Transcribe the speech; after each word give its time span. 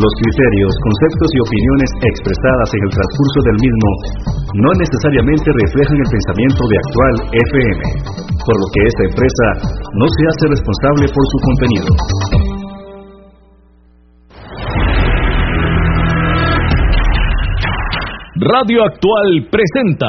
Los 0.00 0.16
criterios, 0.16 0.72
conceptos 0.80 1.28
y 1.28 1.38
opiniones 1.44 1.90
expresadas 2.08 2.68
en 2.72 2.82
el 2.88 2.92
transcurso 2.96 3.38
del 3.44 3.58
mismo 3.60 3.88
no 4.64 4.70
necesariamente 4.80 5.44
reflejan 5.60 5.98
el 6.00 6.08
pensamiento 6.08 6.62
de 6.64 6.76
actual 6.80 7.14
FM, 7.36 7.80
por 8.40 8.56
lo 8.56 8.66
que 8.72 8.80
esta 8.80 9.04
empresa 9.12 9.46
no 10.00 10.06
se 10.08 10.22
hace 10.24 10.44
responsable 10.56 11.04
por 11.04 11.24
su 11.28 11.38
contenido. 11.44 11.90
Radio 18.40 18.88
Actual 18.88 19.52
presenta 19.52 20.08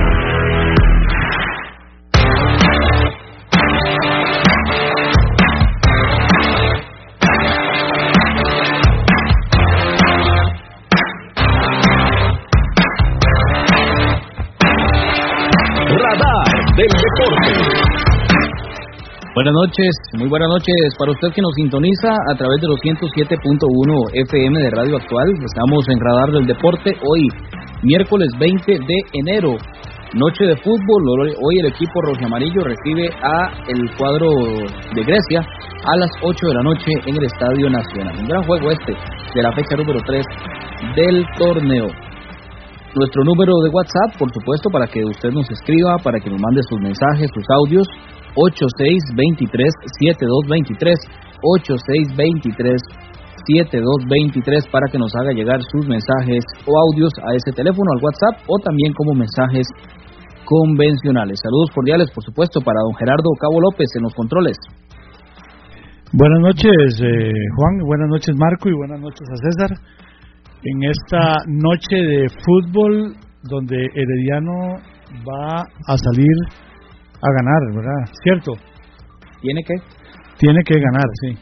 Buenas 19.35 19.53
noches, 19.53 19.91
muy 20.17 20.27
buenas 20.27 20.49
noches 20.49 20.75
para 20.97 21.11
usted 21.11 21.29
que 21.35 21.41
nos 21.41 21.53
sintoniza 21.53 22.09
a 22.09 22.35
través 22.35 22.59
de 22.59 22.67
los 22.67 22.79
107.1 22.81 24.09
FM 24.13 24.59
de 24.59 24.69
Radio 24.71 24.97
Actual. 24.97 25.29
Estamos 25.45 25.85
en 25.89 25.99
Radar 25.99 26.31
del 26.31 26.47
Deporte 26.47 26.97
hoy, 27.07 27.27
miércoles 27.83 28.29
20 28.39 28.65
de 28.65 28.97
enero, 29.13 29.57
noche 30.15 30.45
de 30.45 30.57
fútbol. 30.57 31.35
Hoy 31.39 31.59
el 31.59 31.67
equipo 31.67 32.01
rojo 32.01 32.25
amarillo 32.25 32.63
recibe 32.63 33.09
a 33.21 33.51
el 33.67 33.95
cuadro 33.95 34.27
de 34.95 35.03
Grecia 35.03 35.45
a 35.85 35.97
las 35.97 36.09
8 36.23 36.47
de 36.47 36.53
la 36.55 36.63
noche 36.63 36.91
en 37.05 37.15
el 37.15 37.23
Estadio 37.23 37.69
Nacional. 37.69 38.17
Un 38.17 38.27
gran 38.27 38.43
juego 38.43 38.71
este 38.71 38.93
de 39.35 39.43
la 39.43 39.51
fecha 39.51 39.75
número 39.77 39.99
3 40.03 40.25
del 40.95 41.25
torneo. 41.37 42.10
Nuestro 42.91 43.23
número 43.23 43.55
de 43.63 43.71
WhatsApp, 43.71 44.19
por 44.19 44.27
supuesto, 44.33 44.69
para 44.69 44.85
que 44.85 45.05
usted 45.05 45.31
nos 45.31 45.49
escriba, 45.49 45.95
para 46.03 46.19
que 46.19 46.29
nos 46.29 46.41
mande 46.41 46.61
sus 46.67 46.77
mensajes, 46.81 47.31
sus 47.33 47.45
audios, 47.63 47.87
8623-7223, 48.35 50.99
8623-7223 53.47 54.67
para 54.71 54.87
que 54.91 54.99
nos 54.99 55.15
haga 55.15 55.31
llegar 55.31 55.63
sus 55.63 55.87
mensajes 55.87 56.43
o 56.67 56.77
audios 56.91 57.13
a 57.23 57.33
ese 57.33 57.53
teléfono, 57.55 57.89
al 57.95 58.03
WhatsApp 58.03 58.43
o 58.47 58.59
también 58.59 58.91
como 58.93 59.13
mensajes 59.13 59.67
convencionales. 60.43 61.39
Saludos 61.41 61.71
cordiales, 61.73 62.11
por 62.11 62.25
supuesto, 62.25 62.59
para 62.59 62.81
don 62.83 62.93
Gerardo 62.95 63.31
Cabo 63.39 63.61
López 63.61 63.87
en 63.95 64.03
los 64.03 64.13
controles. 64.13 64.57
Buenas 66.11 66.41
noches, 66.41 66.99
eh, 66.99 67.31
Juan, 67.55 67.87
buenas 67.87 68.09
noches, 68.09 68.35
Marco, 68.35 68.67
y 68.67 68.73
buenas 68.75 68.99
noches 68.99 69.25
a 69.31 69.37
César. 69.47 69.79
En 70.63 70.83
esta 70.83 71.37
noche 71.47 71.95
de 71.95 72.27
fútbol, 72.45 73.15
donde 73.43 73.77
Herediano 73.95 74.77
va 75.27 75.61
a 75.61 75.97
salir 75.97 76.35
a 77.21 77.31
ganar, 77.31 77.75
¿verdad? 77.75 78.13
¿Cierto? 78.23 78.53
¿Tiene 79.41 79.61
que? 79.63 79.73
Tiene 80.37 80.59
que 80.63 80.79
ganar, 80.79 81.05
sí. 81.21 81.37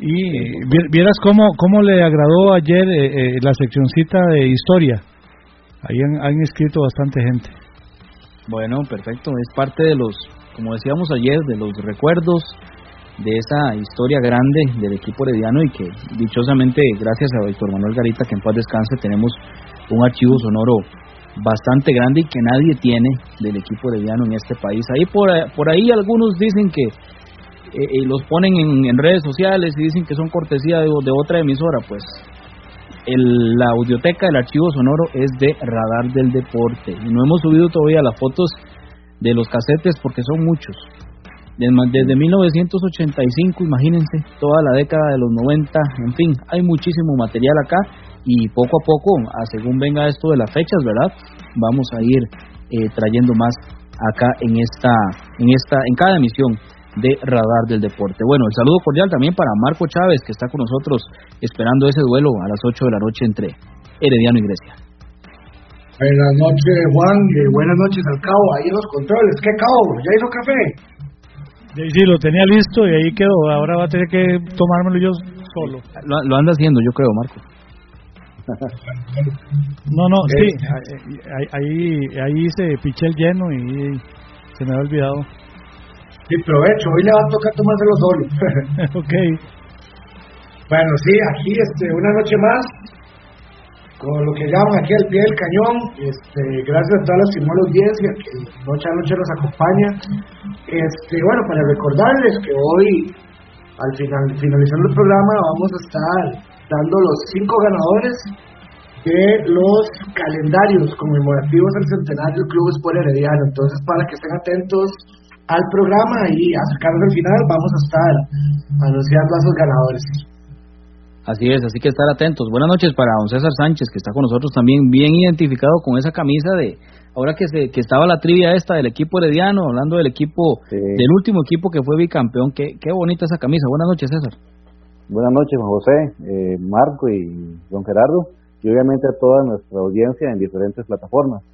Y 0.00 0.66
vieras 0.90 1.16
cómo, 1.22 1.46
cómo 1.56 1.82
le 1.82 2.02
agradó 2.02 2.54
ayer 2.54 2.88
eh, 2.88 3.06
eh, 3.06 3.38
la 3.42 3.52
seccioncita 3.54 4.18
de 4.32 4.48
historia. 4.48 5.02
Ahí 5.82 5.98
han, 6.00 6.40
escrito 6.42 6.80
bastante 6.80 7.20
gente. 7.20 7.50
Bueno, 8.48 8.78
perfecto. 8.88 9.30
Es 9.30 9.54
parte 9.54 9.82
de 9.82 9.94
los, 9.94 10.16
como 10.56 10.72
decíamos 10.72 11.10
ayer, 11.12 11.38
de 11.46 11.56
los 11.56 11.72
recuerdos 11.82 12.42
de 13.18 13.30
esa 13.30 13.76
historia 13.76 14.18
grande 14.20 14.80
del 14.80 14.94
equipo 14.94 15.24
herediano 15.26 15.62
y 15.62 15.70
que 15.70 15.84
dichosamente, 16.16 16.80
gracias 16.98 17.30
a 17.36 17.46
Víctor 17.46 17.72
Manuel 17.72 17.94
Garita, 17.94 18.24
que 18.24 18.34
en 18.34 18.40
paz 18.40 18.56
descanse, 18.56 18.96
tenemos 19.00 19.30
un 19.90 20.04
archivo 20.04 20.38
sonoro 20.38 20.76
bastante 21.44 21.92
grande 21.92 22.20
y 22.20 22.24
que 22.24 22.40
nadie 22.40 22.74
tiene 22.80 23.08
del 23.40 23.56
equipo 23.56 23.90
de 23.92 24.00
Viano 24.00 24.24
en 24.26 24.32
este 24.32 24.54
país. 24.56 24.84
Ahí 24.96 25.04
por, 25.06 25.28
por 25.56 25.68
ahí 25.68 25.90
algunos 25.90 26.36
dicen 26.38 26.70
que 26.70 26.84
eh, 26.84 27.84
eh, 27.84 28.04
los 28.04 28.22
ponen 28.28 28.52
en, 28.84 28.98
redes 28.98 29.22
sociales 29.22 29.74
y 29.76 29.84
dicen 29.84 30.04
que 30.04 30.14
son 30.14 30.28
cortesía 30.28 30.80
de, 30.80 30.88
otra 30.88 31.40
emisora, 31.40 31.78
pues 31.88 32.02
el, 33.06 33.54
la 33.56 33.70
audioteca 33.70 34.26
del 34.26 34.36
archivo 34.36 34.70
sonoro 34.72 35.04
es 35.14 35.30
de 35.38 35.56
Radar 35.60 36.12
del 36.12 36.32
Deporte 36.32 36.92
y 36.92 37.08
no 37.12 37.24
hemos 37.24 37.40
subido 37.40 37.68
todavía 37.68 38.02
las 38.02 38.18
fotos 38.18 38.50
de 39.20 39.34
los 39.34 39.48
casetes 39.48 39.94
porque 40.02 40.22
son 40.22 40.44
muchos. 40.44 40.76
Desde 41.58 42.16
1985, 42.16 43.64
imagínense, 43.64 44.24
toda 44.40 44.58
la 44.70 44.78
década 44.78 45.04
de 45.12 45.18
los 45.18 45.30
90, 45.30 45.68
en 46.06 46.12
fin, 46.14 46.32
hay 46.48 46.62
muchísimo 46.62 47.14
material 47.18 47.54
acá 47.64 47.76
y 48.24 48.48
poco 48.48 48.72
a 48.80 48.84
poco, 48.86 49.20
a 49.28 49.44
según 49.52 49.78
venga 49.78 50.08
esto 50.08 50.30
de 50.30 50.38
las 50.38 50.50
fechas, 50.50 50.80
¿verdad? 50.84 51.12
Vamos 51.60 51.86
a 51.92 52.00
ir 52.00 52.22
eh, 52.72 52.88
trayendo 52.96 53.34
más 53.36 53.52
acá 54.14 54.32
en 54.40 54.56
esta, 54.56 54.92
en 55.38 55.48
esta, 55.52 55.76
en 55.76 55.94
cada 55.94 56.16
emisión 56.16 56.56
de 56.96 57.16
Radar 57.20 57.64
del 57.68 57.80
Deporte. 57.80 58.20
Bueno, 58.24 58.44
el 58.48 58.54
saludo 58.56 58.78
cordial 58.84 59.08
también 59.10 59.34
para 59.34 59.48
Marco 59.60 59.84
Chávez, 59.86 60.20
que 60.24 60.32
está 60.32 60.48
con 60.48 60.60
nosotros 60.60 61.04
esperando 61.40 61.88
ese 61.88 62.00
duelo 62.00 62.32
a 62.44 62.48
las 62.48 62.60
8 62.64 62.84
de 62.84 62.90
la 62.90 63.00
noche 63.00 63.24
entre 63.24 63.46
Herediano 64.00 64.38
y 64.40 64.44
Grecia. 64.48 64.72
Buenas 66.02 66.34
noches, 66.34 66.76
Juan, 66.96 67.16
buenas 67.52 67.78
noches 67.78 68.02
al 68.10 68.20
cabo, 68.24 68.44
ahí 68.58 68.66
los 68.74 68.86
controles. 68.90 69.36
¿Qué 69.38 69.52
cabo? 69.54 69.80
¿Ya 70.02 70.10
hizo 70.16 70.28
café? 70.34 70.60
Sí, 71.74 72.04
lo 72.04 72.18
tenía 72.18 72.44
listo 72.44 72.86
y 72.86 72.90
ahí 72.90 73.14
quedó. 73.14 73.50
Ahora 73.50 73.78
va 73.78 73.84
a 73.84 73.88
tener 73.88 74.06
que 74.08 74.38
tomármelo 74.56 74.98
yo 74.98 75.10
solo. 75.54 75.78
lo 76.04 76.36
anda 76.36 76.52
haciendo, 76.52 76.80
yo 76.80 76.92
creo, 76.92 77.08
Marco. 77.14 77.52
No, 79.90 80.08
no, 80.08 80.16
sí, 80.28 80.46
eh, 80.46 81.46
ahí, 81.52 82.00
ahí 82.20 82.44
hice 82.44 82.74
piché 82.82 83.06
el 83.06 83.14
lleno 83.14 83.52
y 83.52 83.98
se 84.58 84.64
me 84.64 84.74
ha 84.74 84.80
olvidado. 84.80 85.14
Sí, 86.28 86.36
provecho, 86.44 86.88
hoy 86.96 87.02
le 87.04 87.12
va 87.12 87.20
a 87.20 87.30
tocar 87.30 87.52
tomárselo 87.54 87.94
solo. 88.02 88.24
ok. 89.00 89.14
Bueno, 90.68 90.90
sí, 91.04 91.12
aquí 91.34 91.52
este, 91.52 91.92
una 91.94 92.12
noche 92.18 92.36
más, 92.36 92.66
con 94.02 94.18
lo 94.26 94.32
que 94.34 94.50
llaman 94.50 94.82
aquí 94.82 94.92
al 94.98 95.06
pie 95.06 95.20
del 95.22 95.38
cañón, 95.38 95.74
este, 96.10 96.42
gracias 96.66 96.96
a 96.98 97.04
toda 97.06 97.18
la 97.22 97.26
estimada 97.30 97.60
audiencia 97.62 98.08
que 98.18 98.30
noche 98.66 98.86
a 98.90 98.94
noche 98.98 99.14
nos 99.14 99.30
acompaña. 99.38 99.88
Este, 100.66 101.14
bueno, 101.22 101.40
para 101.46 101.62
recordarles 101.70 102.34
que 102.42 102.50
hoy, 102.50 102.86
al 103.78 103.92
final, 103.94 104.22
finalizando 104.42 104.84
el 104.90 104.94
programa, 104.98 105.32
vamos 105.38 105.70
a 105.70 105.80
estar 105.86 106.22
dando 106.66 106.96
los 106.98 107.18
cinco 107.30 107.54
ganadores 107.62 108.16
de 109.06 109.22
los 109.54 109.82
calendarios 110.18 110.90
conmemorativos 110.98 111.70
del 111.78 111.86
centenario 111.94 112.42
del 112.42 112.50
Club 112.50 112.66
Sport 112.82 112.96
Herediano. 113.06 113.42
Entonces, 113.54 113.78
para 113.86 114.02
que 114.10 114.14
estén 114.18 114.34
atentos 114.34 114.86
al 115.46 115.62
programa 115.70 116.18
y 116.34 116.50
acercarnos 116.58 117.06
al 117.06 117.14
final, 117.14 117.38
vamos 117.46 117.70
a 117.70 117.80
estar 117.86 118.12
anunciando 118.82 119.30
a 119.30 119.38
esos 119.42 119.54
ganadores. 119.62 120.31
Así 121.22 121.46
es, 121.46 121.62
así 121.62 121.78
que 121.78 121.86
estar 121.86 122.10
atentos. 122.10 122.50
Buenas 122.50 122.66
noches 122.66 122.90
para 122.98 123.14
don 123.14 123.28
César 123.30 123.54
Sánchez, 123.54 123.86
que 123.94 124.02
está 124.02 124.10
con 124.10 124.22
nosotros 124.22 124.50
también 124.50 124.90
bien 124.90 125.14
identificado 125.14 125.78
con 125.78 125.96
esa 125.96 126.10
camisa 126.10 126.50
de, 126.58 126.78
ahora 127.14 127.38
que 127.38 127.46
se, 127.46 127.70
que 127.70 127.78
estaba 127.78 128.10
la 128.10 128.18
trivia 128.18 128.58
esta 128.58 128.74
del 128.74 128.86
equipo 128.86 129.22
herediano, 129.22 129.70
hablando 129.70 130.02
del 130.02 130.08
equipo, 130.08 130.58
del 130.68 131.10
último 131.14 131.46
equipo 131.46 131.70
que 131.70 131.78
fue 131.78 131.94
bicampeón, 131.96 132.50
qué, 132.50 132.74
qué 132.74 132.90
bonita 132.90 133.26
esa 133.26 133.38
camisa. 133.38 133.70
Buenas 133.70 133.86
noches, 133.86 134.10
César. 134.10 134.34
Buenas 135.08 135.30
noches, 135.30 135.54
Juan 135.62 135.70
José, 135.70 135.96
eh, 136.26 136.56
Marco 136.58 137.06
y 137.08 137.54
don 137.70 137.84
Gerardo, 137.86 138.34
y 138.58 138.70
obviamente 138.70 139.06
a 139.06 139.14
toda 139.14 139.46
nuestra 139.46 139.78
audiencia 139.78 140.26
en 140.26 140.42
diferentes 140.42 140.84
plataformas. 140.86 141.46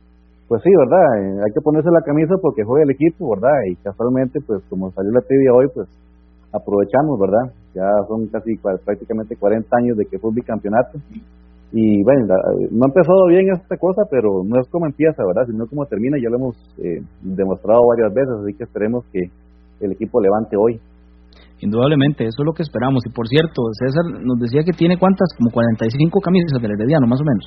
Pues 0.48 0.62
sí, 0.64 0.70
¿verdad? 0.80 1.04
Eh, 1.20 1.44
hay 1.44 1.52
que 1.52 1.60
ponerse 1.60 1.90
la 1.92 2.00
camisa 2.00 2.40
porque 2.40 2.64
juega 2.64 2.84
el 2.84 2.96
equipo, 2.96 3.36
¿verdad? 3.36 3.52
Y 3.68 3.76
casualmente, 3.84 4.40
pues 4.46 4.64
como 4.70 4.90
salió 4.92 5.12
la 5.12 5.20
trivia 5.20 5.52
hoy, 5.52 5.68
pues 5.74 5.88
aprovechamos, 6.52 7.18
¿verdad? 7.18 7.52
Ya 7.74 7.86
son 8.08 8.26
casi 8.28 8.56
prácticamente 8.84 9.36
40 9.36 9.68
años 9.76 9.96
de 9.96 10.06
que 10.06 10.18
fue 10.18 10.32
bicampeonato. 10.34 10.98
Y 11.70 12.02
bueno, 12.02 12.26
no 12.70 12.84
ha 12.84 12.88
empezado 12.88 13.26
bien 13.28 13.52
esta 13.52 13.76
cosa, 13.76 14.02
pero 14.10 14.42
no 14.44 14.58
es 14.58 14.68
como 14.70 14.86
empieza, 14.86 15.22
¿verdad? 15.26 15.44
Sino 15.46 15.66
como 15.66 15.84
termina, 15.84 16.16
ya 16.16 16.30
lo 16.30 16.36
hemos 16.36 16.56
eh, 16.78 17.04
demostrado 17.20 17.82
varias 17.86 18.14
veces, 18.14 18.34
así 18.40 18.56
que 18.56 18.64
esperemos 18.64 19.04
que 19.12 19.28
el 19.80 19.92
equipo 19.92 20.20
Levante 20.20 20.56
hoy. 20.56 20.80
Indudablemente, 21.60 22.24
eso 22.24 22.40
es 22.40 22.46
lo 22.46 22.54
que 22.54 22.62
esperamos. 22.62 23.02
Y 23.04 23.10
por 23.10 23.26
cierto, 23.26 23.62
César 23.84 24.22
nos 24.24 24.38
decía 24.38 24.62
que 24.64 24.72
tiene 24.72 24.96
cuántas, 24.96 25.28
como 25.36 25.50
45 25.50 26.20
camisas 26.20 26.56
del 26.62 26.72
Herediano, 26.72 27.06
más 27.06 27.20
o 27.20 27.24
menos. 27.24 27.44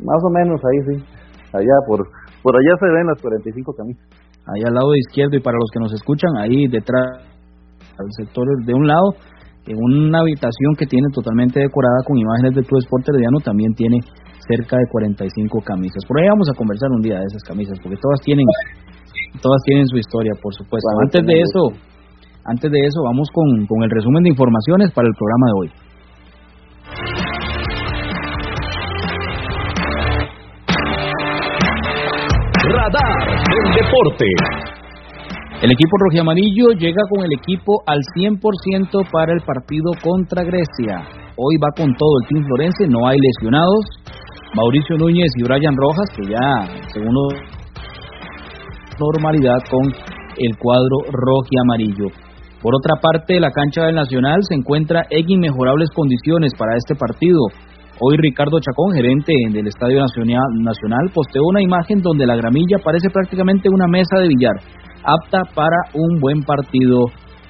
Más 0.00 0.20
o 0.22 0.30
menos, 0.30 0.60
ahí 0.64 0.80
sí. 0.88 1.04
Allá, 1.52 1.76
por, 1.86 2.06
por 2.42 2.54
allá 2.54 2.72
se 2.78 2.86
ven 2.86 3.06
las 3.06 3.20
45 3.20 3.74
camisas. 3.74 4.04
Ahí 4.46 4.62
al 4.64 4.74
lado 4.74 4.94
izquierdo 4.96 5.36
y 5.36 5.42
para 5.42 5.58
los 5.58 5.68
que 5.72 5.80
nos 5.80 5.92
escuchan, 5.92 6.30
ahí 6.38 6.68
detrás, 6.68 7.20
al 7.98 8.10
sector 8.16 8.46
de 8.64 8.74
un 8.74 8.86
lado, 8.86 9.14
en 9.66 9.76
una 9.76 10.20
habitación 10.20 10.74
que 10.78 10.86
tiene 10.86 11.08
totalmente 11.12 11.60
decorada 11.60 12.00
con 12.06 12.16
imágenes 12.16 12.54
del 12.54 12.64
Club 12.64 12.80
Sport 12.80 13.08
Herediano, 13.10 13.38
también 13.44 13.74
tiene 13.74 13.98
cerca 14.48 14.78
de 14.78 14.86
45 14.90 15.60
camisas. 15.60 16.00
Por 16.08 16.20
ahí 16.20 16.28
vamos 16.28 16.48
a 16.48 16.56
conversar 16.56 16.88
un 16.90 17.02
día 17.02 17.20
de 17.20 17.26
esas 17.28 17.42
camisas, 17.44 17.76
porque 17.82 17.98
todas 18.00 18.20
tienen 18.24 18.46
todas 19.42 19.60
tienen 19.64 19.86
su 19.86 19.96
historia, 19.98 20.32
por 20.40 20.54
supuesto. 20.54 20.88
Antes 21.04 21.26
de 21.26 21.40
eso, 21.40 21.60
antes 22.44 22.70
de 22.70 22.80
eso, 22.80 23.02
vamos 23.04 23.28
con, 23.32 23.66
con 23.66 23.82
el 23.82 23.90
resumen 23.90 24.22
de 24.22 24.30
informaciones 24.30 24.90
para 24.92 25.06
el 25.06 25.14
programa 25.14 25.46
de 25.46 25.54
hoy. 25.58 25.68
Radar 32.72 33.20
del 33.48 33.74
deporte. 33.74 34.26
El 35.60 35.72
equipo 35.72 35.96
rojiamarillo 35.98 36.70
llega 36.78 37.02
con 37.10 37.24
el 37.24 37.32
equipo 37.34 37.82
al 37.84 37.98
100% 38.14 39.10
para 39.10 39.32
el 39.34 39.40
partido 39.42 39.90
contra 40.00 40.44
Grecia. 40.44 41.02
Hoy 41.34 41.56
va 41.58 41.74
con 41.74 41.92
todo 41.98 42.14
el 42.22 42.28
Team 42.28 42.44
Florense, 42.46 42.86
no 42.86 43.08
hay 43.08 43.18
lesionados. 43.18 43.82
Mauricio 44.54 44.96
Núñez 44.96 45.32
y 45.34 45.42
Brian 45.42 45.74
Rojas, 45.74 46.08
que 46.14 46.30
ya, 46.30 46.62
según 46.94 47.12
normalidad 49.00 49.58
con 49.68 49.82
el 50.38 50.56
cuadro 50.58 51.10
rojo 51.10 51.48
y 51.50 51.58
amarillo. 51.58 52.06
Por 52.62 52.76
otra 52.76 52.94
parte, 53.02 53.40
la 53.40 53.50
cancha 53.50 53.82
del 53.82 53.96
Nacional 53.96 54.38
se 54.48 54.54
encuentra 54.54 55.06
en 55.10 55.28
inmejorables 55.28 55.90
condiciones 55.90 56.52
para 56.56 56.76
este 56.76 56.94
partido. 56.94 57.40
Hoy 57.98 58.16
Ricardo 58.16 58.60
Chacón, 58.60 58.94
gerente 58.94 59.32
del 59.50 59.66
Estadio 59.66 59.98
Nacional, 59.98 61.10
posteó 61.12 61.42
una 61.50 61.60
imagen 61.60 62.00
donde 62.00 62.26
la 62.26 62.36
gramilla 62.36 62.78
parece 62.78 63.10
prácticamente 63.10 63.68
una 63.68 63.88
mesa 63.88 64.22
de 64.22 64.28
billar, 64.28 64.54
apta 65.08 65.42
para 65.54 65.76
un 65.94 66.20
buen 66.20 66.42
partido 66.42 67.06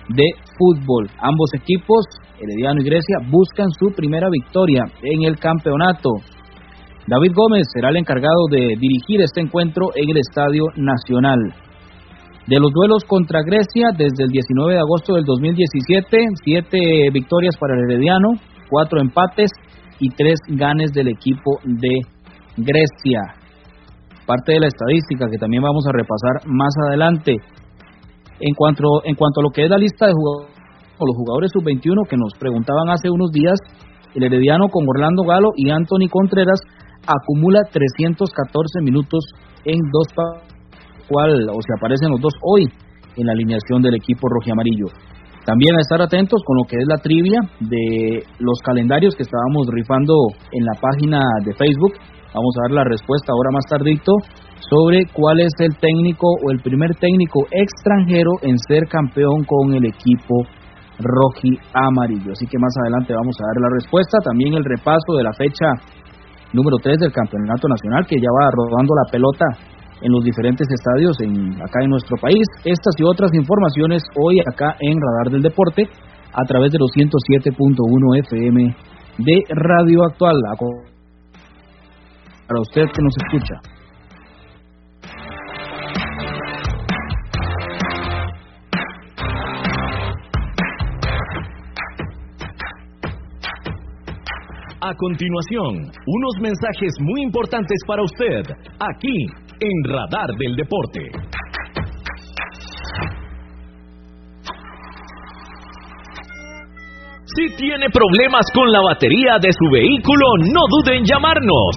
de 0.09 0.25
fútbol. 0.57 1.11
Ambos 1.21 1.51
equipos, 1.55 2.05
Herediano 2.41 2.81
y 2.81 2.85
Grecia, 2.85 3.19
buscan 3.31 3.69
su 3.79 3.95
primera 3.95 4.29
victoria 4.31 4.85
en 5.03 5.25
el 5.25 5.39
campeonato. 5.39 6.11
David 7.07 7.33
Gómez 7.35 7.67
será 7.73 7.89
el 7.91 7.97
encargado 7.97 8.47
de 8.51 8.77
dirigir 8.79 9.21
este 9.21 9.41
encuentro 9.41 9.89
en 9.95 10.11
el 10.11 10.19
Estadio 10.19 10.65
Nacional. 10.77 11.39
De 12.47 12.61
los 12.61 12.73
duelos 12.73 13.05
contra 13.05 13.43
Grecia, 13.43 13.91
desde 13.93 14.25
el 14.25 14.31
19 14.31 14.73
de 14.73 14.79
agosto 14.79 15.15
del 15.15 15.25
2017, 15.25 16.19
siete 16.45 16.79
victorias 17.13 17.57
para 17.59 17.75
el 17.75 17.91
Herediano, 17.91 18.29
cuatro 18.71 19.01
empates 19.01 19.51
y 20.01 20.11
tres 20.11 20.39
ganes 20.49 20.93
del 20.93 21.09
equipo 21.09 21.59
de 21.65 22.01
Grecia. 22.57 23.38
Parte 24.29 24.53
de 24.53 24.61
la 24.61 24.69
estadística 24.69 25.25
que 25.31 25.41
también 25.41 25.63
vamos 25.63 25.89
a 25.89 25.93
repasar 25.97 26.45
más 26.45 26.75
adelante. 26.87 27.33
En 28.41 28.55
cuanto, 28.55 28.85
en 29.05 29.17
cuanto 29.17 29.41
a 29.41 29.43
lo 29.43 29.49
que 29.49 29.65
es 29.65 29.71
la 29.71 29.79
lista 29.79 30.05
de 30.05 30.13
jugadores, 30.13 30.53
o 30.99 31.07
los 31.07 31.17
jugadores 31.17 31.51
sub-21 31.55 32.05
que 32.05 32.21
nos 32.21 32.37
preguntaban 32.39 32.91
hace 32.91 33.09
unos 33.09 33.33
días, 33.33 33.57
el 34.15 34.25
Herediano 34.25 34.69
con 34.69 34.85
Orlando 34.87 35.23
Galo 35.25 35.49
y 35.57 35.71
Anthony 35.71 36.13
Contreras 36.13 36.61
acumula 37.09 37.61
314 37.73 38.83
minutos 38.83 39.25
en 39.65 39.81
dos 39.93 40.09
cual 41.09 41.49
o 41.49 41.59
se 41.65 41.73
aparecen 41.79 42.11
los 42.11 42.21
dos 42.21 42.35
hoy 42.43 42.69
en 43.17 43.27
la 43.27 43.33
alineación 43.33 43.81
del 43.81 43.95
equipo 43.95 44.29
rojiamarillo. 44.29 44.93
También 45.49 45.75
a 45.77 45.81
estar 45.81 46.03
atentos 46.03 46.43
con 46.45 46.59
lo 46.59 46.65
que 46.69 46.77
es 46.77 46.85
la 46.87 46.99
trivia 46.99 47.41
de 47.61 48.23
los 48.39 48.59
calendarios 48.61 49.15
que 49.17 49.23
estábamos 49.23 49.67
rifando 49.73 50.13
en 50.53 50.65
la 50.65 50.77
página 50.79 51.21
de 51.45 51.55
Facebook. 51.55 51.95
Vamos 52.35 52.55
a 52.59 52.63
dar 52.69 52.73
la 52.73 52.85
respuesta 52.85 53.33
ahora 53.33 53.51
más 53.53 53.65
tardito 53.69 54.13
sobre 54.69 55.07
cuál 55.13 55.41
es 55.41 55.53
el 55.61 55.77
técnico 55.77 56.29
o 56.45 56.51
el 56.51 56.61
primer 56.61 56.95
técnico 56.97 57.47
extranjero 57.51 58.33
en 58.43 58.59
ser 58.59 58.87
campeón 58.89 59.45
con 59.45 59.73
el 59.75 59.87
equipo 59.87 60.45
roji 60.99 61.57
amarillo. 61.73 62.33
Así 62.33 62.47
que 62.47 62.59
más 62.59 62.75
adelante 62.83 63.15
vamos 63.15 63.37
a 63.41 63.47
dar 63.47 63.63
la 63.63 63.71
respuesta. 63.81 64.19
También 64.23 64.55
el 64.55 64.65
repaso 64.65 65.17
de 65.17 65.25
la 65.25 65.33
fecha 65.33 65.67
número 66.53 66.77
3 66.83 66.99
del 66.99 67.13
Campeonato 67.13 67.69
Nacional, 67.69 68.07
que 68.07 68.17
ya 68.17 68.29
va 68.29 68.51
rodando 68.51 68.95
la 68.95 69.11
pelota 69.11 69.47
en 70.01 70.13
los 70.13 70.25
diferentes 70.25 70.67
estadios 70.69 71.17
en, 71.21 71.55
acá 71.63 71.81
en 71.83 71.91
nuestro 71.91 72.17
país. 72.21 72.45
Estas 72.65 72.95
y 72.99 73.05
otras 73.05 73.33
informaciones 73.35 74.03
hoy 74.17 74.41
acá 74.41 74.77
en 74.81 74.99
Radar 75.01 75.33
del 75.33 75.43
Deporte 75.43 75.89
a 76.33 76.45
través 76.45 76.73
de 76.73 76.79
los 76.79 76.91
107.1 76.93 78.19
FM 78.21 78.77
de 79.19 79.45
Radio 79.49 80.05
Actual. 80.05 80.37
Para 82.49 82.61
usted 82.63 82.83
que 82.95 83.03
nos 83.03 83.15
escucha. 83.19 83.79
A 94.81 94.95
continuación, 94.95 95.93
unos 96.07 96.35
mensajes 96.41 96.95
muy 97.01 97.21
importantes 97.23 97.77
para 97.87 98.03
usted, 98.03 98.43
aquí 98.81 99.27
en 99.61 99.93
Radar 99.93 100.31
del 100.39 100.57
Deporte. 100.57 101.11
Si 107.37 107.55
tiene 107.57 107.87
problemas 107.91 108.47
con 108.55 108.73
la 108.73 108.81
batería 108.81 109.39
de 109.41 109.53
su 109.53 109.71
vehículo, 109.71 110.27
no 110.53 110.63
dude 110.71 110.97
en 110.97 111.05
llamarnos. 111.05 111.77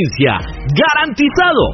¡Garantizado! 0.73 1.73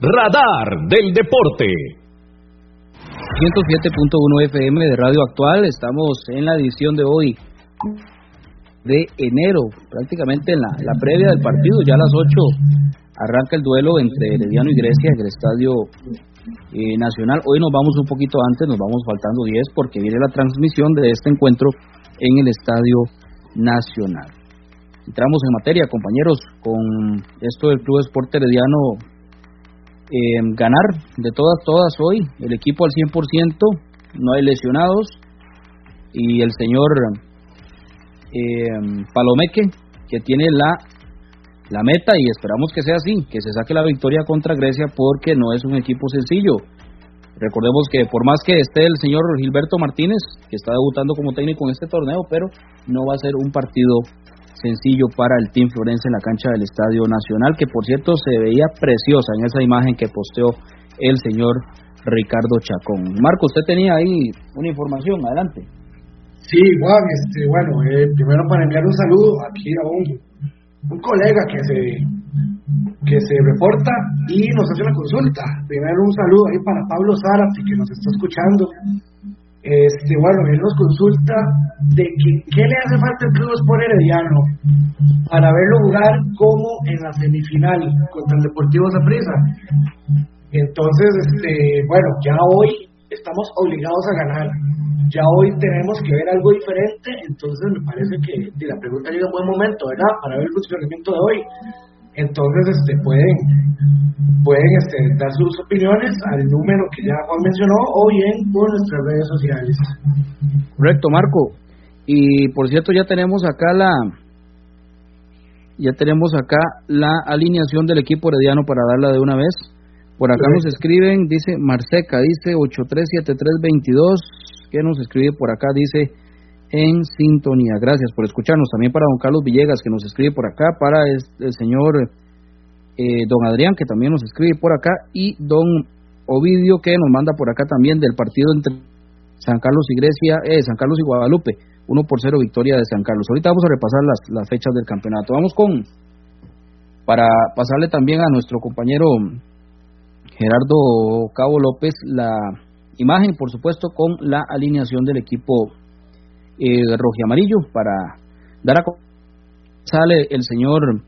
Radar 0.00 0.68
del 0.88 1.12
Deporte. 1.12 1.66
107.1 3.36 4.44
FM 4.46 4.86
de 4.86 4.96
Radio 4.96 5.22
Actual, 5.28 5.64
estamos 5.64 6.22
en 6.28 6.44
la 6.44 6.54
edición 6.56 6.94
de 6.96 7.04
hoy 7.04 7.36
de 8.84 9.04
enero, 9.18 9.60
prácticamente 9.90 10.52
en 10.52 10.60
la, 10.60 10.94
previa 11.00 11.30
del 11.30 11.40
partido, 11.40 11.78
ya 11.86 11.94
a 11.94 11.98
las 11.98 12.12
8 12.14 12.28
arranca 13.18 13.56
el 13.56 13.62
duelo 13.62 13.98
entre 13.98 14.36
Herediano 14.36 14.70
y 14.70 14.76
Grecia 14.76 15.10
en 15.12 15.20
el 15.20 15.26
Estadio 15.26 15.72
eh, 16.72 16.96
Nacional. 16.98 17.40
Hoy 17.44 17.58
nos 17.58 17.72
vamos 17.72 17.96
un 17.98 18.06
poquito 18.06 18.38
antes, 18.52 18.68
nos 18.68 18.78
vamos 18.78 19.02
faltando 19.04 19.44
10 19.44 19.74
porque 19.74 20.00
viene 20.00 20.18
la 20.20 20.32
transmisión 20.32 20.92
de 20.92 21.10
este 21.10 21.30
encuentro 21.30 21.70
en 22.20 22.38
el 22.38 22.48
Estadio 22.48 22.98
Nacional. 23.56 24.35
Entramos 25.06 25.38
en 25.46 25.52
materia, 25.52 25.86
compañeros, 25.86 26.38
con 26.60 27.22
esto 27.40 27.68
del 27.68 27.78
Club 27.78 28.00
Esporte 28.00 28.38
Herediano 28.38 28.98
eh, 30.10 30.42
ganar 30.54 30.86
de 31.16 31.30
todas, 31.30 31.62
todas 31.64 31.94
hoy, 32.00 32.26
el 32.40 32.52
equipo 32.52 32.84
al 32.84 32.90
100%, 32.90 33.54
no 34.18 34.32
hay 34.34 34.42
lesionados 34.42 35.06
y 36.12 36.42
el 36.42 36.50
señor 36.58 36.90
eh, 38.32 39.04
Palomeque, 39.14 39.62
que 40.08 40.18
tiene 40.20 40.46
la, 40.50 40.74
la 41.70 41.82
meta 41.84 42.14
y 42.18 42.24
esperamos 42.28 42.72
que 42.74 42.82
sea 42.82 42.96
así, 42.96 43.14
que 43.30 43.40
se 43.40 43.52
saque 43.52 43.74
la 43.74 43.84
victoria 43.84 44.20
contra 44.26 44.56
Grecia 44.56 44.86
porque 44.94 45.34
no 45.36 45.52
es 45.52 45.64
un 45.64 45.76
equipo 45.76 46.08
sencillo. 46.08 46.56
Recordemos 47.38 47.86
que 47.92 48.06
por 48.10 48.24
más 48.24 48.40
que 48.44 48.58
esté 48.58 48.86
el 48.86 48.96
señor 49.00 49.22
Gilberto 49.38 49.78
Martínez, 49.78 50.18
que 50.48 50.56
está 50.56 50.72
debutando 50.72 51.14
como 51.14 51.32
técnico 51.32 51.66
en 51.66 51.72
este 51.72 51.86
torneo, 51.86 52.22
pero 52.28 52.46
no 52.88 53.04
va 53.06 53.14
a 53.14 53.18
ser 53.18 53.36
un 53.36 53.52
partido 53.52 54.00
sencillo 54.66 55.06
para 55.14 55.38
el 55.38 55.50
Team 55.54 55.70
Florencia 55.70 56.10
en 56.10 56.18
la 56.18 56.26
cancha 56.26 56.50
del 56.50 56.66
Estadio 56.66 57.06
Nacional, 57.06 57.54
que 57.54 57.70
por 57.70 57.84
cierto 57.86 58.12
se 58.18 58.34
veía 58.38 58.66
preciosa 58.74 59.30
en 59.38 59.46
esa 59.46 59.62
imagen 59.62 59.94
que 59.94 60.10
posteó 60.10 60.58
el 60.98 61.16
señor 61.22 61.54
Ricardo 62.06 62.58
Chacón. 62.62 63.14
Marco, 63.22 63.46
usted 63.46 63.62
tenía 63.66 63.94
ahí 63.94 64.30
una 64.54 64.68
información, 64.68 65.18
adelante. 65.26 65.62
Sí, 66.46 66.62
Juan, 66.78 67.02
este, 67.10 67.46
bueno, 67.50 67.82
eh, 67.90 68.06
primero 68.14 68.42
para 68.48 68.62
enviar 68.62 68.84
un 68.86 68.94
saludo 68.94 69.34
aquí 69.50 69.70
a 69.74 69.84
un, 69.90 71.00
colega 71.02 71.42
que 71.50 71.58
se 71.66 71.78
que 73.02 73.18
se 73.18 73.34
reporta 73.42 73.90
y 74.30 74.46
nos 74.54 74.70
hace 74.70 74.82
una 74.82 74.94
consulta. 74.94 75.42
Primero 75.66 75.98
un 76.02 76.12
saludo 76.14 76.42
ahí 76.50 76.58
para 76.62 76.80
Pablo 76.86 77.14
Zárate 77.18 77.62
que 77.66 77.74
nos 77.74 77.90
está 77.90 78.08
escuchando. 78.14 78.62
Este, 79.66 80.14
bueno, 80.22 80.46
él 80.46 80.60
nos 80.62 80.74
consulta 80.78 81.34
de 81.98 82.04
que, 82.06 82.30
qué 82.54 82.62
le 82.62 82.76
hace 82.86 82.96
falta 83.02 83.26
al 83.26 83.34
Club 83.34 83.50
Sport 83.50 83.82
Herediano 83.82 84.38
para 85.26 85.50
verlo 85.50 85.76
jugar 85.90 86.12
como 86.38 86.68
en 86.86 87.02
la 87.02 87.12
semifinal 87.18 87.80
contra 88.14 88.38
el 88.38 88.44
Deportivo 88.46 88.86
Zaprisa. 88.94 89.34
Entonces, 90.54 91.10
este, 91.26 91.82
bueno, 91.88 92.08
ya 92.22 92.38
hoy 92.54 92.86
estamos 93.10 93.50
obligados 93.58 94.04
a 94.06 94.24
ganar 94.24 94.48
ya 95.14 95.22
hoy 95.38 95.50
tenemos 95.58 96.02
que 96.02 96.10
ver 96.10 96.28
algo 96.34 96.50
diferente, 96.50 97.10
entonces 97.28 97.66
me 97.78 97.82
parece 97.86 98.14
que 98.26 98.66
la 98.66 98.78
pregunta 98.80 99.10
llega 99.10 99.26
en 99.26 99.32
buen 99.32 99.46
momento, 99.46 99.86
¿verdad? 99.86 100.12
Para 100.22 100.36
ver 100.36 100.46
el 100.46 100.52
funcionamiento 100.52 101.12
de 101.12 101.18
hoy. 101.18 101.38
Entonces, 102.16 102.76
este, 102.76 102.96
pueden, 103.04 103.36
pueden 104.42 104.70
este, 104.80 104.96
dar 105.20 105.30
sus 105.32 105.52
opiniones 105.64 106.12
al 106.32 106.40
número 106.48 106.82
que 106.96 107.04
ya 107.04 107.14
Juan 107.26 107.40
mencionó 107.42 107.76
o 107.92 108.02
bien 108.08 108.52
por 108.52 108.68
nuestras 108.70 109.00
redes 109.04 109.26
sociales. 109.28 109.76
Correcto, 110.76 111.08
Marco. 111.10 111.52
Y 112.06 112.48
por 112.50 112.68
cierto, 112.68 112.92
ya 112.92 113.04
tenemos 113.04 113.44
acá 113.44 113.72
la, 113.74 113.90
ya 115.78 115.92
tenemos 115.92 116.32
acá 116.34 116.58
la 116.88 117.20
alineación 117.26 117.84
del 117.86 117.98
equipo 117.98 118.28
herediano 118.28 118.62
para 118.66 118.80
darla 118.88 119.12
de 119.12 119.20
una 119.20 119.36
vez. 119.36 119.54
Por 120.16 120.32
acá 120.32 120.44
nos 120.54 120.64
escriben, 120.64 121.26
dice 121.28 121.58
Marseca, 121.58 122.20
dice 122.20 122.54
837322 122.56 124.20
que 124.70 124.82
nos 124.82 124.98
escribe 125.00 125.36
por 125.36 125.50
acá, 125.50 125.68
dice 125.74 126.14
en 126.70 127.04
sintonía. 127.04 127.74
Gracias 127.80 128.12
por 128.14 128.24
escucharnos. 128.24 128.68
También 128.70 128.92
para 128.92 129.06
don 129.08 129.18
Carlos 129.18 129.42
Villegas, 129.44 129.80
que 129.82 129.90
nos 129.90 130.04
escribe 130.04 130.32
por 130.32 130.46
acá, 130.46 130.76
para 130.78 131.04
el 131.08 131.52
señor 131.52 132.10
eh, 132.96 133.26
don 133.28 133.46
Adrián, 133.46 133.74
que 133.76 133.84
también 133.84 134.12
nos 134.12 134.22
escribe 134.22 134.58
por 134.60 134.72
acá, 134.72 134.90
y 135.12 135.36
don 135.38 135.86
Ovidio, 136.26 136.78
que 136.82 136.92
nos 136.92 137.10
manda 137.10 137.32
por 137.36 137.50
acá 137.50 137.64
también 137.68 138.00
del 138.00 138.14
partido 138.16 138.50
entre 138.54 138.74
San 139.38 139.60
Carlos 139.60 139.86
y 139.90 139.96
Grecia, 139.96 140.38
eh, 140.44 140.62
San 140.62 140.76
Carlos 140.76 140.98
y 140.98 141.06
Guadalupe. 141.06 141.52
1 141.88 142.02
por 142.02 142.20
0 142.20 142.38
victoria 142.40 142.76
de 142.76 142.84
San 142.84 143.02
Carlos. 143.02 143.26
Ahorita 143.30 143.50
vamos 143.50 143.62
a 143.64 143.70
repasar 143.70 144.00
las 144.34 144.48
fechas 144.48 144.74
del 144.74 144.84
campeonato. 144.84 145.34
Vamos 145.34 145.54
con, 145.54 145.84
para 147.04 147.28
pasarle 147.54 147.88
también 147.88 148.20
a 148.20 148.28
nuestro 148.32 148.58
compañero 148.58 149.04
Gerardo 150.36 151.30
Cabo 151.32 151.60
López, 151.60 151.94
la 152.04 152.34
imagen, 152.98 153.36
por 153.36 153.50
supuesto, 153.50 153.90
con 153.94 154.16
la 154.20 154.42
alineación 154.48 155.04
del 155.04 155.18
equipo 155.18 155.70
eh, 156.58 157.24
amarillo 157.24 157.58
para 157.72 158.16
dar 158.62 158.78
a 158.78 158.84
sale 159.84 160.26
el 160.30 160.42
señor 160.42 161.02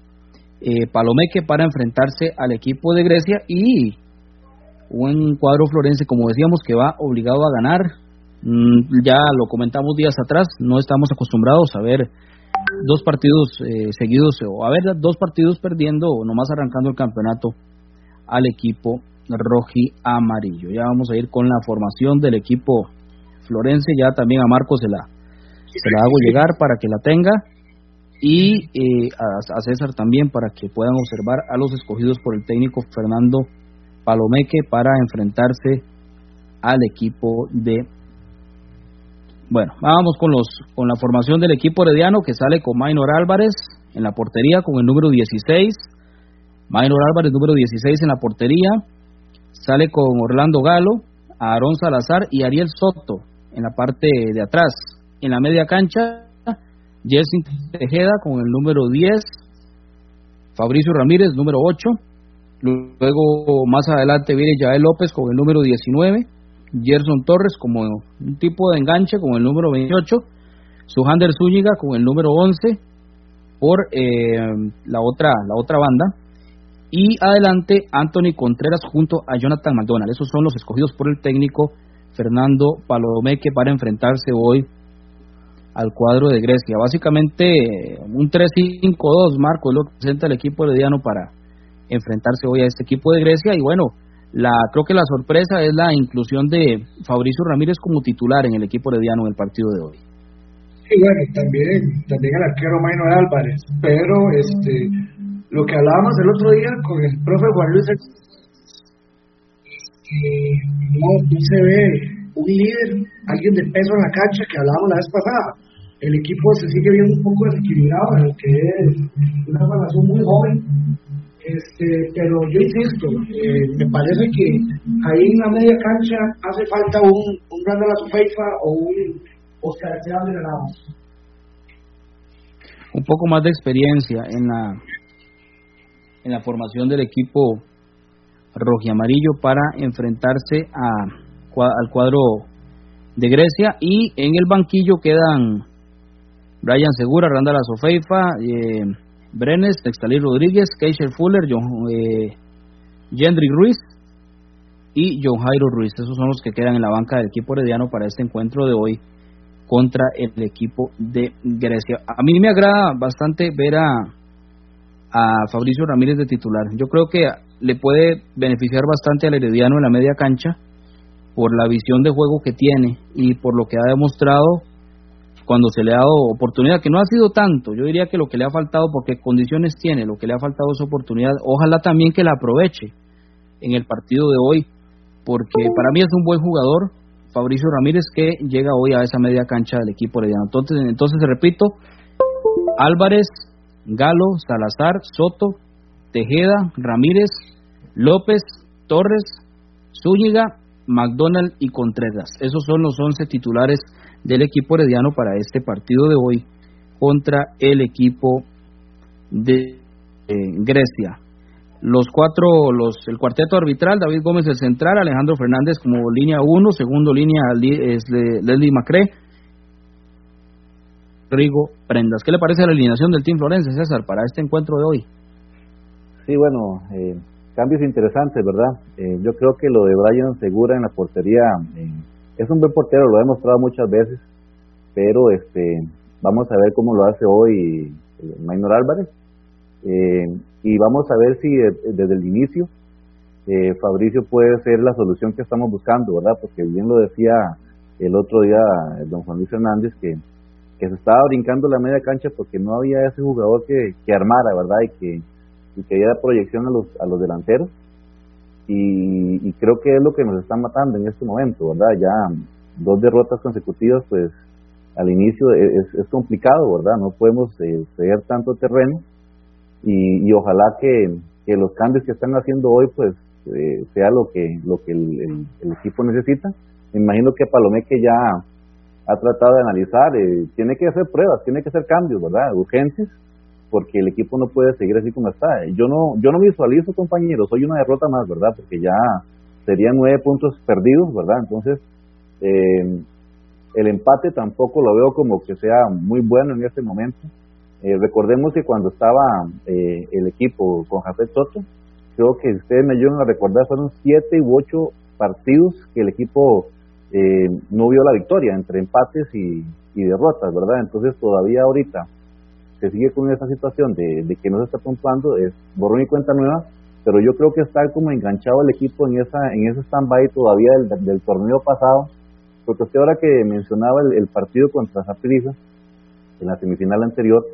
eh, 0.61 0.87
Palomeque 0.93 1.43
para 1.47 1.65
enfrentarse 1.65 2.33
al 2.37 2.53
equipo 2.53 2.95
de 2.95 3.03
Grecia 3.03 3.39
y 3.49 3.97
un 4.91 5.37
cuadro 5.37 5.67
florense, 5.71 6.07
como 6.07 6.29
decíamos, 6.29 6.61
que 6.67 6.75
va 6.75 6.95
obligado 6.99 7.41
a 7.45 7.63
ganar. 7.63 7.81
Mm, 8.43 9.03
ya 9.05 9.19
lo 9.37 9.47
comentamos 9.49 9.95
días 9.97 10.15
atrás, 10.23 10.47
no 10.61 10.79
estamos 10.79 11.09
acostumbrados 11.13 11.71
a 11.75 11.81
ver 11.81 12.09
dos 12.87 13.03
partidos 13.03 13.51
eh, 13.61 13.89
seguidos 13.99 14.39
o 14.47 14.65
a 14.65 14.71
ver 14.71 14.83
dos 15.01 15.17
partidos 15.17 15.59
perdiendo 15.59 16.09
o 16.09 16.25
nomás 16.25 16.49
arrancando 16.51 16.91
el 16.91 16.97
campeonato 16.97 17.51
al 18.27 18.47
equipo 18.47 19.01
roji 19.29 19.93
amarillo. 20.03 20.71
Ya 20.71 20.85
vamos 20.85 21.11
a 21.11 21.17
ir 21.17 21.29
con 21.31 21.49
la 21.49 21.59
formación 21.67 22.19
del 22.19 22.35
equipo 22.35 22.89
florense, 23.47 23.93
ya 23.99 24.13
también 24.13 24.41
a 24.41 24.49
Marcos 24.49 24.81
se 24.81 24.89
la, 24.89 25.09
se 25.73 25.91
la 25.91 26.01
hago 26.01 26.17
llegar 26.25 26.57
para 26.59 26.77
que 26.81 26.89
la 26.89 26.99
tenga 27.03 27.31
y 28.21 28.65
eh, 28.75 29.09
a, 29.15 29.61
César 29.61 29.95
también 29.95 30.31
para 30.31 30.51
que 30.51 30.69
puedan 30.69 30.95
observar 30.95 31.39
a 31.51 31.57
los 31.57 31.73
escogidos 31.73 32.19
por 32.23 32.35
el 32.35 32.45
técnico 32.45 32.83
Fernando 32.95 33.39
Palomeque 34.05 34.67
para 34.69 34.91
enfrentarse 35.01 35.85
al 36.63 36.79
equipo 36.91 37.47
de 37.53 37.87
bueno, 39.51 39.73
vamos 39.81 40.17
con 40.19 40.31
los 40.31 40.47
con 40.75 40.89
la 40.89 40.97
formación 41.01 41.41
del 41.41 41.53
equipo 41.53 41.83
herediano 41.83 42.21
que 42.21 42.35
sale 42.35 42.61
con 42.61 42.77
Maynor 42.77 43.09
Álvarez 43.17 43.55
en 43.95 44.03
la 44.03 44.13
portería 44.13 44.63
con 44.63 44.79
el 44.79 44.87
número 44.87 45.11
16. 45.11 45.75
Maynor 46.69 46.99
Álvarez 47.11 47.33
número 47.33 47.55
16 47.55 48.03
en 48.03 48.09
la 48.09 48.17
portería, 48.21 48.71
Sale 49.53 49.91
con 49.91 50.21
Orlando 50.21 50.61
Galo, 50.61 51.03
Aarón 51.39 51.75
Salazar 51.75 52.29
y 52.31 52.43
Ariel 52.45 52.69
Soto 52.69 53.25
en 53.53 53.63
la 53.63 53.71
parte 53.75 54.07
de 54.33 54.43
atrás. 54.43 54.73
En 55.21 55.33
la 55.33 55.41
media 55.41 55.67
cancha, 55.67 56.29
Jesse 57.05 57.43
Tejeda 57.73 58.13
con 58.23 58.39
el 58.39 58.47
número 58.47 58.89
10, 58.89 59.11
Fabricio 60.55 60.93
Ramírez, 60.93 61.35
número 61.35 61.59
8. 61.61 61.91
Luego, 62.61 63.67
más 63.67 63.89
adelante, 63.89 64.37
viene 64.37 64.53
Yael 64.61 64.83
López 64.83 65.13
con 65.13 65.25
el 65.31 65.37
número 65.37 65.63
19. 65.63 66.25
Gerson 66.85 67.25
Torres 67.25 67.57
como 67.59 67.81
un 67.81 68.37
tipo 68.39 68.71
de 68.71 68.79
enganche 68.79 69.19
con 69.19 69.35
el 69.35 69.43
número 69.43 69.73
28. 69.73 70.17
Sujander 70.87 71.31
Zúñiga 71.37 71.71
con 71.77 71.97
el 71.97 72.05
número 72.05 72.31
11. 72.31 72.79
por 73.59 73.89
eh, 73.91 74.37
la 74.87 75.01
otra 75.01 75.31
la 75.49 75.55
otra 75.57 75.79
banda 75.79 76.15
y 76.93 77.17
adelante 77.21 77.87
Anthony 77.91 78.35
Contreras 78.37 78.81
junto 78.93 79.23
a 79.27 79.37
Jonathan 79.37 79.75
McDonald. 79.75 80.11
Esos 80.11 80.29
son 80.29 80.45
los 80.45 80.55
escogidos 80.55 80.93
por 80.93 81.09
el 81.09 81.21
técnico 81.21 81.73
Fernando 82.13 82.77
Palomeque 82.87 83.51
para 83.53 83.73
enfrentarse 83.73 84.31
hoy 84.33 84.65
al 85.79 85.95
cuadro 85.95 86.27
de 86.27 86.43
Grecia. 86.43 86.75
Básicamente 86.75 87.47
un 88.03 88.27
3-5-2, 88.27 89.39
Marco, 89.39 89.71
es 89.71 89.75
lo 89.79 89.85
que 89.87 89.95
presenta 89.95 90.27
el 90.27 90.35
equipo 90.35 90.65
herediano 90.67 90.99
para 90.99 91.31
enfrentarse 91.89 92.51
hoy 92.51 92.63
a 92.63 92.67
este 92.67 92.83
equipo 92.83 93.15
de 93.15 93.23
Grecia. 93.23 93.55
Y 93.55 93.63
bueno, 93.63 93.95
la 94.35 94.51
creo 94.75 94.83
que 94.83 94.99
la 94.99 95.07
sorpresa 95.07 95.63
es 95.63 95.71
la 95.73 95.95
inclusión 95.95 96.51
de 96.51 96.83
Fabricio 97.07 97.47
Ramírez 97.47 97.79
como 97.79 98.03
titular 98.03 98.45
en 98.45 98.59
el 98.59 98.65
equipo 98.67 98.91
herediano 98.91 99.23
en 99.23 99.31
el 99.31 99.39
partido 99.39 99.71
de 99.71 99.81
hoy. 99.87 99.99
Sí, 100.83 100.99
bueno, 100.99 101.21
también, 101.31 102.03
también 102.11 102.33
el 102.35 102.43
arquero 102.43 102.75
Maynor 102.83 103.13
Álvarez, 103.23 103.61
pero 103.81 104.15
este 104.35 104.91
lo 105.51 105.65
que 105.65 105.77
hablábamos 105.79 106.13
el 106.19 106.29
otro 106.29 106.51
día 106.59 106.71
con 106.83 106.99
el 107.07 107.15
profe 107.25 107.47
Juan 107.55 107.71
Luis 107.73 107.87
no, 110.11 111.09
no 111.23 111.39
se 111.39 111.59
ve 111.63 112.19
un 112.35 112.45
líder, 112.45 112.89
alguien 113.29 113.55
de 113.55 113.63
peso 113.71 113.93
en 113.95 114.03
la 114.03 114.11
cancha 114.11 114.43
que 114.43 114.59
hablábamos 114.59 114.89
la 114.91 114.99
vez 114.99 115.11
pasada. 115.15 115.68
El 116.01 116.15
equipo 116.15 116.55
se 116.61 116.69
sigue 116.69 116.91
viendo 116.91 117.17
un 117.17 117.23
poco 117.23 117.45
desequilibrado, 117.51 118.07
en 118.19 118.25
el 118.27 118.37
que 118.37 118.51
es 118.51 119.49
una 119.49 119.67
formación 119.67 120.07
muy 120.07 120.21
joven, 120.23 120.63
este, 121.43 121.87
pero 122.15 122.37
yo 122.53 122.61
insisto, 122.61 123.07
eh, 123.35 123.67
me 123.79 123.87
parece 123.91 124.31
que 124.31 124.47
ahí 125.09 125.25
en 125.27 125.39
la 125.39 125.51
media 125.51 125.77
cancha 125.77 126.17
hace 126.49 126.67
falta 126.67 127.01
un, 127.01 127.25
un 127.51 127.61
Randall 127.67 127.93
Azufeifa 127.97 128.47
o 128.65 128.73
un 128.73 129.23
Oscar 129.61 129.93
de 130.05 130.33
Un 132.95 133.05
poco 133.05 133.27
más 133.27 133.43
de 133.43 133.51
experiencia 133.51 134.23
en 134.31 134.47
la 134.47 134.77
en 136.25 136.33
la 136.33 136.41
formación 136.41 136.89
del 136.89 137.01
equipo 137.01 137.63
amarillo 138.91 139.33
para 139.41 139.61
enfrentarse 139.79 140.69
a, 140.75 141.05
al 141.05 141.91
cuadro 141.91 142.19
de 143.17 143.29
Grecia 143.29 143.77
y 143.81 144.13
en 144.17 144.33
el 144.35 144.45
banquillo 144.49 144.97
quedan 145.03 145.68
Brian 146.63 146.93
Segura, 146.97 147.29
Randall 147.29 147.57
Azofeifa, 147.57 148.31
eh, 148.41 148.85
Brenes, 149.33 149.77
Textalí 149.83 150.19
Rodríguez, 150.19 150.69
Keisher 150.79 151.11
Fuller, 151.17 151.43
John, 151.49 151.63
eh, 151.91 152.37
Ruiz 153.51 153.77
y 154.95 155.21
John 155.23 155.39
Jairo 155.39 155.67
Ruiz. 155.71 155.93
Esos 155.95 156.17
son 156.17 156.29
los 156.29 156.41
que 156.43 156.51
quedan 156.51 156.75
en 156.75 156.83
la 156.83 156.91
banca 156.91 157.19
del 157.19 157.27
equipo 157.27 157.55
herediano 157.55 157.89
para 157.91 158.07
este 158.07 158.23
encuentro 158.23 158.67
de 158.67 158.75
hoy 158.75 159.01
contra 159.67 160.05
el 160.17 160.43
equipo 160.43 160.91
de 160.99 161.33
Grecia. 161.45 161.99
A 162.07 162.23
mí 162.23 162.41
me 162.41 162.49
agrada 162.49 162.95
bastante 162.99 163.51
ver 163.57 163.77
a, 163.77 164.01
a 165.13 165.47
Fabricio 165.53 165.85
Ramírez 165.87 166.17
de 166.17 166.25
titular. 166.25 166.65
Yo 166.77 166.87
creo 166.87 167.07
que 167.07 167.29
le 167.61 167.77
puede 167.77 168.23
beneficiar 168.35 168.83
bastante 168.87 169.27
al 169.27 169.35
Herediano 169.35 169.77
en 169.77 169.83
la 169.83 169.91
media 169.91 170.15
cancha 170.17 170.57
por 171.35 171.51
la 171.57 171.69
visión 171.69 172.03
de 172.03 172.11
juego 172.11 172.41
que 172.43 172.53
tiene 172.53 172.99
y 173.15 173.35
por 173.35 173.57
lo 173.57 173.67
que 173.67 173.77
ha 173.77 173.91
demostrado 173.91 174.63
cuando 175.49 175.69
se 175.75 175.83
le 175.83 175.93
ha 175.93 175.97
dado 175.97 176.29
oportunidad, 176.31 176.83
que 176.83 176.91
no 176.91 176.99
ha 176.99 177.07
sido 177.07 177.31
tanto, 177.31 177.73
yo 177.75 177.85
diría 177.85 178.07
que 178.07 178.19
lo 178.19 178.27
que 178.27 178.37
le 178.37 178.45
ha 178.45 178.51
faltado, 178.51 178.89
porque 178.93 179.19
condiciones 179.19 179.75
tiene, 179.81 180.05
lo 180.05 180.17
que 180.19 180.27
le 180.27 180.35
ha 180.35 180.39
faltado 180.39 180.69
es 180.73 180.81
oportunidad, 180.83 181.33
ojalá 181.43 181.79
también 181.79 182.13
que 182.13 182.23
la 182.23 182.33
aproveche 182.37 182.93
en 183.63 183.73
el 183.73 183.87
partido 183.87 184.29
de 184.29 184.37
hoy, 184.39 184.67
porque 185.25 185.65
para 185.75 185.89
mí 185.95 186.01
es 186.01 186.13
un 186.13 186.23
buen 186.23 186.39
jugador, 186.41 186.93
Fabricio 187.33 187.67
Ramírez, 187.71 188.05
que 188.15 188.33
llega 188.47 188.69
hoy 188.79 188.93
a 188.93 189.03
esa 189.03 189.19
media 189.19 189.45
cancha 189.49 189.79
del 189.79 189.89
equipo 189.89 190.21
herediano. 190.21 190.45
Entonces, 190.45 190.79
entonces 190.87 191.19
repito, 191.27 191.65
Álvarez, 192.77 193.27
Galo, 193.87 194.37
Salazar, 194.47 195.01
Soto, 195.03 195.57
Tejeda, 196.13 196.73
Ramírez, 196.77 197.31
López, 197.95 198.43
Torres, 198.87 199.25
Zúñiga, 200.03 200.59
McDonald 200.87 201.55
y 201.59 201.69
Contreras. 201.69 202.31
Esos 202.41 202.65
son 202.67 202.83
los 202.83 202.99
11 203.01 203.27
titulares 203.27 203.81
del 204.25 204.43
equipo 204.43 204.77
herediano 204.77 205.11
para 205.15 205.37
este 205.37 205.61
partido 205.61 206.09
de 206.09 206.15
hoy 206.17 206.45
contra 206.99 207.55
el 207.59 207.81
equipo 207.81 208.43
de 209.31 209.79
eh, 210.29 210.35
Grecia. 210.65 211.19
Los 211.81 212.07
cuatro, 212.13 212.73
los, 212.73 212.97
el 213.07 213.19
cuarteto 213.19 213.57
arbitral, 213.57 213.99
David 214.01 214.21
Gómez 214.23 214.47
el 214.49 214.57
central, 214.57 214.99
Alejandro 214.99 215.37
Fernández 215.37 215.79
como 215.81 216.11
línea 216.11 216.39
1, 216.43 216.73
segundo 216.73 217.15
línea 217.15 217.43
es 217.63 218.03
Leslie 218.11 218.73
Macré, 218.73 219.05
Rigo 221.31 221.71
Prendas. 221.87 222.23
¿Qué 222.25 222.33
le 222.33 222.39
parece 222.39 222.67
la 222.67 222.73
alineación 222.73 223.11
del 223.11 223.23
Team 223.23 223.39
Florencia, 223.39 223.73
César, 223.73 224.05
para 224.07 224.23
este 224.25 224.41
encuentro 224.41 224.77
de 224.77 224.85
hoy? 224.85 225.05
Sí, 226.27 226.37
bueno, 226.37 226.83
eh, 226.93 227.15
cambios 227.55 227.83
interesantes, 227.83 228.45
¿verdad? 228.45 228.83
Eh, 228.97 229.19
yo 229.23 229.33
creo 229.33 229.55
que 229.59 229.69
lo 229.71 229.85
de 229.85 229.95
Brian 229.95 230.39
Segura 230.41 230.77
en 230.77 230.83
la 230.83 230.89
portería 230.95 231.43
eh, 231.77 231.91
es 232.39 232.49
un 232.51 232.61
buen 232.61 232.73
portero, 232.73 233.07
lo 233.07 233.17
ha 233.17 233.21
demostrado 233.21 233.59
muchas 233.59 233.89
veces, 233.91 234.19
pero 234.95 235.31
este 235.31 235.83
vamos 236.23 236.51
a 236.51 236.57
ver 236.63 236.73
cómo 236.75 236.95
lo 236.95 237.05
hace 237.05 237.25
hoy 237.27 237.93
Maynor 238.45 238.73
Álvarez 238.73 239.09
y 239.85 240.79
vamos 240.79 241.09
a 241.11 241.17
ver 241.17 241.39
si 241.41 241.49
desde 241.93 242.15
el 242.15 242.27
inicio 242.27 242.69
Fabricio 243.81 244.23
puede 244.29 244.61
ser 244.63 244.81
la 244.81 244.93
solución 244.95 245.33
que 245.33 245.43
estamos 245.43 245.71
buscando, 245.71 246.17
¿verdad? 246.17 246.39
Porque 246.41 246.65
bien 246.65 246.89
lo 246.89 246.97
decía 246.97 247.33
el 247.99 248.15
otro 248.17 248.41
día 248.41 248.59
don 249.07 249.23
Juan 249.23 249.39
Luis 249.39 249.53
Hernández 249.53 249.93
que 250.01 250.17
que 250.79 250.89
se 250.89 250.95
estaba 250.95 251.23
brincando 251.29 251.69
la 251.69 251.81
media 251.81 252.01
cancha 252.01 252.29
porque 252.37 252.59
no 252.59 252.77
había 252.77 253.05
ese 253.07 253.21
jugador 253.21 253.65
que, 253.67 253.95
que 254.07 254.13
armara, 254.13 254.55
¿verdad? 254.57 254.77
Y 254.85 254.89
que, 254.99 255.23
y 255.77 255.83
que 255.83 255.95
diera 255.97 256.15
proyección 256.23 256.67
a 256.67 256.71
los, 256.71 256.87
a 257.01 257.07
los 257.07 257.21
delanteros. 257.21 257.69
Y, 258.71 259.53
creo 259.55 259.81
que 259.81 259.97
es 259.97 260.03
lo 260.03 260.13
que 260.13 260.25
nos 260.25 260.43
está 260.43 260.55
matando 260.57 260.99
en 260.99 261.09
este 261.09 261.25
momento, 261.25 261.71
¿verdad? 261.71 261.99
Ya 261.99 262.37
dos 262.77 263.01
derrotas 263.01 263.41
consecutivas, 263.41 264.05
pues 264.11 264.31
al 264.95 265.11
inicio 265.11 265.53
es, 265.55 265.95
es 265.95 266.07
complicado, 266.09 266.77
¿verdad? 266.77 266.99
No 266.99 267.11
podemos 267.11 267.51
eh, 267.61 267.85
ceder 267.97 268.21
tanto 268.27 268.55
terreno 268.55 269.01
y, 269.83 270.29
y 270.29 270.33
ojalá 270.33 270.77
que, 270.81 271.17
que, 271.47 271.57
los 271.57 271.73
cambios 271.73 272.05
que 272.05 272.13
están 272.13 272.33
haciendo 272.33 272.69
hoy, 272.71 272.89
pues 272.95 273.15
eh, 273.47 273.87
sea 273.95 274.11
lo 274.11 274.29
que, 274.33 274.61
lo 274.65 274.77
que 274.85 274.93
el, 274.93 275.47
el, 275.63 275.73
equipo 275.73 276.05
necesita. 276.05 276.51
Me 276.93 277.01
imagino 277.01 277.33
que 277.33 277.47
Palomeque 277.47 278.01
ya 278.03 278.45
ha 279.07 279.17
tratado 279.17 279.55
de 279.55 279.63
analizar, 279.63 280.17
eh, 280.17 280.47
tiene 280.57 280.77
que 280.77 280.89
hacer 280.89 281.05
pruebas, 281.11 281.43
tiene 281.45 281.63
que 281.63 281.71
hacer 281.71 281.87
cambios, 281.87 282.21
¿verdad? 282.21 282.53
Urgentes, 282.55 283.09
porque 283.71 283.99
el 283.99 284.09
equipo 284.09 284.39
no 284.39 284.47
puede 284.49 284.75
seguir 284.75 284.97
así 284.97 285.13
como 285.13 285.29
está. 285.29 285.65
Yo 285.75 285.87
no, 285.89 286.15
yo 286.21 286.31
no 286.33 286.39
visualizo, 286.39 286.93
compañeros, 286.93 287.49
soy 287.49 287.65
una 287.65 287.79
derrota 287.79 288.09
más, 288.09 288.29
¿verdad? 288.29 288.51
Porque 288.57 288.81
ya 288.81 288.97
serían 289.67 289.97
nueve 289.97 290.19
puntos 290.23 290.59
perdidos, 290.67 291.15
¿verdad? 291.15 291.37
Entonces, 291.41 291.81
eh, 292.41 293.03
el 293.75 293.87
empate 293.87 294.31
tampoco 294.31 294.83
lo 294.83 294.95
veo 294.95 295.13
como 295.13 295.41
que 295.41 295.55
sea 295.57 295.89
muy 295.91 296.21
bueno 296.21 296.55
en 296.55 296.65
este 296.65 296.83
momento. 296.83 297.19
Eh, 297.83 297.97
recordemos 297.99 298.53
que 298.53 298.65
cuando 298.65 298.89
estaba 298.89 299.47
el 299.67 300.27
equipo 300.27 300.85
con 300.89 301.01
Jafet 301.03 301.31
Soto, 301.33 301.61
creo 302.17 302.37
que 302.43 302.51
ustedes 302.51 302.85
me 302.85 302.97
ayudan 302.97 303.21
a 303.21 303.25
recordar, 303.25 303.67
fueron 303.69 303.91
siete 304.03 304.41
u 304.41 304.59
ocho 304.59 304.91
partidos 305.17 305.75
que 305.95 306.01
el 306.01 306.09
equipo 306.09 306.67
eh, 307.13 307.49
no 307.71 307.89
vio 307.89 308.03
la 308.03 308.13
victoria 308.13 308.55
entre 308.55 308.81
empates 308.81 309.35
y, 309.35 309.65
derrotas, 309.95 310.55
¿verdad? 310.55 310.81
Entonces 310.81 311.17
todavía 311.19 311.63
ahorita 311.63 312.07
se 312.81 312.91
sigue 312.91 313.11
con 313.11 313.31
esa 313.31 313.47
situación 313.47 313.95
de, 313.95 314.37
que 314.41 314.51
no 314.51 314.59
se 314.59 314.65
está 314.65 314.79
puntuando, 314.79 315.37
es 315.37 315.53
borrón 315.77 316.03
y 316.03 316.07
cuenta 316.07 316.33
nueva, 316.33 316.65
pero 317.05 317.19
yo 317.21 317.33
creo 317.37 317.53
que 317.53 317.63
está 317.63 317.81
como 317.93 318.11
enganchado 318.11 318.63
el 318.63 318.75
equipo 318.75 319.09
en 319.09 319.21
esa 319.21 319.39
en 319.53 319.69
ese 319.69 319.81
stand-by 319.83 320.29
todavía 320.29 320.71
del, 321.01 321.21
torneo 321.23 321.61
pasado, 321.65 322.09
porque 322.65 322.85
usted 322.85 323.01
ahora 323.01 323.17
que 323.21 323.45
mencionaba 323.45 324.01
el, 324.15 324.27
partido 324.29 324.69
contra 324.71 325.05
Zaprisa, 325.05 325.53
en 326.41 326.47
la 326.47 326.57
semifinal 326.57 327.03
anterior, 327.03 327.45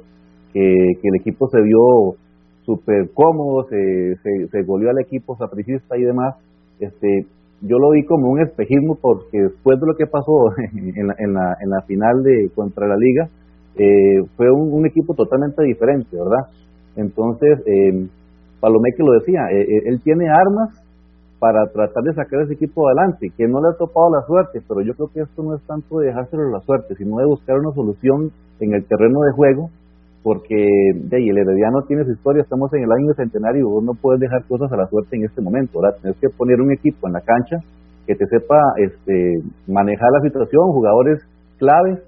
que, 0.52 0.60
el 0.60 1.14
equipo 1.20 1.48
se 1.48 1.60
vio 1.62 2.16
súper 2.62 3.10
cómodo, 3.14 3.64
se, 3.68 4.16
se, 4.22 4.48
se 4.48 4.62
goleó 4.62 4.90
al 4.90 5.00
equipo 5.00 5.36
sapricista 5.36 5.96
y 5.96 6.02
demás, 6.02 6.34
este 6.80 7.26
yo 7.66 7.78
lo 7.78 7.92
vi 7.92 8.04
como 8.04 8.28
un 8.28 8.42
espejismo 8.42 8.98
porque 9.00 9.40
después 9.40 9.80
de 9.80 9.86
lo 9.86 9.94
que 9.94 10.06
pasó 10.06 10.52
en 10.74 11.06
la, 11.06 11.14
en 11.18 11.32
la, 11.32 11.56
en 11.60 11.70
la 11.70 11.80
final 11.86 12.22
de 12.22 12.50
contra 12.54 12.86
la 12.86 12.96
liga, 12.96 13.28
eh, 13.76 14.22
fue 14.36 14.50
un, 14.50 14.86
equipo 14.86 15.14
totalmente 15.14 15.62
diferente, 15.62 16.16
¿verdad? 16.16 16.48
Entonces, 16.96 17.58
eh, 17.66 18.08
que 18.96 19.02
lo 19.02 19.12
decía, 19.12 19.40
eh, 19.50 19.62
eh, 19.62 19.82
él 19.86 20.00
tiene 20.02 20.28
armas 20.30 20.70
para 21.38 21.66
tratar 21.66 22.02
de 22.04 22.14
sacar 22.14 22.42
ese 22.42 22.54
equipo 22.54 22.88
adelante, 22.88 23.30
que 23.36 23.46
no 23.46 23.60
le 23.60 23.68
ha 23.68 23.78
topado 23.78 24.10
la 24.10 24.22
suerte, 24.26 24.60
pero 24.66 24.80
yo 24.80 24.94
creo 24.94 25.08
que 25.12 25.20
esto 25.20 25.42
no 25.42 25.54
es 25.54 25.62
tanto 25.66 25.98
de 25.98 26.06
dejárselo 26.06 26.48
la 26.50 26.60
suerte, 26.60 26.94
sino 26.94 27.18
de 27.18 27.26
buscar 27.26 27.58
una 27.58 27.72
solución 27.72 28.30
en 28.60 28.74
el 28.74 28.84
terreno 28.86 29.20
de 29.20 29.32
juego 29.32 29.70
porque 30.24 30.56
de 30.94 31.16
ahí, 31.18 31.28
el 31.28 31.36
Herediano 31.36 31.82
tiene 31.82 32.04
su 32.04 32.12
historia, 32.12 32.42
estamos 32.42 32.72
en 32.72 32.82
el 32.82 32.90
año 32.90 33.12
centenario 33.14 33.68
vos 33.68 33.84
no 33.84 33.92
puedes 33.92 34.20
dejar 34.20 34.42
cosas 34.48 34.72
a 34.72 34.76
la 34.76 34.86
suerte 34.86 35.16
en 35.16 35.24
este 35.26 35.42
momento, 35.42 35.78
¿verdad? 35.78 35.98
Tienes 36.00 36.18
que 36.18 36.30
poner 36.30 36.62
un 36.62 36.72
equipo 36.72 37.06
en 37.06 37.12
la 37.12 37.20
cancha 37.20 37.58
que 38.06 38.14
te 38.14 38.24
sepa 38.26 38.56
este, 38.78 39.42
manejar 39.68 40.08
la 40.12 40.22
situación, 40.22 40.72
jugadores 40.72 41.20
claves, 41.58 42.00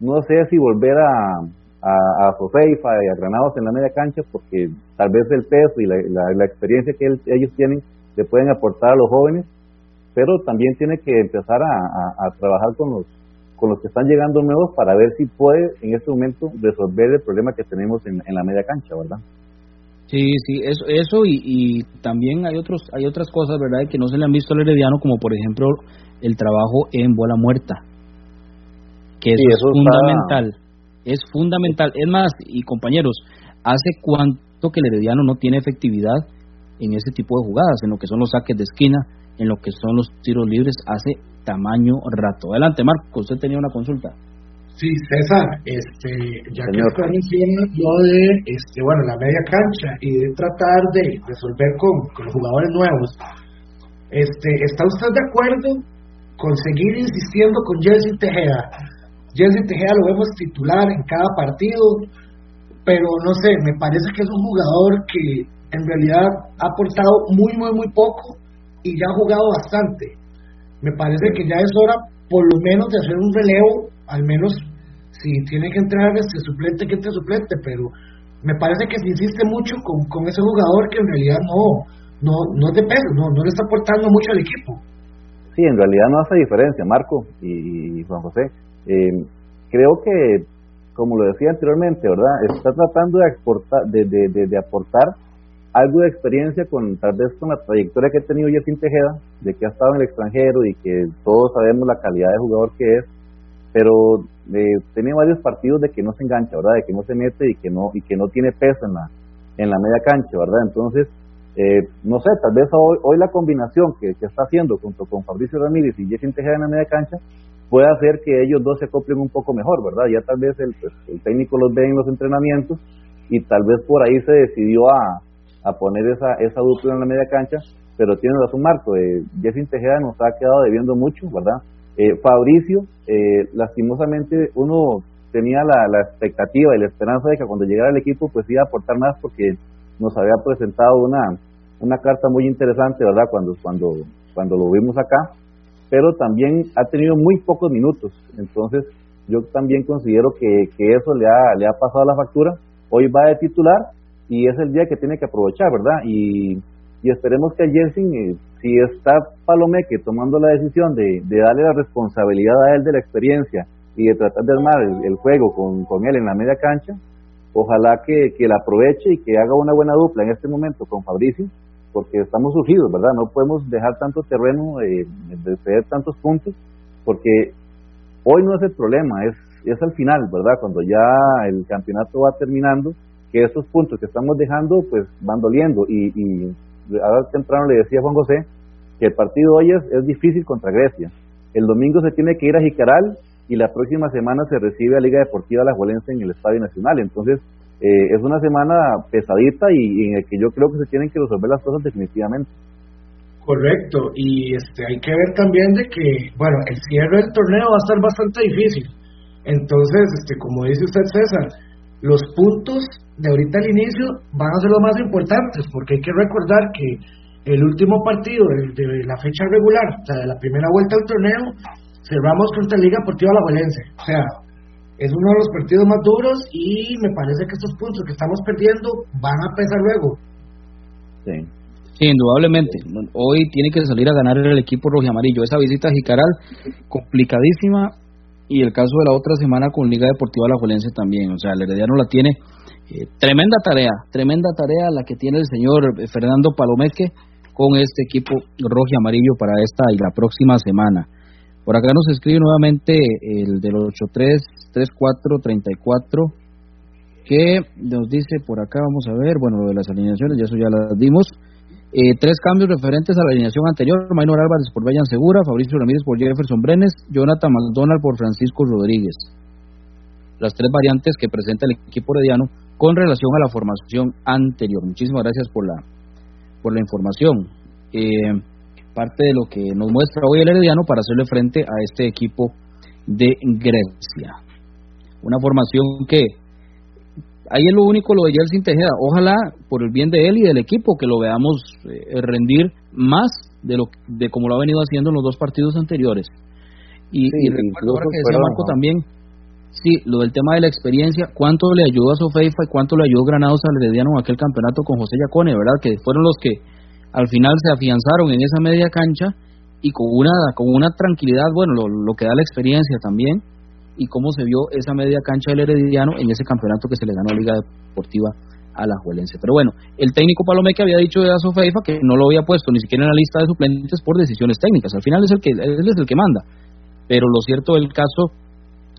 no 0.00 0.20
sé 0.22 0.34
si 0.48 0.56
volver 0.56 0.96
a, 0.96 1.44
a, 1.82 2.28
a 2.28 2.36
Sofeifa 2.38 2.88
y 3.04 3.08
a 3.08 3.16
Granados 3.16 3.56
en 3.56 3.64
la 3.64 3.72
media 3.72 3.90
cancha 3.94 4.22
porque 4.30 4.68
tal 4.96 5.08
vez 5.10 5.24
el 5.30 5.44
peso 5.44 5.80
y 5.80 5.86
la, 5.86 6.44
experiencia 6.44 6.94
que 6.98 7.06
ellos 7.06 7.50
tienen 7.56 7.80
le 8.16 8.24
pueden 8.24 8.50
aportar 8.50 8.92
a 8.92 8.96
los 8.96 9.08
jóvenes, 9.08 9.46
pero 10.14 10.40
también 10.44 10.74
tiene 10.76 10.98
que 10.98 11.20
empezar 11.20 11.60
a, 11.62 12.30
trabajar 12.38 12.76
con 12.76 12.90
los 12.90 13.06
con 13.56 13.68
los 13.68 13.80
que 13.82 13.88
están 13.88 14.06
llegando 14.06 14.40
nuevos 14.40 14.72
para 14.74 14.96
ver 14.96 15.12
si 15.18 15.26
puede 15.26 15.60
en 15.82 15.94
este 15.94 16.10
momento 16.10 16.48
resolver 16.62 17.12
el 17.12 17.20
problema 17.20 17.52
que 17.52 17.62
tenemos 17.62 18.00
en, 18.06 18.16
la 18.34 18.42
media 18.42 18.64
cancha, 18.64 18.96
¿verdad? 18.96 19.18
Sí, 20.06 20.32
sí, 20.46 20.62
eso, 20.64 20.86
eso 20.88 21.26
y, 21.26 21.36
y, 21.44 21.82
también 22.00 22.46
hay 22.46 22.56
otros, 22.56 22.88
hay 22.96 23.04
otras 23.04 23.28
cosas, 23.30 23.58
¿verdad?, 23.60 23.86
que 23.88 23.98
no 23.98 24.08
se 24.08 24.16
le 24.16 24.24
han 24.24 24.32
visto 24.32 24.54
al 24.54 24.62
Herediano, 24.62 24.96
como 24.98 25.18
por 25.20 25.34
ejemplo 25.34 25.66
el 26.22 26.36
trabajo 26.36 26.88
en 26.92 27.14
bola 27.14 27.34
muerta, 27.36 27.84
que 29.20 29.30
eso, 29.32 29.44
es 29.46 29.60
fundamental 29.72 30.56
es 31.04 31.20
fundamental. 31.32 31.92
Es 31.94 32.08
más, 32.08 32.32
y 32.46 32.62
compañeros, 32.62 33.16
¿hace 33.64 34.00
cuánto 34.02 34.70
que 34.70 34.80
el 34.80 34.92
Herediano 34.92 35.22
no 35.24 35.36
tiene 35.36 35.58
efectividad 35.58 36.16
en 36.78 36.94
ese 36.94 37.10
tipo 37.14 37.40
de 37.40 37.48
jugadas, 37.48 37.80
en 37.84 37.90
lo 37.90 37.98
que 37.98 38.06
son 38.06 38.20
los 38.20 38.30
saques 38.30 38.56
de 38.56 38.64
esquina, 38.64 38.98
en 39.38 39.48
lo 39.48 39.56
que 39.56 39.70
son 39.70 39.96
los 39.96 40.08
tiros 40.22 40.46
libres, 40.48 40.74
hace 40.86 41.12
tamaño 41.44 41.94
rato? 42.12 42.52
Adelante, 42.52 42.84
Marco, 42.84 43.20
usted 43.20 43.36
tenía 43.36 43.58
una 43.58 43.72
consulta. 43.72 44.10
Sí, 44.76 44.88
César, 45.12 45.44
este, 45.66 46.08
ya 46.56 46.64
que 46.72 46.80
usted 46.80 47.04
menciona 47.12 47.68
lo 47.76 47.92
de, 48.00 48.24
este, 48.48 48.80
bueno, 48.80 49.02
la 49.04 49.16
media 49.20 49.42
cancha 49.44 49.92
y 50.00 50.08
de 50.08 50.32
tratar 50.32 50.80
de 50.94 51.20
resolver 51.20 51.70
con, 51.76 51.92
con 52.16 52.24
los 52.24 52.32
jugadores 52.32 52.70
nuevos, 52.72 53.10
este, 54.08 54.48
¿está 54.64 54.84
usted 54.88 55.12
de 55.12 55.22
acuerdo 55.28 55.68
con 56.38 56.56
seguir 56.56 56.96
insistiendo 56.96 57.60
con 57.66 57.76
Jesse 57.82 58.16
Tejeda 58.18 58.70
Jesse 59.40 59.64
Tejeda 59.64 59.96
lo 59.96 60.12
vemos 60.12 60.28
titular 60.36 60.84
en 60.84 61.00
cada 61.08 61.24
partido, 61.32 61.80
pero 62.84 63.08
no 63.24 63.32
sé, 63.40 63.56
me 63.64 63.72
parece 63.80 64.04
que 64.12 64.20
es 64.20 64.28
un 64.28 64.42
jugador 64.44 64.92
que 65.08 65.24
en 65.48 65.82
realidad 65.88 66.28
ha 66.60 66.66
aportado 66.68 67.32
muy, 67.32 67.52
muy, 67.56 67.72
muy 67.72 67.88
poco 67.96 68.36
y 68.84 68.92
ya 68.92 69.06
ha 69.08 69.16
jugado 69.16 69.44
bastante. 69.56 70.12
Me 70.84 70.92
parece 70.92 71.24
que 71.32 71.48
ya 71.48 71.56
es 71.56 71.72
hora, 71.80 71.96
por 72.28 72.44
lo 72.44 72.56
menos, 72.68 72.88
de 72.92 73.00
hacer 73.00 73.16
un 73.16 73.32
relevo, 73.32 73.72
al 74.08 74.22
menos 74.24 74.52
si 75.16 75.30
tiene 75.48 75.72
que 75.72 75.80
entrar 75.80 76.12
este 76.16 76.40
suplente, 76.44 76.84
que 76.84 76.96
entre 77.00 77.12
suplente, 77.12 77.54
pero 77.64 77.88
me 78.44 78.56
parece 78.60 78.88
que 78.88 79.00
se 79.00 79.08
insiste 79.08 79.44
mucho 79.48 79.76
con, 79.84 80.04
con 80.08 80.28
ese 80.28 80.40
jugador 80.40 80.88
que 80.92 81.00
en 81.00 81.08
realidad 81.08 81.40
no, 81.48 81.88
no, 82.28 82.34
no 82.56 82.64
es 82.68 82.74
de 82.76 82.84
peso, 82.84 83.08
no, 83.16 83.28
no 83.32 83.40
le 83.40 83.48
está 83.48 83.64
aportando 83.64 84.08
mucho 84.08 84.32
al 84.32 84.40
equipo. 84.44 84.76
Sí, 85.56 85.62
en 85.64 85.76
realidad 85.76 86.08
no 86.12 86.18
hace 86.20 86.36
diferencia, 86.36 86.84
Marco 86.84 87.24
y 87.40 88.02
Juan 88.04 88.22
José. 88.22 88.48
Eh, 88.86 89.24
creo 89.70 90.02
que, 90.02 90.44
como 90.94 91.16
lo 91.16 91.32
decía 91.32 91.50
anteriormente, 91.50 92.08
¿verdad? 92.08 92.44
Está 92.56 92.72
tratando 92.72 93.18
de, 93.18 93.28
exportar, 93.28 93.84
de, 93.86 94.04
de, 94.04 94.58
aportar 94.58 95.14
algo 95.72 96.00
de 96.00 96.08
experiencia 96.08 96.64
con 96.66 96.96
tal 96.96 97.12
vez 97.16 97.32
con 97.38 97.50
la 97.50 97.56
trayectoria 97.64 98.10
que 98.10 98.18
ha 98.18 98.26
tenido 98.26 98.48
Jessin 98.48 98.78
Tejeda, 98.78 99.18
de 99.40 99.54
que 99.54 99.66
ha 99.66 99.70
estado 99.70 99.94
en 99.94 100.00
el 100.00 100.08
extranjero 100.08 100.64
y 100.64 100.74
que 100.74 101.06
todos 101.24 101.52
sabemos 101.54 101.86
la 101.86 102.00
calidad 102.00 102.28
de 102.32 102.38
jugador 102.38 102.72
que 102.76 102.84
es, 102.84 103.04
pero 103.72 104.24
eh, 104.52 104.82
tiene 104.94 105.14
varios 105.14 105.38
partidos 105.40 105.80
de 105.80 105.90
que 105.90 106.02
no 106.02 106.12
se 106.12 106.24
engancha, 106.24 106.56
¿verdad? 106.56 106.74
De 106.74 106.82
que 106.86 106.92
no 106.92 107.02
se 107.04 107.14
mete 107.14 107.50
y 107.50 107.54
que 107.54 107.70
no 107.70 107.90
y 107.94 108.02
que 108.02 108.16
no 108.16 108.26
tiene 108.28 108.50
peso 108.50 108.86
en 108.86 108.94
la 108.94 109.08
en 109.58 109.70
la 109.70 109.76
media 109.78 110.02
cancha, 110.04 110.38
¿verdad? 110.38 110.62
Entonces, 110.66 111.08
eh, 111.56 111.86
no 112.04 112.18
sé, 112.20 112.30
tal 112.42 112.54
vez 112.54 112.68
hoy, 112.72 112.98
hoy 113.02 113.18
la 113.18 113.28
combinación 113.28 113.92
que, 114.00 114.14
que, 114.14 114.26
está 114.26 114.44
haciendo 114.44 114.78
junto 114.78 115.04
con 115.04 115.22
Fabricio 115.24 115.58
Ramírez 115.58 115.98
y 115.98 116.06
Jessin 116.06 116.32
Tejeda 116.32 116.54
en 116.54 116.62
la 116.62 116.68
media 116.68 116.86
cancha 116.86 117.18
puede 117.70 117.86
hacer 117.86 118.20
que 118.24 118.42
ellos 118.42 118.62
dos 118.62 118.78
se 118.78 118.86
acoplen 118.86 119.18
un 119.18 119.30
poco 119.30 119.54
mejor, 119.54 119.82
¿verdad? 119.84 120.10
Ya 120.12 120.20
tal 120.26 120.38
vez 120.38 120.58
el, 120.58 120.74
pues, 120.80 120.92
el 121.08 121.22
técnico 121.22 121.56
los 121.56 121.72
ve 121.72 121.86
en 121.86 121.96
los 121.96 122.08
entrenamientos 122.08 122.78
y 123.30 123.40
tal 123.44 123.62
vez 123.64 123.80
por 123.86 124.02
ahí 124.02 124.20
se 124.26 124.32
decidió 124.32 124.90
a, 124.90 125.22
poner 125.78 126.04
esa, 126.10 126.34
esa 126.40 126.60
dupla 126.60 126.94
en 126.94 127.00
la 127.00 127.06
media 127.06 127.28
cancha, 127.30 127.58
pero 127.96 128.16
tiene 128.16 128.34
razón 128.44 128.60
Marco, 128.60 128.96
eh, 128.96 129.22
Tejeda 129.40 130.00
nos 130.00 130.16
ha 130.20 130.36
quedado 130.38 130.62
debiendo 130.64 130.96
mucho, 130.96 131.30
¿verdad? 131.30 131.62
Eh, 131.96 132.16
Fabricio, 132.22 132.80
eh, 133.06 133.46
lastimosamente 133.54 134.50
uno 134.54 135.04
tenía 135.32 135.62
la, 135.62 135.86
la 135.88 136.00
expectativa 136.00 136.74
y 136.74 136.80
la 136.80 136.86
esperanza 136.86 137.28
de 137.28 137.36
que 137.36 137.46
cuando 137.46 137.66
llegara 137.66 137.90
el 137.90 137.98
equipo 137.98 138.28
pues 138.32 138.48
iba 138.50 138.62
a 138.62 138.66
aportar 138.66 138.98
más 138.98 139.16
porque 139.20 139.54
nos 140.00 140.16
había 140.16 140.34
presentado 140.44 140.96
una, 140.96 141.38
una 141.78 141.98
carta 141.98 142.28
muy 142.28 142.46
interesante, 142.46 143.04
¿verdad? 143.04 143.28
Cuando, 143.30 143.54
cuando, 143.62 143.92
cuando 144.34 144.56
lo 144.56 144.70
vimos 144.70 144.96
acá, 144.98 145.32
pero 145.90 146.14
también 146.14 146.62
ha 146.76 146.84
tenido 146.84 147.16
muy 147.16 147.40
pocos 147.44 147.70
minutos. 147.70 148.12
Entonces, 148.38 148.84
yo 149.28 149.42
también 149.52 149.82
considero 149.82 150.30
que, 150.38 150.62
eso 150.78 151.14
le 151.14 151.26
ha, 151.26 151.54
le 151.58 151.66
ha 151.66 151.72
pasado 151.78 152.04
la 152.04 152.14
factura. 152.14 152.54
Hoy 152.88 153.08
va 153.08 153.28
de 153.28 153.36
titular 153.36 153.90
y 154.28 154.48
es 154.48 154.58
el 154.58 154.72
día 154.72 154.86
que 154.88 154.96
tiene 154.96 155.18
que 155.18 155.26
aprovechar, 155.26 155.70
¿verdad? 155.70 156.02
Y, 156.04 156.58
esperemos 157.02 157.54
que 157.54 157.64
a 157.64 157.66
Jensen, 157.66 158.14
eh, 158.14 158.36
si 158.60 158.78
está 158.78 159.12
Palomeque 159.44 159.98
tomando 160.04 160.38
la 160.38 160.50
decisión 160.50 160.94
de, 160.94 161.22
darle 161.28 161.62
la 161.62 161.72
responsabilidad 161.72 162.54
a 162.62 162.76
él 162.76 162.84
de 162.84 162.92
la 162.92 162.98
experiencia 163.00 163.66
y 163.96 164.06
de 164.06 164.14
tratar 164.14 164.44
de 164.44 164.52
armar 164.52 165.04
el, 165.04 165.14
juego 165.16 165.52
con, 165.54 165.84
con, 165.86 166.06
él 166.06 166.16
en 166.16 166.26
la 166.26 166.34
media 166.34 166.54
cancha, 166.60 166.92
ojalá 167.52 168.02
que, 168.06 168.34
que 168.36 168.46
la 168.46 168.56
aproveche 168.62 169.14
y 169.14 169.18
que 169.24 169.38
haga 169.38 169.54
una 169.54 169.72
buena 169.72 169.94
dupla 169.94 170.24
en 170.24 170.30
este 170.30 170.46
momento 170.46 170.84
con 170.86 171.02
Fabricio 171.02 171.46
porque 171.92 172.18
estamos 172.18 172.52
surgidos, 172.54 172.90
¿verdad? 172.90 173.10
No 173.14 173.30
podemos 173.32 173.68
dejar 173.68 173.98
tanto 173.98 174.22
terreno, 174.22 174.80
eh, 174.80 175.06
de 175.28 175.56
ceder 175.64 175.84
tantos 175.84 176.16
puntos, 176.18 176.54
porque 177.04 177.52
hoy 178.24 178.42
no 178.44 178.54
es 178.56 178.62
el 178.62 178.72
problema, 178.72 179.24
es, 179.24 179.36
es 179.64 179.82
al 179.82 179.92
final, 179.92 180.28
¿verdad? 180.32 180.60
Cuando 180.60 180.82
ya 180.82 181.48
el 181.48 181.66
campeonato 181.66 182.20
va 182.20 182.38
terminando, 182.38 182.92
que 183.32 183.44
esos 183.44 183.64
puntos 183.66 183.98
que 184.00 184.06
estamos 184.06 184.36
dejando, 184.36 184.82
pues 184.88 185.06
van 185.20 185.40
doliendo. 185.40 185.86
Y, 185.88 186.12
y 186.14 186.54
ahora 187.00 187.28
temprano 187.30 187.66
le 187.66 187.76
decía 187.76 188.00
Juan 188.00 188.14
José 188.14 188.46
que 188.98 189.06
el 189.06 189.14
partido 189.14 189.54
hoy 189.54 189.70
es, 189.70 189.82
es 189.92 190.06
difícil 190.06 190.44
contra 190.44 190.70
Grecia. 190.70 191.10
El 191.54 191.66
domingo 191.66 192.00
se 192.00 192.10
tiene 192.10 192.36
que 192.36 192.46
ir 192.46 192.56
a 192.56 192.60
Jicaral 192.60 193.16
y 193.48 193.56
la 193.56 193.72
próxima 193.72 194.10
semana 194.10 194.44
se 194.48 194.58
recibe 194.58 194.96
a 194.96 195.00
Liga 195.00 195.18
Deportiva 195.18 195.64
La 195.64 195.74
Juelense 195.74 196.12
en 196.12 196.22
el 196.22 196.30
Estadio 196.30 196.60
Nacional. 196.60 196.98
Entonces, 197.00 197.40
eh, 197.80 198.12
es 198.12 198.20
una 198.22 198.38
semana 198.40 198.76
pesadita 199.10 199.66
y, 199.72 200.12
en 200.12 200.16
el 200.20 200.24
que 200.28 200.36
yo 200.36 200.52
creo 200.52 200.68
que 200.68 200.84
se 200.84 200.90
tienen 200.90 201.08
que 201.08 201.20
resolver 201.20 201.48
las 201.48 201.62
cosas 201.64 201.82
definitivamente. 201.82 202.50
Correcto, 203.40 204.12
y 204.14 204.54
este 204.54 204.84
hay 204.84 205.00
que 205.00 205.10
ver 205.10 205.34
también 205.34 205.72
de 205.72 205.88
que, 205.88 206.30
bueno, 206.36 206.56
el 206.68 206.76
cierre 206.88 207.24
del 207.24 207.32
torneo 207.32 207.72
va 207.72 207.80
a 207.80 207.84
estar 207.84 207.98
bastante 208.00 208.38
difícil. 208.46 208.84
Entonces, 209.48 210.04
este 210.20 210.36
como 210.36 210.68
dice 210.68 210.84
usted 210.84 211.08
César, 211.08 211.46
los 212.02 212.20
puntos 212.36 212.84
de 213.16 213.28
ahorita 213.28 213.58
al 213.58 213.70
inicio 213.72 214.06
van 214.36 214.52
a 214.52 214.60
ser 214.60 214.70
los 214.70 214.84
más 214.84 214.96
importantes, 215.00 215.64
porque 215.72 215.94
hay 215.96 216.00
que 216.00 216.12
recordar 216.12 216.62
que 216.76 216.88
el 217.52 217.64
último 217.64 217.96
partido 218.04 218.44
de, 218.76 219.08
la 219.08 219.16
fecha 219.16 219.44
regular, 219.48 219.88
o 219.88 220.04
sea, 220.04 220.16
de 220.20 220.28
la 220.28 220.38
primera 220.38 220.68
vuelta 220.72 220.96
del 220.96 221.08
torneo, 221.08 221.42
cerramos 222.04 222.48
contra 222.54 222.78
Liga 222.78 223.00
Deportiva 223.00 223.32
La 223.32 223.48
Valencia. 223.48 223.84
O 223.96 224.04
sea, 224.04 224.24
es 225.00 225.08
uno 225.08 225.28
de 225.32 225.38
los 225.40 225.48
partidos 225.48 225.84
más 225.88 226.00
duros 226.04 226.36
y 226.52 226.92
me 227.00 227.08
parece 227.16 227.48
que 227.48 227.56
estos 227.56 227.72
puntos 227.80 228.04
que 228.04 228.12
estamos 228.12 228.38
perdiendo 228.44 229.08
van 229.16 229.40
a 229.40 229.50
pesar 229.56 229.80
luego. 229.80 230.08
Sí. 231.24 231.36
Sí, 231.96 232.04
indudablemente. 232.08 232.80
Hoy 233.12 233.48
tiene 233.52 233.68
que 233.72 233.84
salir 233.84 234.08
a 234.08 234.14
ganar 234.14 234.36
el 234.36 234.58
equipo 234.58 234.88
rojo 234.88 235.04
y 235.04 235.08
amarillo. 235.08 235.42
Esa 235.42 235.58
visita 235.58 235.88
a 235.88 235.92
Jicaral, 235.92 236.32
complicadísima, 236.88 237.92
y 238.48 238.62
el 238.62 238.72
caso 238.72 238.90
de 238.98 239.12
la 239.12 239.16
otra 239.16 239.36
semana 239.36 239.68
con 239.70 239.88
Liga 239.88 240.06
Deportiva 240.08 240.48
La 240.48 240.58
Juelense 240.58 240.88
también. 240.94 241.30
O 241.30 241.38
sea, 241.38 241.52
el 241.52 241.62
Herediano 241.62 241.94
la 241.96 242.08
tiene. 242.08 242.30
Eh, 242.90 243.06
tremenda 243.18 243.56
tarea, 243.62 243.92
tremenda 244.10 244.50
tarea 244.56 244.90
la 244.90 245.04
que 245.04 245.14
tiene 245.14 245.38
el 245.38 245.46
señor 245.46 245.94
Fernando 246.10 246.50
Palomeque 246.56 247.12
con 247.54 247.76
este 247.76 248.02
equipo 248.02 248.34
rojo 248.58 248.90
y 248.90 248.96
amarillo 248.96 249.38
para 249.38 249.52
esta 249.62 249.84
y 249.92 249.96
la 249.96 250.10
próxima 250.14 250.58
semana. 250.58 251.06
Por 251.64 251.76
acá 251.76 251.88
nos 251.94 252.08
escribe 252.10 252.40
nuevamente 252.40 252.98
el 253.22 253.60
del 253.60 253.76
833434 254.72 256.32
que 257.24 257.60
nos 257.76 258.08
dice 258.08 258.42
por 258.44 258.58
acá, 258.58 258.80
vamos 258.82 259.06
a 259.06 259.14
ver, 259.14 259.38
bueno, 259.38 259.62
lo 259.62 259.68
de 259.68 259.74
las 259.74 259.88
alineaciones, 259.88 260.36
ya 260.38 260.44
eso 260.44 260.56
ya 260.56 260.66
las 260.66 260.98
dimos. 260.98 261.30
Eh, 261.92 262.14
tres 262.18 262.38
cambios 262.42 262.70
referentes 262.70 263.16
a 263.18 263.22
la 263.22 263.30
alineación 263.30 263.66
anterior, 263.66 264.06
Maynor 264.14 264.40
Álvarez 264.40 264.70
por 264.74 264.84
Bellan 264.84 265.06
Segura, 265.06 265.40
Fabricio 265.46 265.78
Ramírez 265.78 266.02
por 266.04 266.18
Jefferson 266.18 266.60
Brenes, 266.62 266.90
Jonathan 267.10 267.50
McDonald 267.50 268.02
por 268.02 268.16
Francisco 268.16 268.64
Rodríguez. 268.64 269.14
Las 270.38 270.54
tres 270.54 270.70
variantes 270.72 271.14
que 271.18 271.28
presenta 271.28 271.66
el 271.66 271.78
equipo 271.86 272.14
herediano 272.14 272.46
con 272.78 272.96
relación 272.96 273.30
a 273.36 273.46
la 273.46 273.52
formación 273.52 274.14
anterior. 274.24 274.82
Muchísimas 274.86 275.22
gracias 275.22 275.48
por 275.52 275.66
la, 275.66 275.74
por 276.62 276.72
la 276.74 276.80
información. 276.80 277.46
Eh, 277.92 278.42
parte 278.94 279.24
de 279.24 279.34
lo 279.34 279.46
que 279.48 279.62
nos 279.74 279.90
muestra 279.90 280.22
hoy 280.26 280.40
el 280.40 280.48
Herediano 280.48 280.82
para 280.86 281.00
hacerle 281.00 281.26
frente 281.26 281.62
a 281.62 281.74
este 281.84 282.06
equipo 282.06 282.52
de 283.06 283.36
Grecia. 283.40 284.49
Una 285.22 285.36
formación 285.40 286.06
que 286.08 286.20
ahí 287.50 287.62
es 287.66 287.74
lo 287.74 287.84
único 287.84 288.14
lo 288.14 288.24
de 288.24 288.32
Yeltsin 288.32 288.62
Tejeda. 288.62 288.94
Ojalá 289.00 289.34
por 289.68 289.82
el 289.82 289.90
bien 289.90 290.10
de 290.10 290.28
él 290.28 290.38
y 290.38 290.42
del 290.42 290.58
equipo 290.58 290.96
que 290.98 291.06
lo 291.06 291.18
veamos 291.18 291.62
eh, 291.84 292.20
rendir 292.20 292.72
más 292.92 293.30
de 293.62 293.76
lo 293.76 293.84
de 294.08 294.30
como 294.30 294.48
lo 294.48 294.56
ha 294.56 294.60
venido 294.60 294.80
haciendo 294.80 295.10
en 295.10 295.14
los 295.14 295.24
dos 295.24 295.36
partidos 295.36 295.76
anteriores. 295.76 296.26
Y, 297.12 297.26
recuerdo 297.26 297.90
ahora 297.90 298.06
que 298.06 298.18
decía 298.22 298.38
Marco 298.38 298.64
también 298.68 299.04
Sí, 299.70 300.02
lo 300.04 300.18
del 300.18 300.32
tema 300.32 300.58
de 300.58 300.62
la 300.62 300.66
experiencia, 300.66 301.30
cuánto 301.32 301.70
le 301.72 301.84
ayudó 301.84 302.10
a 302.10 302.16
Sofeifa 302.18 302.66
y 302.66 302.70
cuánto 302.70 302.96
le 302.96 303.06
ayudó 303.06 303.22
Granados 303.22 303.62
al 303.62 303.78
Herediano 303.78 304.10
en 304.14 304.20
aquel 304.20 304.36
campeonato 304.36 304.82
con 304.82 304.98
José 304.98 305.14
Yacone, 305.14 305.54
¿verdad? 305.54 305.78
Que 305.80 305.94
fueron 306.02 306.24
los 306.24 306.34
que 306.42 306.58
al 307.12 307.28
final 307.28 307.54
se 307.62 307.72
afianzaron 307.72 308.34
en 308.34 308.42
esa 308.42 308.58
media 308.60 308.90
cancha 308.90 309.30
y 309.80 309.92
con 309.92 310.10
una, 310.10 310.34
con 310.54 310.66
una 310.68 310.90
tranquilidad, 310.90 311.46
bueno, 311.54 311.74
lo, 311.74 311.88
lo 311.88 312.12
que 312.18 312.26
da 312.26 312.34
la 312.34 312.42
experiencia 312.42 312.98
también, 313.00 313.40
y 313.96 314.06
cómo 314.06 314.32
se 314.32 314.44
vio 314.44 314.70
esa 314.70 314.94
media 314.94 315.18
cancha 315.24 315.52
del 315.52 315.60
Herediano 315.60 316.12
en 316.18 316.30
ese 316.30 316.44
campeonato 316.44 316.88
que 316.88 316.96
se 316.96 317.06
le 317.06 317.12
ganó 317.14 317.30
a 317.30 317.38
Liga 317.38 317.54
Deportiva 317.54 318.30
a 318.74 318.86
la 318.86 318.96
Juelense. 319.02 319.38
Pero 319.40 319.52
bueno, 319.52 319.72
el 319.98 320.12
técnico 320.12 320.44
Palomeque 320.44 320.82
había 320.82 320.98
dicho 320.98 321.20
de 321.20 321.28
Sofeifa 321.38 321.80
que 321.84 321.98
no 322.02 322.16
lo 322.16 322.26
había 322.26 322.42
puesto 322.42 322.70
ni 322.72 322.80
siquiera 322.80 323.04
en 323.04 323.10
la 323.10 323.18
lista 323.18 323.40
de 323.40 323.46
suplentes 323.46 324.00
por 324.04 324.16
decisiones 324.16 324.58
técnicas. 324.58 324.94
Al 324.94 325.02
final 325.02 325.24
es 325.24 325.30
el 325.32 325.40
que 325.40 325.50
él 325.50 325.84
es 325.84 325.98
el 325.98 326.06
que 326.06 326.16
manda. 326.16 326.40
Pero 327.08 327.26
lo 327.26 327.40
cierto 327.42 327.74
del 327.74 327.92
caso 327.92 328.30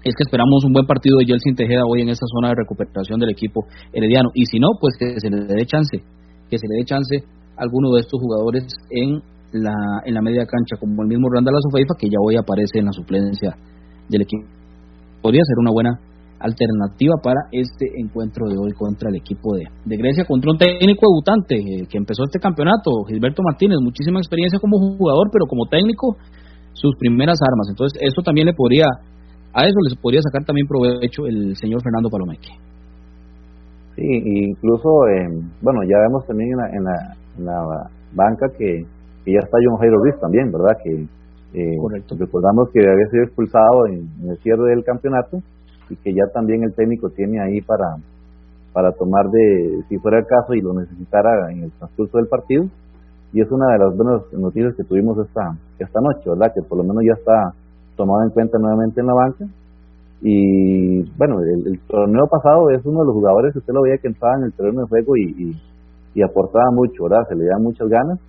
es 0.04 0.13
que 0.15 0.23
esperamos 0.25 0.65
un 0.65 0.73
buen 0.73 0.86
partido 0.86 1.17
de 1.19 1.25
Jelsin 1.25 1.56
Tejeda 1.56 1.86
hoy 1.88 2.01
en 2.01 2.10
esta 2.10 2.25
zona 2.27 2.49
de 2.49 2.56
recuperación 2.56 3.19
del 3.19 3.30
equipo 3.30 3.65
herediano. 3.93 4.30
Y 4.34 4.45
si 4.45 4.60
no, 4.60 4.67
pues 4.80 4.95
que 4.97 5.19
se 5.19 5.30
le 5.30 5.45
dé 5.45 5.65
chance, 5.65 5.97
que 6.49 6.58
se 6.58 6.67
le 6.67 6.77
dé 6.80 6.86
chance 6.86 7.23
a 7.58 7.62
alguno 7.63 7.91
de 7.93 8.01
estos 8.01 8.19
jugadores 8.19 8.65
en 8.89 9.21
la, 9.54 10.01
en 10.06 10.13
la 10.13 10.21
media 10.21 10.45
cancha, 10.45 10.77
como 10.80 11.04
el 11.04 11.08
mismo 11.08 11.30
Randall 11.30 11.56
Azufeifa, 11.56 11.93
que 11.97 12.08
ya 12.08 12.17
hoy 12.19 12.36
aparece 12.36 12.80
en 12.80 12.86
la 12.86 12.91
suplencia 12.91 13.56
del 14.10 14.23
equipo. 14.23 14.61
Podría 15.21 15.41
ser 15.45 15.57
una 15.60 15.71
buena 15.71 15.99
alternativa 16.39 17.15
para 17.21 17.41
este 17.51 17.86
encuentro 18.01 18.49
de 18.49 18.57
hoy 18.57 18.71
contra 18.73 19.10
el 19.10 19.15
equipo 19.15 19.53
de, 19.53 19.97
Grecia, 19.97 20.25
contra 20.25 20.51
un 20.51 20.57
técnico 20.57 21.05
debutante 21.05 21.55
eh, 21.55 21.86
que 21.88 21.97
empezó 21.97 22.23
este 22.23 22.39
campeonato, 22.39 23.03
Gilberto 23.07 23.43
Martínez, 23.43 23.77
muchísima 23.81 24.19
experiencia 24.19 24.60
como 24.60 24.79
jugador, 24.97 25.29
pero 25.31 25.45
como 25.45 25.67
técnico, 25.69 26.17
sus 26.73 26.95
primeras 26.97 27.38
armas. 27.45 27.67
Entonces, 27.69 28.01
eso 28.01 28.21
también 28.23 28.47
le 28.47 28.53
podría 28.53 28.88
a 29.53 29.63
eso 29.67 29.75
les 29.84 29.99
podría 29.99 30.21
sacar 30.21 30.45
también 30.45 30.67
provecho 30.67 31.27
el 31.27 31.55
señor 31.57 31.84
Fernando 31.84 32.10
Palomeque. 32.10 32.55
Sí, 33.95 34.07
incluso, 34.47 34.88
eh, 35.12 35.27
bueno, 35.62 35.84
ya 35.84 35.99
vemos 36.07 36.25
también 36.25 36.51
en 36.51 36.57
la, 36.57 36.97
en 37.38 37.45
la, 37.45 37.89
banca 38.13 38.47
que, 38.57 38.84
ya 39.25 39.39
está 39.39 39.57
John 39.63 39.77
Jairo 39.79 39.97
Ruiz 39.97 40.15
también, 40.21 40.51
¿verdad? 40.51 40.77
Que 40.84 41.05
eh, 41.54 41.78
recordamos 42.18 42.70
que 42.72 42.80
había 42.80 43.10
sido 43.10 43.24
expulsado 43.24 43.88
en, 43.88 44.08
el 44.30 44.38
cierre 44.38 44.70
del 44.70 44.84
campeonato 44.84 45.40
y 45.90 45.96
que 45.98 46.14
ya 46.14 46.24
también 46.34 46.64
el 46.64 46.74
técnico 46.74 47.10
tiene 47.10 47.42
ahí 47.42 47.62
para, 47.62 47.98
para 48.72 48.94
tomar 48.94 49.30
de, 49.30 49.84
si 49.90 49.98
fuera 49.98 50.20
el 50.20 50.26
caso 50.26 50.54
y 50.54 50.62
lo 50.62 50.74
necesitara 50.74 51.52
en 51.52 51.64
el 51.64 51.72
transcurso 51.72 52.18
del 52.18 52.28
partido. 52.28 52.66
Y 53.34 53.42
es 53.42 53.52
una 53.52 53.74
de 53.74 53.80
las 53.80 53.96
buenas 53.96 54.22
noticias 54.34 54.76
que 54.76 54.84
tuvimos 54.84 55.18
esta, 55.18 55.56
esta 55.80 56.00
noche, 56.02 56.30
¿verdad? 56.30 56.54
Que 56.54 56.62
por 56.62 56.78
lo 56.78 56.84
menos 56.84 57.04
ya 57.06 57.14
está 57.14 57.54
tomado 57.96 58.24
en 58.24 58.30
cuenta 58.32 58.58
nuevamente 58.58 59.02
en 59.02 59.08
la 59.08 59.14
banca. 59.14 59.46
Y 60.22 61.04
bueno, 61.18 61.40
el, 61.42 61.80
torneo 61.88 62.28
pasado 62.28 62.70
es 62.70 62.86
uno 62.86 63.00
de 63.00 63.06
los 63.08 63.16
jugadores 63.16 63.54
que 63.54 63.60
usted 63.60 63.74
lo 63.74 63.82
veía 63.82 63.98
que 63.98 64.08
entraba 64.08 64.38
en 64.38 64.44
el 64.46 64.54
terreno 64.54 64.82
de 64.82 64.88
juego 64.88 65.18
y, 65.18 65.58
y, 66.14 66.22
aportaba 66.22 66.72
mucho, 66.72 67.04
¿verdad? 67.04 67.28
Se 67.28 67.36
le 67.36 67.46
daban 67.46 67.64
muchas 67.64 67.88
ganas. 67.90 68.20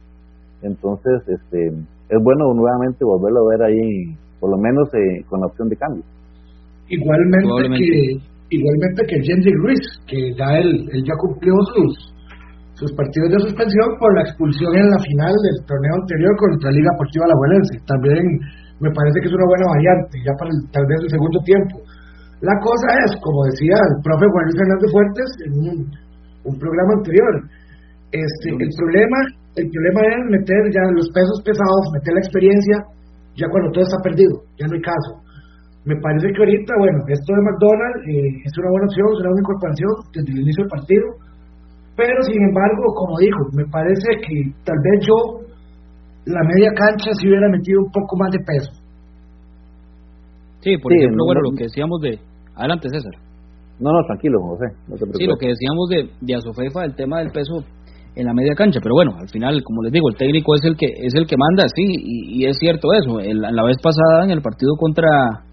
Entonces, 0.62 1.22
este 1.28 1.72
es 2.12 2.20
bueno 2.20 2.52
nuevamente 2.52 3.04
volverlo 3.08 3.40
a 3.40 3.48
ver 3.56 3.60
ahí, 3.72 4.12
por 4.36 4.52
lo 4.52 4.58
menos 4.60 4.84
eh, 4.92 5.24
con 5.28 5.40
la 5.40 5.48
opción 5.48 5.68
de 5.68 5.76
cambio. 5.76 6.04
Igualmente 6.92 7.72
que 7.72 8.20
igualmente 8.52 9.00
que 9.08 9.16
Jenny 9.24 9.52
Ruiz, 9.64 9.80
que 10.04 10.36
ya 10.36 10.60
él, 10.60 10.84
él 10.92 11.00
ya 11.08 11.16
cumplió 11.16 11.56
sus, 11.72 12.12
sus 12.76 12.92
partidos 12.92 13.32
de 13.32 13.38
suspensión 13.48 13.96
por 13.96 14.12
la 14.12 14.28
expulsión 14.28 14.76
en 14.76 14.92
la 14.92 15.00
final 15.00 15.32
del 15.32 15.56
torneo 15.64 15.94
anterior 16.04 16.36
contra 16.36 16.68
Liga 16.68 16.92
Deportiva 16.92 17.24
La 17.32 17.36
También 17.88 18.24
me 18.76 18.90
parece 18.92 19.16
que 19.24 19.28
es 19.32 19.36
una 19.40 19.48
buena 19.48 19.66
variante, 19.72 20.14
ya 20.20 20.34
para 20.36 20.52
tal 20.68 20.84
vez 20.84 20.98
el 21.00 21.10
segundo 21.16 21.40
tiempo. 21.48 21.80
La 22.44 22.52
cosa 22.60 22.88
es, 23.08 23.10
como 23.24 23.40
decía 23.48 23.72
el 23.72 23.96
profe 24.04 24.26
Juan 24.28 24.44
Luis 24.44 24.58
Fernández 24.60 24.90
Fuertes 24.92 25.28
en 25.48 25.52
un, 26.44 26.54
programa 26.60 26.92
anterior, 27.00 27.32
este, 28.12 28.52
el 28.52 28.72
problema 28.76 29.18
el 29.56 29.68
problema 29.68 30.00
es 30.00 30.20
meter 30.32 30.62
ya 30.72 30.84
los 30.96 31.08
pesos 31.12 31.42
pesados, 31.44 31.92
meter 31.92 32.14
la 32.14 32.24
experiencia, 32.24 32.76
ya 33.36 33.46
cuando 33.52 33.72
todo 33.72 33.84
está 33.84 34.00
perdido, 34.00 34.48
ya 34.56 34.66
no 34.66 34.74
hay 34.74 34.84
caso. 34.84 35.20
Me 35.84 35.98
parece 36.00 36.30
que 36.32 36.40
ahorita, 36.40 36.72
bueno, 36.78 36.98
esto 37.08 37.30
de 37.34 37.42
McDonald's 37.42 38.00
eh, 38.06 38.48
es 38.48 38.52
una 38.56 38.70
buena 38.70 38.86
opción, 38.86 39.06
es 39.12 39.18
una 39.20 39.30
buena 39.34 39.44
incorporación 39.44 39.92
desde 40.14 40.30
el 40.32 40.40
inicio 40.40 40.62
del 40.62 40.72
partido, 40.72 41.06
pero 41.96 42.18
sin 42.22 42.40
embargo, 42.40 42.84
como 42.96 43.18
dijo, 43.18 43.40
me 43.52 43.66
parece 43.68 44.08
que 44.24 44.36
tal 44.64 44.78
vez 44.80 44.96
yo 45.04 45.18
la 46.32 46.42
media 46.48 46.70
cancha 46.72 47.10
si 47.18 47.28
hubiera 47.28 47.50
metido 47.50 47.82
un 47.82 47.90
poco 47.90 48.16
más 48.16 48.30
de 48.30 48.40
peso. 48.40 48.72
Sí, 50.62 50.78
por 50.78 50.94
ejemplo, 50.94 51.26
bueno, 51.26 51.40
lo 51.42 51.56
que 51.58 51.64
decíamos 51.64 52.00
de... 52.00 52.20
Adelante, 52.54 52.88
César. 52.88 53.12
No, 53.80 53.90
no, 53.90 54.04
tranquilo, 54.06 54.38
José. 54.40 54.66
sí, 55.18 55.26
lo 55.26 55.36
que 55.36 55.48
decíamos 55.48 55.88
de, 55.90 56.08
de 56.20 56.34
Azofefa, 56.36 56.84
el 56.84 56.94
tema 56.94 57.18
del 57.18 57.32
peso 57.32 57.64
en 58.14 58.26
la 58.26 58.34
media 58.34 58.54
cancha, 58.54 58.80
pero 58.82 58.94
bueno, 58.94 59.12
al 59.18 59.28
final, 59.28 59.62
como 59.64 59.82
les 59.82 59.92
digo, 59.92 60.08
el 60.08 60.16
técnico 60.16 60.54
es 60.54 60.64
el 60.64 60.76
que 60.76 60.86
es 60.86 61.14
el 61.14 61.26
que 61.26 61.36
manda, 61.36 61.66
sí, 61.74 61.82
y, 61.86 62.44
es 62.44 62.56
cierto 62.58 62.92
eso. 62.92 63.20
la 63.20 63.64
vez 63.64 63.76
pasada, 63.82 64.24
en 64.24 64.30
el 64.30 64.42
partido 64.42 64.74
contra 64.76 65.44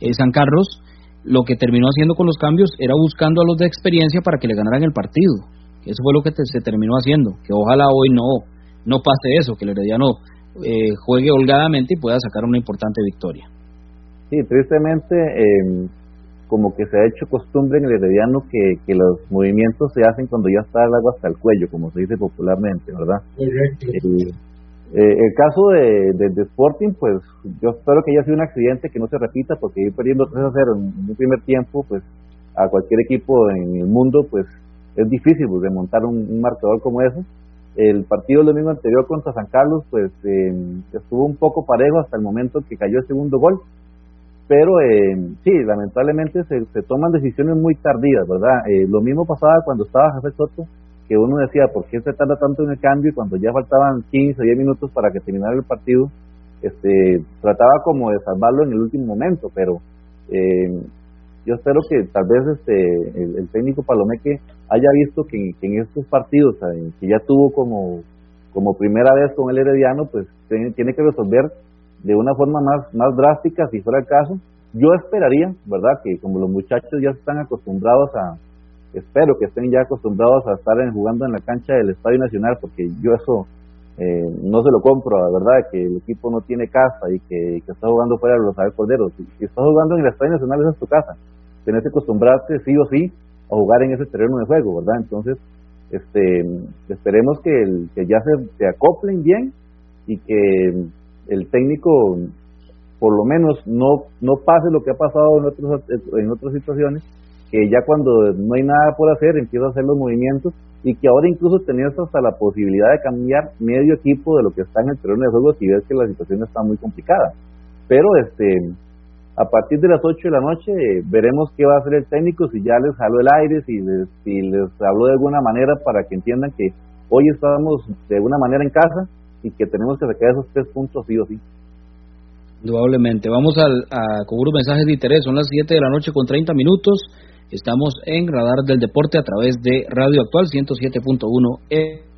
eh, 0.00 0.14
San 0.14 0.30
Carlos, 0.30 0.80
lo 1.24 1.42
que 1.42 1.56
terminó 1.56 1.86
haciendo 1.86 2.14
con 2.14 2.26
los 2.26 2.36
cambios 2.36 2.70
era 2.78 2.94
buscando 2.94 3.42
a 3.42 3.44
los 3.46 3.58
de 3.58 3.66
experiencia 3.66 4.20
para 4.24 4.38
que 4.38 4.48
le 4.48 4.54
ganaran 4.54 4.82
el 4.82 4.92
partido. 4.92 5.34
Eso 5.84 5.98
fue 6.02 6.14
lo 6.14 6.22
que 6.22 6.30
se 6.30 6.60
terminó 6.60 6.94
haciendo, 6.94 7.32
que 7.44 7.52
ojalá 7.52 7.88
hoy 7.90 8.08
no 8.10 8.46
no 8.84 8.98
pase 8.98 9.38
eso, 9.38 9.54
que 9.54 9.64
el 9.64 9.70
Herediano 9.70 10.18
eh, 10.64 10.94
juegue 11.06 11.30
holgadamente 11.30 11.94
y 11.96 12.00
pueda 12.00 12.18
sacar 12.18 12.44
una 12.44 12.58
importante 12.58 13.00
victoria. 13.04 13.46
Sí, 14.30 14.38
tristemente, 14.48 15.14
eh, 15.14 15.88
como 16.52 16.76
que 16.76 16.84
se 16.84 16.98
ha 16.98 17.06
hecho 17.06 17.24
costumbre 17.30 17.78
en 17.78 17.86
el 17.86 17.92
Herediano 17.92 18.44
que, 18.50 18.74
que 18.86 18.94
los 18.94 19.20
movimientos 19.30 19.90
se 19.94 20.02
hacen 20.02 20.26
cuando 20.26 20.50
ya 20.50 20.60
está 20.60 20.84
el 20.84 20.92
agua 20.92 21.14
hasta 21.14 21.28
el 21.28 21.38
cuello, 21.38 21.66
como 21.70 21.90
se 21.92 22.00
dice 22.00 22.18
popularmente, 22.18 22.92
¿verdad? 22.92 23.22
El, 23.38 24.28
eh, 24.92 25.16
el 25.16 25.32
caso 25.34 25.68
de, 25.68 26.12
de, 26.28 26.42
Sporting, 26.42 26.92
pues 27.00 27.22
yo 27.62 27.70
espero 27.70 28.02
que 28.04 28.12
haya 28.12 28.24
sido 28.24 28.36
un 28.36 28.42
accidente 28.42 28.90
que 28.90 28.98
no 28.98 29.06
se 29.06 29.16
repita, 29.16 29.56
porque 29.56 29.80
ir 29.80 29.94
perdiendo 29.96 30.26
3 30.26 30.44
a 30.44 30.50
0 30.52 30.72
en 30.76 31.08
un 31.08 31.16
primer 31.16 31.40
tiempo, 31.40 31.86
pues 31.88 32.02
a 32.54 32.68
cualquier 32.68 33.00
equipo 33.00 33.48
en 33.48 33.76
el 33.76 33.86
mundo, 33.86 34.26
pues 34.30 34.44
es 34.96 35.08
difícil 35.08 35.46
pues, 35.48 35.62
de 35.62 35.70
montar 35.70 36.04
un, 36.04 36.18
un 36.28 36.40
marcador 36.42 36.82
como 36.82 37.00
ese 37.00 37.24
el 37.76 38.04
partido 38.04 38.40
del 38.40 38.48
domingo 38.48 38.68
anterior 38.68 39.06
contra 39.06 39.32
San 39.32 39.46
Carlos, 39.46 39.84
pues 39.90 40.12
eh, 40.24 40.52
estuvo 40.92 41.24
un 41.24 41.36
poco 41.36 41.64
parejo 41.64 42.00
hasta 42.00 42.18
el 42.18 42.22
momento 42.22 42.60
que 42.68 42.76
cayó 42.76 42.98
el 42.98 43.06
segundo 43.06 43.38
gol. 43.38 43.60
Pero 44.52 44.82
eh, 44.82 45.16
sí, 45.44 45.50
lamentablemente 45.64 46.44
se, 46.44 46.66
se, 46.74 46.82
toman 46.82 47.10
decisiones 47.10 47.56
muy 47.56 47.74
tardías, 47.76 48.28
¿verdad? 48.28 48.68
Eh, 48.68 48.84
lo 48.86 49.00
mismo 49.00 49.24
pasaba 49.24 49.62
cuando 49.64 49.86
estaba 49.86 50.12
José 50.20 50.36
Soto, 50.36 50.64
que 51.08 51.16
uno 51.16 51.38
decía, 51.38 51.68
¿por 51.72 51.86
qué 51.86 52.02
se 52.02 52.12
tarda 52.12 52.36
tanto 52.36 52.64
en 52.64 52.72
el 52.72 52.78
cambio? 52.78 53.10
Y 53.10 53.14
cuando 53.14 53.38
ya 53.38 53.50
faltaban 53.50 54.04
15 54.10 54.42
o 54.42 54.44
10 54.44 54.58
minutos 54.58 54.90
para 54.92 55.10
que 55.10 55.20
terminara 55.20 55.54
el 55.56 55.64
partido, 55.64 56.04
este, 56.60 57.24
trataba 57.40 57.80
como 57.82 58.10
de 58.10 58.18
salvarlo 58.18 58.64
en 58.64 58.72
el 58.72 58.80
último 58.80 59.06
momento, 59.06 59.48
pero 59.54 59.78
eh, 60.28 60.84
yo 61.46 61.54
espero 61.54 61.80
que 61.88 62.04
tal 62.12 62.24
vez 62.28 62.58
este 62.58 63.22
el, 63.22 63.48
técnico 63.52 63.82
Palomeque 63.82 64.36
haya 64.68 64.88
visto 64.92 65.24
que, 65.24 65.52
en 65.62 65.80
estos 65.80 66.04
partidos 66.08 66.56
que 67.00 67.08
ya 67.08 67.20
tuvo 67.26 67.50
como 67.52 68.02
como 68.52 68.76
primera 68.76 69.14
vez 69.14 69.34
con 69.34 69.50
el 69.50 69.58
Herediano 69.58 70.04
pues 70.12 70.26
tiene, 70.48 70.94
que 70.94 71.02
resolver 71.02 71.50
de 72.02 72.14
una 72.14 72.34
forma 72.34 72.60
más 72.60 72.92
más 72.94 73.16
drástica 73.16 73.68
si 73.70 73.80
fuera 73.80 74.00
el 74.00 74.06
caso 74.06 74.38
yo 74.72 74.94
esperaría 74.94 75.52
verdad 75.66 76.00
que 76.02 76.18
como 76.18 76.38
los 76.38 76.50
muchachos 76.50 77.00
ya 77.02 77.10
están 77.10 77.38
acostumbrados 77.38 78.10
a 78.16 78.36
espero 78.94 79.38
que 79.38 79.46
estén 79.46 79.70
ya 79.70 79.82
acostumbrados 79.82 80.46
a 80.46 80.54
estar 80.54 80.76
jugando 80.92 81.26
en 81.26 81.32
la 81.32 81.40
cancha 81.40 81.74
del 81.74 81.90
Estadio 81.90 82.18
Nacional 82.18 82.58
porque 82.60 82.88
yo 83.02 83.14
eso 83.14 83.46
eh, 83.98 84.24
no 84.42 84.62
se 84.62 84.70
lo 84.70 84.80
compro, 84.80 85.16
verdad, 85.32 85.68
que 85.70 85.84
el 85.84 85.98
equipo 85.98 86.30
no 86.30 86.40
tiene 86.40 86.66
casa 86.68 87.12
y 87.12 87.20
que, 87.28 87.56
está 87.58 87.88
jugando 87.88 88.16
fuera 88.16 88.36
de 88.36 88.46
los 88.46 88.58
Aves 88.58 88.74
Corderos. 88.74 89.12
Si, 89.16 89.24
si 89.38 89.44
estás 89.44 89.64
jugando 89.64 89.96
en 89.96 90.00
el 90.00 90.12
Estadio 90.12 90.32
Nacional, 90.32 90.60
esa 90.60 90.70
es 90.70 90.78
tu 90.78 90.86
casa. 90.86 91.14
Tienes 91.64 91.82
que 91.82 91.90
acostumbrarte 91.90 92.58
sí 92.64 92.72
o 92.76 92.86
sí 92.86 93.12
a 93.50 93.54
jugar 93.54 93.82
en 93.82 93.92
ese 93.92 94.06
terreno 94.06 94.38
de 94.38 94.46
juego, 94.46 94.80
¿verdad? 94.80 95.02
Entonces, 95.02 95.38
este, 95.90 96.40
esperemos 96.88 97.40
que, 97.42 97.50
el, 97.50 97.90
que 97.94 98.06
ya 98.06 98.18
se, 98.20 98.48
se 98.56 98.66
acoplen 98.66 99.22
bien 99.22 99.52
y 100.06 100.16
que 100.18 100.88
el 101.28 101.48
técnico 101.50 102.18
por 102.98 103.16
lo 103.16 103.24
menos 103.24 103.58
no 103.66 104.04
no 104.20 104.34
pase 104.44 104.70
lo 104.70 104.82
que 104.82 104.90
ha 104.90 104.94
pasado 104.94 105.38
en 105.38 105.46
otros 105.46 105.82
otras 106.32 106.52
situaciones 106.52 107.02
que 107.50 107.68
ya 107.68 107.84
cuando 107.84 108.32
no 108.32 108.54
hay 108.54 108.62
nada 108.62 108.96
por 108.96 109.10
hacer 109.10 109.36
empieza 109.36 109.66
a 109.66 109.70
hacer 109.70 109.84
los 109.84 109.98
movimientos 109.98 110.54
y 110.84 110.94
que 110.96 111.08
ahora 111.08 111.28
incluso 111.28 111.64
tenías 111.64 111.96
hasta 111.98 112.20
la 112.20 112.32
posibilidad 112.32 112.90
de 112.90 113.02
cambiar 113.02 113.52
medio 113.60 113.94
equipo 113.94 114.36
de 114.36 114.42
lo 114.42 114.50
que 114.50 114.62
está 114.62 114.82
en 114.82 114.90
el 114.90 114.98
terreno 114.98 115.22
de 115.22 115.30
juego 115.30 115.52
si 115.54 115.68
ves 115.68 115.84
que 115.86 115.94
la 115.94 116.08
situación 116.08 116.42
está 116.42 116.62
muy 116.62 116.76
complicada. 116.76 117.32
Pero 117.88 118.08
este 118.24 118.72
a 119.36 119.44
partir 119.48 119.80
de 119.80 119.88
las 119.88 120.00
8 120.02 120.16
de 120.24 120.30
la 120.30 120.40
noche 120.40 120.72
veremos 121.10 121.52
qué 121.56 121.64
va 121.64 121.76
a 121.76 121.78
hacer 121.78 121.94
el 121.94 122.06
técnico, 122.06 122.48
si 122.48 122.62
ya 122.62 122.78
les 122.78 122.94
jaló 122.96 123.20
el 123.20 123.28
aire, 123.40 123.62
si 123.62 123.80
les, 123.80 124.08
si 124.24 124.42
les 124.42 124.68
habló 124.80 125.06
de 125.06 125.12
alguna 125.12 125.40
manera 125.40 125.74
para 125.84 126.04
que 126.04 126.16
entiendan 126.16 126.50
que 126.56 126.68
hoy 127.08 127.24
estamos 127.32 127.86
de 128.08 128.16
alguna 128.16 128.38
manera 128.38 128.64
en 128.64 128.70
casa 128.70 129.08
y 129.42 129.50
que 129.50 129.66
tenemos 129.66 129.98
que 129.98 130.06
sacar 130.06 130.30
esos 130.30 130.46
tres 130.52 130.66
puntos 130.72 131.04
sí 131.06 131.18
o 131.18 131.26
sí. 131.26 131.38
Indudablemente. 132.62 133.28
Vamos 133.28 133.58
al, 133.58 133.84
a, 133.90 134.24
con 134.26 134.38
unos 134.38 134.54
mensajes 134.54 134.86
de 134.86 134.92
interés. 134.92 135.24
Son 135.24 135.34
las 135.34 135.46
7 135.50 135.74
de 135.74 135.80
la 135.80 135.90
noche 135.90 136.12
con 136.12 136.26
30 136.26 136.54
minutos. 136.54 137.02
Estamos 137.50 137.94
en 138.06 138.28
Radar 138.28 138.64
del 138.64 138.78
Deporte 138.78 139.18
a 139.18 139.22
través 139.22 139.56
de 139.60 139.84
Radio 139.90 140.22
Actual 140.22 140.46
107.1. 140.46 141.58
E. 141.70 142.12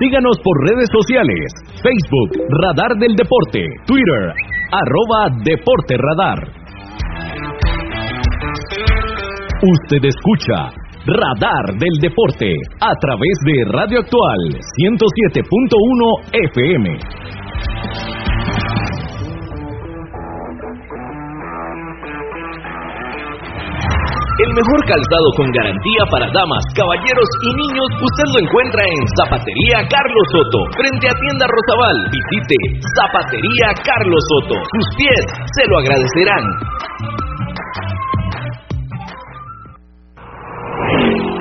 Síganos 0.00 0.36
por 0.42 0.56
redes 0.66 0.88
sociales, 0.90 1.52
Facebook, 1.82 2.30
Radar 2.48 2.96
del 2.98 3.14
Deporte, 3.14 3.60
Twitter, 3.86 4.32
arroba 4.72 5.28
Deporte 5.44 5.96
Radar. 5.96 6.59
Usted 9.60 10.00
escucha 10.08 10.72
Radar 11.04 11.76
del 11.76 11.92
Deporte 12.00 12.48
a 12.80 12.96
través 12.96 13.36
de 13.44 13.60
Radio 13.68 14.00
Actual 14.00 14.56
107.1 14.56 15.44
FM. 16.32 16.88
El 24.40 24.48
mejor 24.48 24.80
calzado 24.88 25.28
con 25.36 25.52
garantía 25.52 26.08
para 26.10 26.32
damas, 26.32 26.64
caballeros 26.72 27.28
y 27.44 27.52
niños 27.60 27.88
usted 28.00 28.32
lo 28.32 28.40
encuentra 28.40 28.80
en 28.80 29.04
Zapatería 29.20 29.84
Carlos 29.92 30.26
Soto, 30.32 30.64
frente 30.72 31.04
a 31.04 31.12
Tienda 31.20 31.44
Rosabal. 31.44 32.08
Visite 32.08 32.80
Zapatería 32.96 33.76
Carlos 33.84 34.24
Soto. 34.32 34.56
Sus 34.56 34.86
pies 34.96 35.24
se 35.52 35.68
lo 35.68 35.84
agradecerán. 35.84 37.19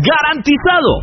¡Garantizado! 0.00 1.02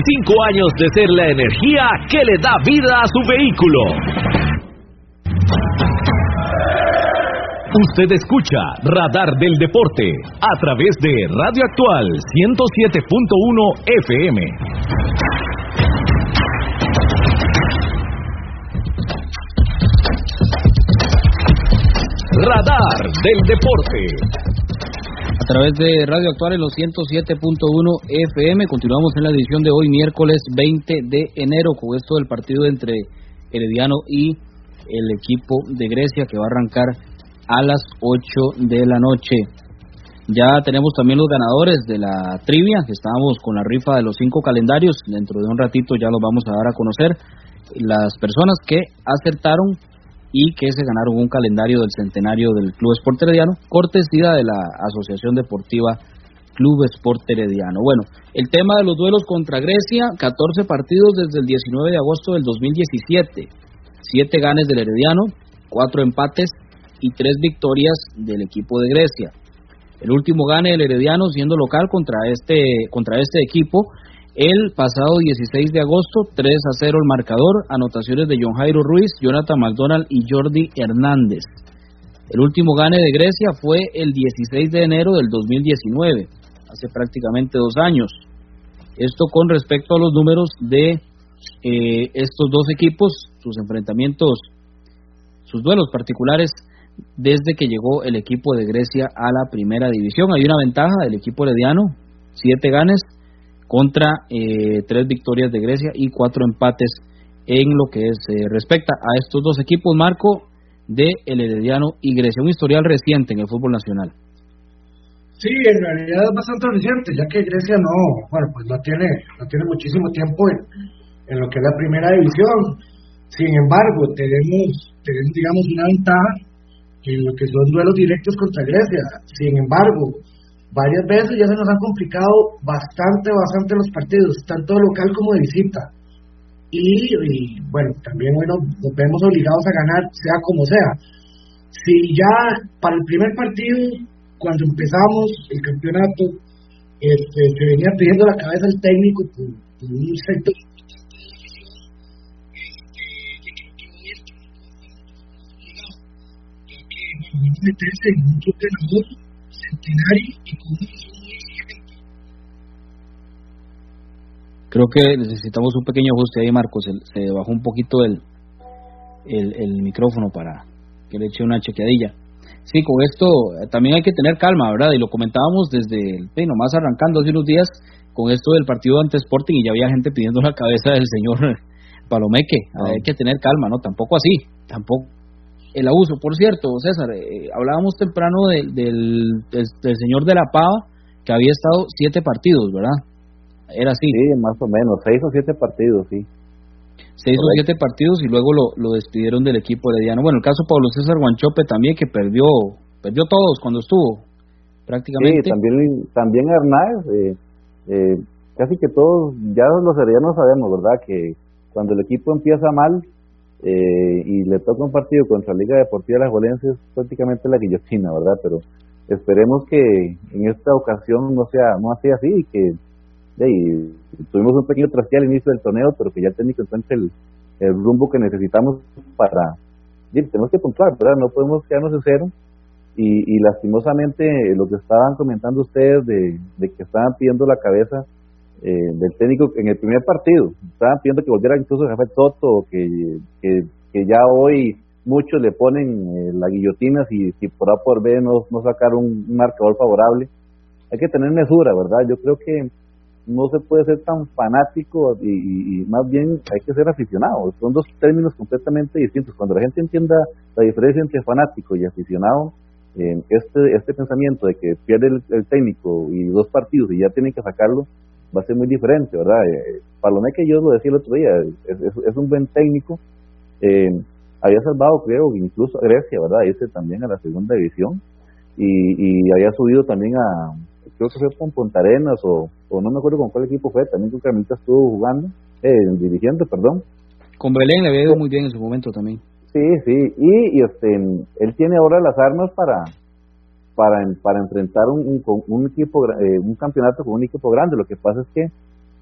25 0.01 0.23
cinco 0.23 0.33
años 0.49 0.67
de 0.77 0.87
ser 0.93 1.09
la 1.09 1.27
energía 1.29 1.87
que 2.09 2.17
le 2.25 2.37
da 2.41 2.55
vida 2.65 3.01
a 3.01 3.07
su 3.07 3.21
vehículo. 3.29 3.79
Usted 7.73 8.11
escucha 8.15 8.59
Radar 8.83 9.31
del 9.39 9.53
Deporte 9.59 10.11
a 10.41 10.59
través 10.59 10.95
de 11.01 11.11
Radio 11.29 11.63
Actual 11.65 12.05
107.1 12.35 13.81
FM. 14.03 14.41
Radar 22.43 23.11
del 23.23 23.39
Deporte 23.45 24.50
a 25.41 25.43
través 25.43 25.73
de 25.73 26.05
Radio 26.05 26.29
Actual 26.29 26.53
en 26.53 26.61
los 26.61 26.73
107.1 26.77 27.41
FM. 28.29 28.67
Continuamos 28.67 29.09
en 29.17 29.23
la 29.23 29.31
edición 29.31 29.63
de 29.63 29.71
hoy, 29.73 29.89
miércoles 29.89 30.37
20 30.53 31.09
de 31.09 31.33
enero, 31.33 31.73
con 31.73 31.97
esto 31.97 32.13
del 32.21 32.29
partido 32.29 32.65
entre 32.69 32.93
Herediano 33.49 34.05
y 34.05 34.37
el 34.37 35.05
equipo 35.17 35.65
de 35.65 35.87
Grecia 35.89 36.29
que 36.29 36.37
va 36.37 36.45
a 36.45 36.51
arrancar 36.53 36.85
a 37.49 37.63
las 37.65 37.81
8 38.01 38.69
de 38.69 38.85
la 38.85 39.01
noche. 39.01 39.49
Ya 40.29 40.61
tenemos 40.61 40.93
también 40.93 41.17
los 41.17 41.25
ganadores 41.25 41.89
de 41.89 41.97
la 41.97 42.37
trivia, 42.45 42.85
estábamos 42.85 43.41
con 43.41 43.55
la 43.55 43.65
rifa 43.65 43.97
de 43.97 44.03
los 44.03 44.13
cinco 44.21 44.41
calendarios. 44.45 44.93
Dentro 45.07 45.41
de 45.41 45.49
un 45.49 45.57
ratito 45.57 45.95
ya 45.97 46.13
los 46.13 46.21
vamos 46.21 46.45
a 46.45 46.53
dar 46.53 46.69
a 46.69 46.77
conocer. 46.77 47.17
Las 47.81 48.13
personas 48.21 48.61
que 48.61 48.77
acertaron 49.09 49.73
y 50.31 50.53
que 50.55 50.71
se 50.71 50.83
ganaron 50.83 51.21
un 51.21 51.27
calendario 51.27 51.81
del 51.81 51.91
centenario 51.91 52.49
del 52.55 52.71
Club 52.73 52.93
Sport 52.99 53.23
Herediano, 53.23 53.53
cortesía 53.67 54.31
de 54.39 54.43
la 54.43 54.59
Asociación 54.79 55.35
Deportiva 55.35 55.99
Club 56.55 56.85
Sport 56.95 57.23
Herediano. 57.27 57.79
Bueno, 57.83 58.03
el 58.33 58.49
tema 58.49 58.75
de 58.77 58.83
los 58.83 58.95
duelos 58.95 59.23
contra 59.27 59.59
Grecia, 59.59 60.07
14 60.17 60.63
partidos 60.63 61.11
desde 61.15 61.39
el 61.39 61.45
19 61.45 61.91
de 61.91 61.97
agosto 61.97 62.33
del 62.33 62.43
2017, 62.43 63.47
7 63.47 64.39
ganes 64.39 64.67
del 64.67 64.79
Herediano, 64.79 65.31
4 65.69 66.03
empates 66.03 66.49
y 66.99 67.11
3 67.11 67.35
victorias 67.41 67.97
del 68.15 68.41
equipo 68.41 68.79
de 68.79 68.89
Grecia. 68.89 69.31
El 70.01 70.11
último 70.11 70.45
gane 70.45 70.71
del 70.71 70.81
Herediano 70.81 71.27
siendo 71.29 71.55
local 71.55 71.87
contra 71.89 72.17
este, 72.31 72.89
contra 72.89 73.19
este 73.19 73.39
equipo 73.43 73.91
el 74.35 74.71
pasado 74.75 75.19
16 75.19 75.71
de 75.73 75.81
agosto, 75.81 76.31
3 76.35 76.47
a 76.47 76.73
0 76.79 76.97
el 77.01 77.07
marcador, 77.07 77.65
anotaciones 77.67 78.27
de 78.29 78.37
John 78.39 78.53
Jairo 78.53 78.81
Ruiz, 78.81 79.11
Jonathan 79.19 79.59
McDonald 79.59 80.05
y 80.09 80.23
Jordi 80.29 80.69
Hernández. 80.75 81.43
El 82.29 82.39
último 82.39 82.73
gane 82.73 82.95
de 82.95 83.11
Grecia 83.11 83.51
fue 83.59 83.79
el 83.93 84.13
16 84.13 84.71
de 84.71 84.83
enero 84.83 85.11
del 85.11 85.27
2019, 85.29 86.29
hace 86.69 86.87
prácticamente 86.93 87.57
dos 87.57 87.75
años. 87.75 88.09
Esto 88.95 89.25
con 89.29 89.49
respecto 89.49 89.95
a 89.95 89.99
los 89.99 90.13
números 90.13 90.49
de 90.61 90.91
eh, 91.63 92.11
estos 92.13 92.49
dos 92.49 92.69
equipos, 92.71 93.11
sus 93.39 93.57
enfrentamientos, 93.57 94.39
sus 95.43 95.61
duelos 95.61 95.89
particulares 95.91 96.51
desde 97.17 97.55
que 97.57 97.67
llegó 97.67 98.03
el 98.03 98.15
equipo 98.15 98.55
de 98.55 98.65
Grecia 98.65 99.07
a 99.13 99.27
la 99.27 99.49
primera 99.51 99.89
división. 99.89 100.29
Hay 100.33 100.43
una 100.45 100.57
ventaja 100.57 101.03
del 101.03 101.15
equipo 101.15 101.43
herediano, 101.43 101.95
siete 102.33 102.69
ganes, 102.69 103.01
contra 103.71 104.27
eh, 104.27 104.83
tres 104.83 105.07
victorias 105.07 105.47
de 105.47 105.63
Grecia 105.63 105.95
y 105.95 106.11
cuatro 106.11 106.43
empates 106.43 106.91
en 107.47 107.71
lo 107.71 107.87
que 107.87 108.03
es, 108.03 108.19
eh, 108.27 108.43
respecta 108.51 108.99
a 108.99 109.15
estos 109.15 109.39
dos 109.39 109.63
equipos, 109.63 109.95
Marco, 109.95 110.51
de 110.91 111.07
El 111.23 111.39
Herediano 111.39 111.95
y 112.03 112.11
Grecia. 112.11 112.43
Un 112.43 112.51
historial 112.51 112.83
reciente 112.83 113.31
en 113.31 113.39
el 113.39 113.47
fútbol 113.47 113.71
nacional. 113.71 114.11
Sí, 115.39 115.47
en 115.47 115.79
realidad 115.87 116.19
es 116.19 116.35
bastante 116.35 116.67
reciente, 116.67 117.15
ya 117.15 117.23
que 117.31 117.47
Grecia 117.47 117.79
no, 117.79 118.27
bueno, 118.27 118.51
pues 118.51 118.67
no 118.67 118.75
tiene, 118.83 119.07
no 119.39 119.47
tiene 119.47 119.63
muchísimo 119.63 120.03
tiempo 120.11 120.51
en, 120.51 120.59
en 121.31 121.39
lo 121.39 121.47
que 121.47 121.55
es 121.55 121.63
la 121.63 121.75
primera 121.79 122.11
división. 122.11 122.75
Sin 123.31 123.47
embargo, 123.55 124.03
tenemos, 124.19 124.91
tenemos 124.99 125.31
digamos, 125.31 125.63
una 125.79 125.87
ventaja 125.95 126.31
en 127.07 127.23
lo 127.23 127.31
que 127.39 127.47
son 127.47 127.65
duelos 127.71 127.95
directos 127.95 128.35
contra 128.35 128.67
Grecia. 128.67 129.03
Sin 129.39 129.55
embargo, 129.55 130.19
varias 130.71 131.05
veces 131.07 131.37
ya 131.37 131.47
se 131.47 131.55
nos 131.55 131.67
han 131.67 131.81
complicado 131.83 132.59
bastante, 132.63 133.29
bastante 133.31 133.75
los 133.75 133.89
partidos, 133.91 134.35
tanto 134.47 134.73
local 134.73 135.09
como 135.15 135.33
de 135.33 135.41
visita. 135.41 135.81
Y, 136.71 137.59
bueno, 137.69 137.91
también 138.03 138.33
bueno, 138.33 138.55
nos 138.79 138.95
vemos 138.95 139.19
obligados 139.23 139.65
a 139.67 139.77
ganar, 139.83 140.01
sea 140.15 140.37
como 140.43 140.63
sea. 140.65 140.89
Si 141.83 142.15
ya 142.15 142.63
para 142.79 142.95
el 142.95 143.03
primer 143.03 143.35
partido, 143.35 144.07
cuando 144.37 144.63
empezamos 144.63 145.25
el 145.51 145.61
campeonato, 145.61 146.23
este, 147.01 147.41
se 147.57 147.65
venía 147.65 147.91
pidiendo 147.97 148.25
la 148.25 148.35
cabeza 148.35 148.67
el 148.67 148.79
técnico 148.79 149.23
por, 149.35 149.47
un 149.91 150.15
sector 150.27 150.53
meterse 157.61 158.09
en 158.09 158.23
un 158.25 159.30
centenario 159.71 160.35
y 160.45 160.57
con 160.57 160.75
Creo 164.71 164.87
que 164.87 165.17
necesitamos 165.17 165.75
un 165.75 165.83
pequeño 165.83 166.15
ajuste 166.15 166.41
ahí, 166.41 166.51
Marcos. 166.51 166.87
Se, 167.13 167.19
bajó 167.31 167.51
un 167.51 167.61
poquito 167.61 168.05
el, 168.05 168.21
el, 169.25 169.51
el, 169.51 169.83
micrófono 169.83 170.31
para 170.31 170.63
que 171.09 171.19
le 171.19 171.25
eche 171.25 171.43
una 171.43 171.59
chequeadilla. 171.59 172.15
Sí, 172.63 172.79
con 172.81 173.03
esto 173.03 173.27
eh, 173.59 173.67
también 173.69 173.95
hay 173.95 174.01
que 174.01 174.13
tener 174.15 174.37
calma, 174.37 174.71
¿verdad? 174.71 174.93
Y 174.95 174.97
lo 174.97 175.09
comentábamos 175.09 175.67
desde, 175.71 175.99
el, 176.15 176.29
sí, 176.31 176.45
nomás 176.45 176.71
arrancando 176.73 177.19
hace 177.19 177.31
unos 177.31 177.43
días 177.43 177.67
con 178.13 178.31
esto 178.31 178.53
del 178.53 178.63
partido 178.63 179.01
ante 179.01 179.17
Sporting 179.17 179.59
y 179.59 179.65
ya 179.65 179.71
había 179.71 179.89
gente 179.89 180.09
pidiendo 180.11 180.39
la 180.39 180.53
cabeza 180.55 180.95
del 180.95 181.03
señor 181.03 181.59
Palomeque. 182.07 182.71
Hay 182.87 183.03
que 183.03 183.13
tener 183.13 183.39
calma, 183.43 183.67
¿no? 183.67 183.79
Tampoco 183.83 184.15
así, 184.15 184.47
tampoco 184.67 185.11
el 185.73 185.87
abuso. 185.87 186.15
Por 186.21 186.35
cierto, 186.35 186.69
César, 186.79 187.09
eh, 187.15 187.49
hablábamos 187.53 187.95
temprano 187.97 188.47
del, 188.51 188.73
del, 188.73 189.95
señor 189.95 190.25
de 190.25 190.35
la 190.35 190.49
Pava, 190.51 190.87
que 191.23 191.33
había 191.33 191.51
estado 191.51 191.85
siete 191.95 192.21
partidos, 192.21 192.71
¿verdad? 192.73 192.97
Era 193.69 193.91
así. 193.91 194.07
Sí, 194.07 194.35
más 194.39 194.57
o 194.59 194.67
menos, 194.67 194.99
seis 195.03 195.19
o 195.23 195.31
siete 195.31 195.53
partidos, 195.53 196.07
sí. 196.09 196.25
Seis 197.15 197.37
o 197.37 197.47
siete 197.55 197.75
partidos 197.75 198.21
y 198.23 198.27
luego 198.27 198.51
lo, 198.51 198.65
lo 198.75 198.89
despidieron 198.93 199.43
del 199.43 199.55
equipo 199.55 199.91
herediano. 199.91 200.21
Bueno, 200.21 200.37
el 200.37 200.43
caso 200.43 200.63
Pablo 200.67 200.89
César 200.91 201.17
Guanchope 201.17 201.63
también, 201.63 201.95
que 201.95 202.07
perdió 202.07 202.45
perdió 203.01 203.25
todos 203.25 203.59
cuando 203.61 203.79
estuvo, 203.79 204.21
prácticamente. 204.85 205.41
Sí, 205.43 205.49
también, 205.49 206.05
también 206.13 206.45
Hernández, 206.47 206.99
eh, 207.09 207.33
eh, 207.89 208.15
casi 208.55 208.77
que 208.77 208.87
todos, 208.93 209.33
ya 209.57 209.65
los 209.65 209.97
heredianos 209.97 210.35
sabemos, 210.37 210.69
¿verdad? 210.77 211.01
Que 211.05 211.33
cuando 211.73 211.93
el 211.93 212.05
equipo 212.05 212.33
empieza 212.33 212.71
mal, 212.71 213.01
eh, 213.63 214.23
y 214.25 214.43
le 214.43 214.59
toca 214.59 214.83
un 214.83 214.91
partido 214.91 215.25
contra 215.27 215.53
Liga 215.53 215.77
Deportiva 215.77 216.17
de 216.17 216.25
las 216.25 216.33
Valencias, 216.33 216.77
prácticamente 216.95 217.47
la 217.47 217.57
guillotina, 217.59 218.11
¿verdad? 218.11 218.39
Pero 218.41 218.57
esperemos 219.07 219.65
que 219.69 219.77
en 220.33 220.49
esta 220.49 220.73
ocasión 220.73 221.35
no 221.35 221.45
sea 221.45 221.77
no 221.79 221.93
sea 222.01 222.15
así 222.15 222.27
y 222.27 222.43
que 222.45 222.73
tuvimos 224.31 224.53
un 224.53 224.65
pequeño 224.65 224.89
traspié 224.89 225.19
al 225.19 225.25
inicio 225.25 225.51
del 225.51 225.61
torneo, 225.61 225.93
pero 225.97 226.11
que 226.11 226.21
ya 226.21 226.29
el 226.29 226.35
técnico 226.35 226.63
encuentre 226.63 226.97
el, 226.97 227.11
rumbo 227.59 228.09
que 228.09 228.17
necesitamos 228.17 228.81
para... 229.15 229.53
tenemos 230.11 230.49
que 230.49 230.57
puntuar, 230.57 230.97
¿verdad? 230.97 231.13
No 231.19 231.29
podemos 231.29 231.63
quedarnos 231.67 231.93
en 231.93 232.01
cero. 232.03 232.25
Y, 232.97 233.23
y 233.25 233.39
lastimosamente 233.39 234.25
lo 234.55 234.65
que 234.67 234.75
estaban 234.75 235.15
comentando 235.15 235.61
ustedes 235.61 236.05
de, 236.05 236.39
de 236.57 236.69
que 236.69 236.83
estaban 236.83 237.13
pidiendo 237.17 237.45
la 237.45 237.55
cabeza 237.57 238.03
eh, 238.63 238.91
del 238.93 239.11
técnico 239.17 239.51
en 239.55 239.69
el 239.69 239.77
primer 239.77 240.03
partido. 240.05 240.51
Estaban 240.73 240.99
pidiendo 241.01 241.23
que 241.23 241.31
volviera 241.31 241.57
incluso 241.57 241.87
Rafael 241.87 242.09
Soto, 242.13 242.65
que, 242.69 243.17
que, 243.41 244.05
ya 244.05 244.25
hoy 244.31 244.77
muchos 245.03 245.41
le 245.41 245.51
ponen 245.51 246.07
eh, 246.15 246.31
la 246.33 246.47
guillotina 246.47 247.05
si, 247.09 247.31
si 247.39 247.47
por 247.47 247.71
A 247.71 247.81
por 247.83 248.03
B 248.03 248.21
no, 248.21 248.45
no 248.51 248.61
sacaron 248.61 249.05
un, 249.05 249.35
marcador 249.35 249.75
favorable. 249.77 250.29
Hay 250.91 250.99
que 250.99 251.07
tener 251.07 251.31
mesura, 251.31 251.73
¿verdad? 251.73 252.07
Yo 252.07 252.17
creo 252.17 252.35
que 252.37 252.69
no 253.25 253.47
se 253.49 253.59
puede 253.59 253.85
ser 253.85 254.03
tan 254.03 254.27
fanático 254.27 255.17
y, 255.21 255.81
y, 255.81 255.85
más 255.85 256.07
bien 256.09 256.41
hay 256.53 256.65
que 256.65 256.73
ser 256.73 256.87
aficionado. 256.87 257.53
Son 257.59 257.73
dos 257.73 257.85
términos 257.99 258.35
completamente 258.35 258.99
distintos. 258.99 259.33
Cuando 259.35 259.55
la 259.55 259.61
gente 259.61 259.81
entienda 259.81 260.15
la 260.55 260.63
diferencia 260.65 261.01
entre 261.01 261.23
fanático 261.23 261.75
y 261.75 261.85
aficionado, 261.85 262.53
eh, 262.95 263.23
este, 263.29 263.75
este 263.75 263.93
pensamiento 263.93 264.47
de 264.47 264.55
que 264.55 264.73
pierde 264.85 265.07
el, 265.07 265.23
el, 265.29 265.45
técnico 265.45 266.09
y 266.11 266.25
dos 266.25 266.47
partidos 266.49 266.91
y 266.91 266.99
ya 266.99 267.09
tienen 267.09 267.31
que 267.31 267.41
sacarlo, 267.41 267.87
va 268.35 268.41
a 268.41 268.45
ser 268.45 268.55
muy 268.55 268.67
diferente, 268.67 269.17
¿verdad? 269.17 269.43
Eh, 269.45 269.81
que 270.35 270.47
yo 270.47 270.61
lo 270.61 270.71
decía 270.71 270.89
el 270.89 270.97
otro 270.97 271.13
día, 271.15 271.29
es, 271.67 272.17
un 272.17 272.29
buen 272.29 272.47
técnico, 272.47 272.99
eh, 273.61 273.89
había 274.41 274.59
salvado, 274.61 275.03
creo, 275.05 275.35
incluso 275.35 275.77
a 275.77 275.81
Grecia, 275.81 276.19
¿verdad? 276.21 276.47
Ese 276.47 276.67
también 276.67 277.03
a 277.03 277.07
la 277.07 277.17
segunda 277.19 277.55
división, 277.55 278.01
y, 278.57 278.65
y 278.97 279.31
había 279.31 279.51
subido 279.51 279.83
también 279.83 280.13
a, 280.15 280.53
creo 280.97 281.09
que 281.09 281.19
fue 281.19 281.37
con 281.37 281.51
Punta 281.51 281.79
Arenas, 281.79 282.19
o, 282.23 282.49
o 282.69 282.81
no 282.81 282.91
me 282.91 282.99
acuerdo 282.99 283.17
con 283.17 283.29
cuál 283.29 283.45
equipo 283.45 283.69
fue, 283.69 283.85
también 283.85 284.11
con 284.11 284.19
Carmelita 284.19 284.55
estuvo 284.55 284.89
jugando, 284.91 285.27
eh, 285.63 285.69
dirigiendo, 285.99 286.45
perdón. 286.45 286.83
Con 287.37 287.53
Belén 287.53 287.83
le 287.83 287.89
había 287.89 288.03
ido 288.03 288.15
muy 288.15 288.29
bien 288.29 288.45
en 288.45 288.51
su 288.51 288.59
momento 288.59 288.91
también. 288.91 289.19
Sí, 289.51 289.59
sí, 289.83 290.13
y, 290.17 290.59
y 290.59 290.63
este, 290.63 290.87
él 291.39 291.55
tiene 291.57 291.75
ahora 291.77 291.99
las 291.99 292.17
armas 292.17 292.51
para, 292.55 292.85
para, 293.81 294.05
para 294.21 294.39
enfrentar 294.39 294.83
un, 294.89 295.23
un, 295.25 295.65
equipo, 295.65 296.05
eh, 296.05 296.37
un 296.37 296.53
campeonato 296.53 297.03
con 297.03 297.15
un 297.15 297.23
equipo 297.23 297.49
grande. 297.49 297.75
Lo 297.75 297.85
que 297.85 297.95
pasa 297.95 298.21
es 298.21 298.27
que 298.27 298.45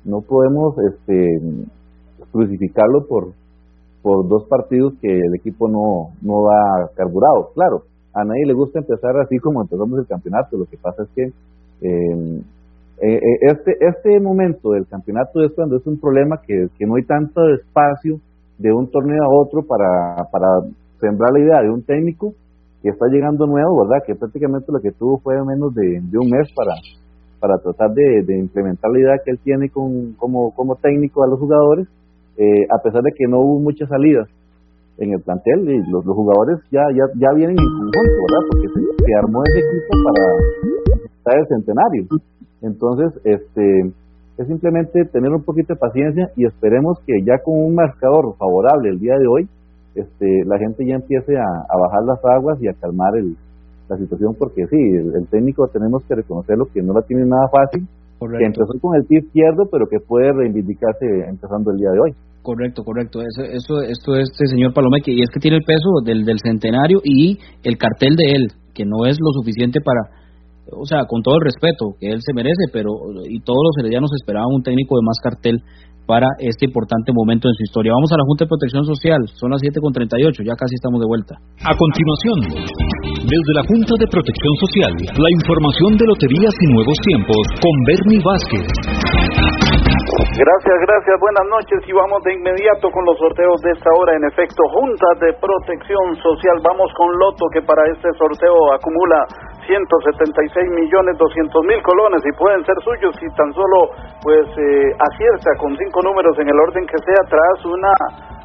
no 0.05 0.21
podemos 0.21 0.73
este, 0.79 1.41
crucificarlo 2.31 3.05
por, 3.05 3.33
por 4.01 4.25
dos 4.29 4.47
partidos 4.47 4.93
que 5.01 5.09
el 5.11 5.35
equipo 5.35 5.67
no, 5.67 6.15
no 6.21 6.49
ha 6.49 6.87
carburado. 6.95 7.51
Claro, 7.55 7.83
a 8.13 8.23
nadie 8.23 8.45
le 8.45 8.53
gusta 8.53 8.79
empezar 8.79 9.19
así 9.19 9.37
como 9.39 9.61
empezamos 9.61 9.99
el 9.99 10.07
campeonato. 10.07 10.57
Lo 10.57 10.65
que 10.65 10.77
pasa 10.77 11.03
es 11.03 11.09
que 11.09 11.23
em, 11.81 12.37
eh, 13.01 13.15
eh, 13.15 13.37
este, 13.51 13.75
este 13.81 14.17
momento 14.21 14.71
del 14.71 14.87
campeonato 14.87 15.43
es 15.43 15.51
cuando 15.51 15.75
es 15.75 15.85
un 15.87 15.99
problema 15.99 16.39
que, 16.47 16.67
que 16.77 16.85
no 16.85 16.95
hay 16.95 17.03
tanto 17.03 17.41
espacio 17.49 18.21
de 18.57 18.71
un 18.71 18.89
torneo 18.89 19.23
a 19.23 19.43
otro 19.43 19.61
para, 19.61 20.23
para 20.31 20.47
sembrar 21.01 21.33
la 21.33 21.39
idea 21.41 21.61
de 21.63 21.69
un 21.69 21.83
técnico 21.83 22.33
que 22.81 22.89
está 22.89 23.07
llegando 23.07 23.45
nuevo, 23.45 23.85
¿verdad? 23.85 24.03
Que 24.05 24.15
prácticamente 24.15 24.71
lo 24.71 24.79
que 24.79 24.91
tuvo 24.91 25.19
fue 25.19 25.35
menos 25.45 25.73
de, 25.73 25.99
un 26.17 26.29
mes 26.29 26.47
para, 26.55 26.73
para 27.39 27.57
tratar 27.57 27.93
de, 27.93 28.37
implementar 28.37 28.91
la 28.91 28.99
idea 28.99 29.21
que 29.23 29.31
él 29.31 29.39
tiene 29.43 29.69
con, 29.69 30.13
como, 30.13 30.53
como 30.55 30.75
técnico 30.75 31.23
a 31.23 31.27
los 31.27 31.39
jugadores, 31.39 31.87
eh, 32.37 32.65
a 32.69 32.81
pesar 32.81 33.01
de 33.01 33.11
que 33.11 33.27
no 33.27 33.39
hubo 33.39 33.59
muchas 33.59 33.89
salidas 33.89 34.29
en 34.99 35.13
el 35.13 35.21
plantel 35.21 35.69
y 35.69 35.91
los, 35.91 36.05
los 36.05 36.15
jugadores 36.15 36.59
ya, 36.71 36.83
ya, 36.95 37.05
ya 37.15 37.33
vienen 37.35 37.57
en 37.57 37.65
conjunto, 37.65 38.19
¿verdad? 38.27 38.43
Porque 38.51 38.67
se, 39.05 39.15
armó 39.15 39.43
ese 39.43 39.59
equipo 39.59 39.93
para 40.03 41.05
estar 41.05 41.37
el 41.39 41.47
centenario. 41.47 42.03
Entonces, 42.61 43.21
este 43.23 43.91
es 44.37 44.47
simplemente 44.47 45.03
tener 45.11 45.31
un 45.31 45.43
poquito 45.43 45.73
de 45.73 45.79
paciencia 45.79 46.31
y 46.35 46.45
esperemos 46.45 46.99
que 47.05 47.13
ya 47.25 47.39
con 47.43 47.59
un 47.59 47.75
marcador 47.75 48.35
favorable 48.37 48.89
el 48.89 48.99
día 48.99 49.15
de 49.17 49.27
hoy, 49.27 49.49
este, 50.01 50.43
la 50.45 50.57
gente 50.57 50.85
ya 50.85 50.95
empiece 50.95 51.37
a, 51.37 51.77
bajar 51.77 52.03
las 52.05 52.19
aguas 52.25 52.57
y 52.61 52.67
a 52.67 52.73
calmar 52.73 53.15
el, 53.17 53.35
la 53.89 53.97
situación, 53.97 54.35
porque 54.37 54.65
sí, 54.69 54.77
el, 54.77 55.27
técnico 55.29 55.67
tenemos 55.67 56.03
que 56.07 56.15
reconocerlo 56.15 56.65
que 56.73 56.81
no 56.81 56.93
la 56.93 57.01
tiene 57.01 57.25
nada 57.25 57.47
fácil, 57.51 57.87
que 58.19 58.45
empezó 58.45 58.73
con 58.81 58.95
el 58.95 59.05
pie 59.05 59.19
izquierdo, 59.19 59.67
pero 59.71 59.87
que 59.87 59.99
puede 59.99 60.31
reivindicarse 60.33 61.05
empezando 61.27 61.71
el 61.71 61.77
día 61.77 61.91
de 61.91 61.99
hoy. 61.99 62.11
Correcto, 62.41 62.83
correcto. 62.83 63.21
Eso, 63.21 63.43
eso, 63.43 63.81
esto 63.81 64.15
es 64.15 64.29
este 64.31 64.47
señor 64.47 64.73
Palomeque, 64.73 65.11
y 65.11 65.21
es 65.21 65.29
que 65.33 65.39
tiene 65.39 65.57
el 65.57 65.63
peso 65.63 66.03
del, 66.03 66.25
del 66.25 66.39
centenario 66.39 66.99
y 67.03 67.39
el 67.63 67.77
cartel 67.77 68.15
de 68.15 68.31
él, 68.35 68.47
que 68.73 68.85
no 68.85 69.05
es 69.05 69.17
lo 69.19 69.31
suficiente 69.31 69.79
para, 69.81 70.19
o 70.71 70.85
sea, 70.85 71.05
con 71.05 71.21
todo 71.21 71.35
el 71.35 71.45
respeto 71.45 71.95
que 71.99 72.11
él 72.11 72.19
se 72.21 72.33
merece, 72.33 72.69
pero 72.71 72.91
y 73.27 73.39
todos 73.41 73.59
los 73.63 73.75
heredianos 73.79 74.11
esperaban 74.15 74.53
un 74.53 74.63
técnico 74.63 74.95
de 74.95 75.05
más 75.05 75.17
cartel 75.23 75.57
para 76.09 76.25
este 76.41 76.65
importante 76.65 77.13
momento 77.13 77.45
en 77.45 77.53
su 77.53 77.61
historia. 77.69 77.93
Vamos 77.93 78.09
a 78.09 78.17
la 78.17 78.25
Junta 78.25 78.41
de 78.41 78.49
Protección 78.49 78.81
Social, 78.81 79.21
son 79.37 79.53
las 79.53 79.61
7.38, 79.61 80.41
ya 80.41 80.57
casi 80.57 80.73
estamos 80.73 80.97
de 80.97 81.05
vuelta. 81.05 81.37
A 81.61 81.77
continuación, 81.77 82.49
desde 83.29 83.51
la 83.53 83.61
Junta 83.69 83.93
de 83.93 84.09
Protección 84.09 84.53
Social, 84.57 84.91
la 85.05 85.29
información 85.29 86.01
de 86.01 86.09
Loterías 86.09 86.55
y 86.65 86.67
Nuevos 86.73 86.97
Tiempos 87.05 87.43
con 87.61 87.73
Bernie 87.85 88.25
Vázquez. 88.25 88.65
Gracias, 90.33 90.77
gracias, 90.81 91.15
buenas 91.21 91.45
noches 91.45 91.77
y 91.85 91.93
vamos 91.93 92.19
de 92.25 92.33
inmediato 92.33 92.89
con 92.89 93.05
los 93.05 93.13
sorteos 93.21 93.61
de 93.61 93.71
esta 93.77 93.93
hora. 93.93 94.17
En 94.17 94.25
efecto, 94.25 94.65
Junta 94.73 95.09
de 95.21 95.37
Protección 95.37 96.17
Social, 96.25 96.57
vamos 96.65 96.89
con 96.97 97.07
Loto 97.21 97.45
que 97.53 97.61
para 97.61 97.85
este 97.93 98.09
sorteo 98.17 98.57
acumula 98.73 99.29
176 99.69 100.65
millones 100.73 101.13
200 101.17 101.63
mil 101.65 101.81
colones 101.83 102.25
y 102.25 102.33
pueden 102.33 102.65
ser 102.65 102.73
suyos 102.81 103.13
si 103.21 103.29
tan 103.37 103.53
solo 103.53 103.93
pues 104.25 104.49
eh, 104.57 104.89
acierta 104.97 105.53
con 105.61 105.77
cinco 105.77 106.01
números 106.01 106.33
en 106.39 106.49
el 106.49 106.57
orden 106.57 106.87
que 106.89 106.97
sea 107.05 107.21
tras 107.29 107.65
una 107.65 107.93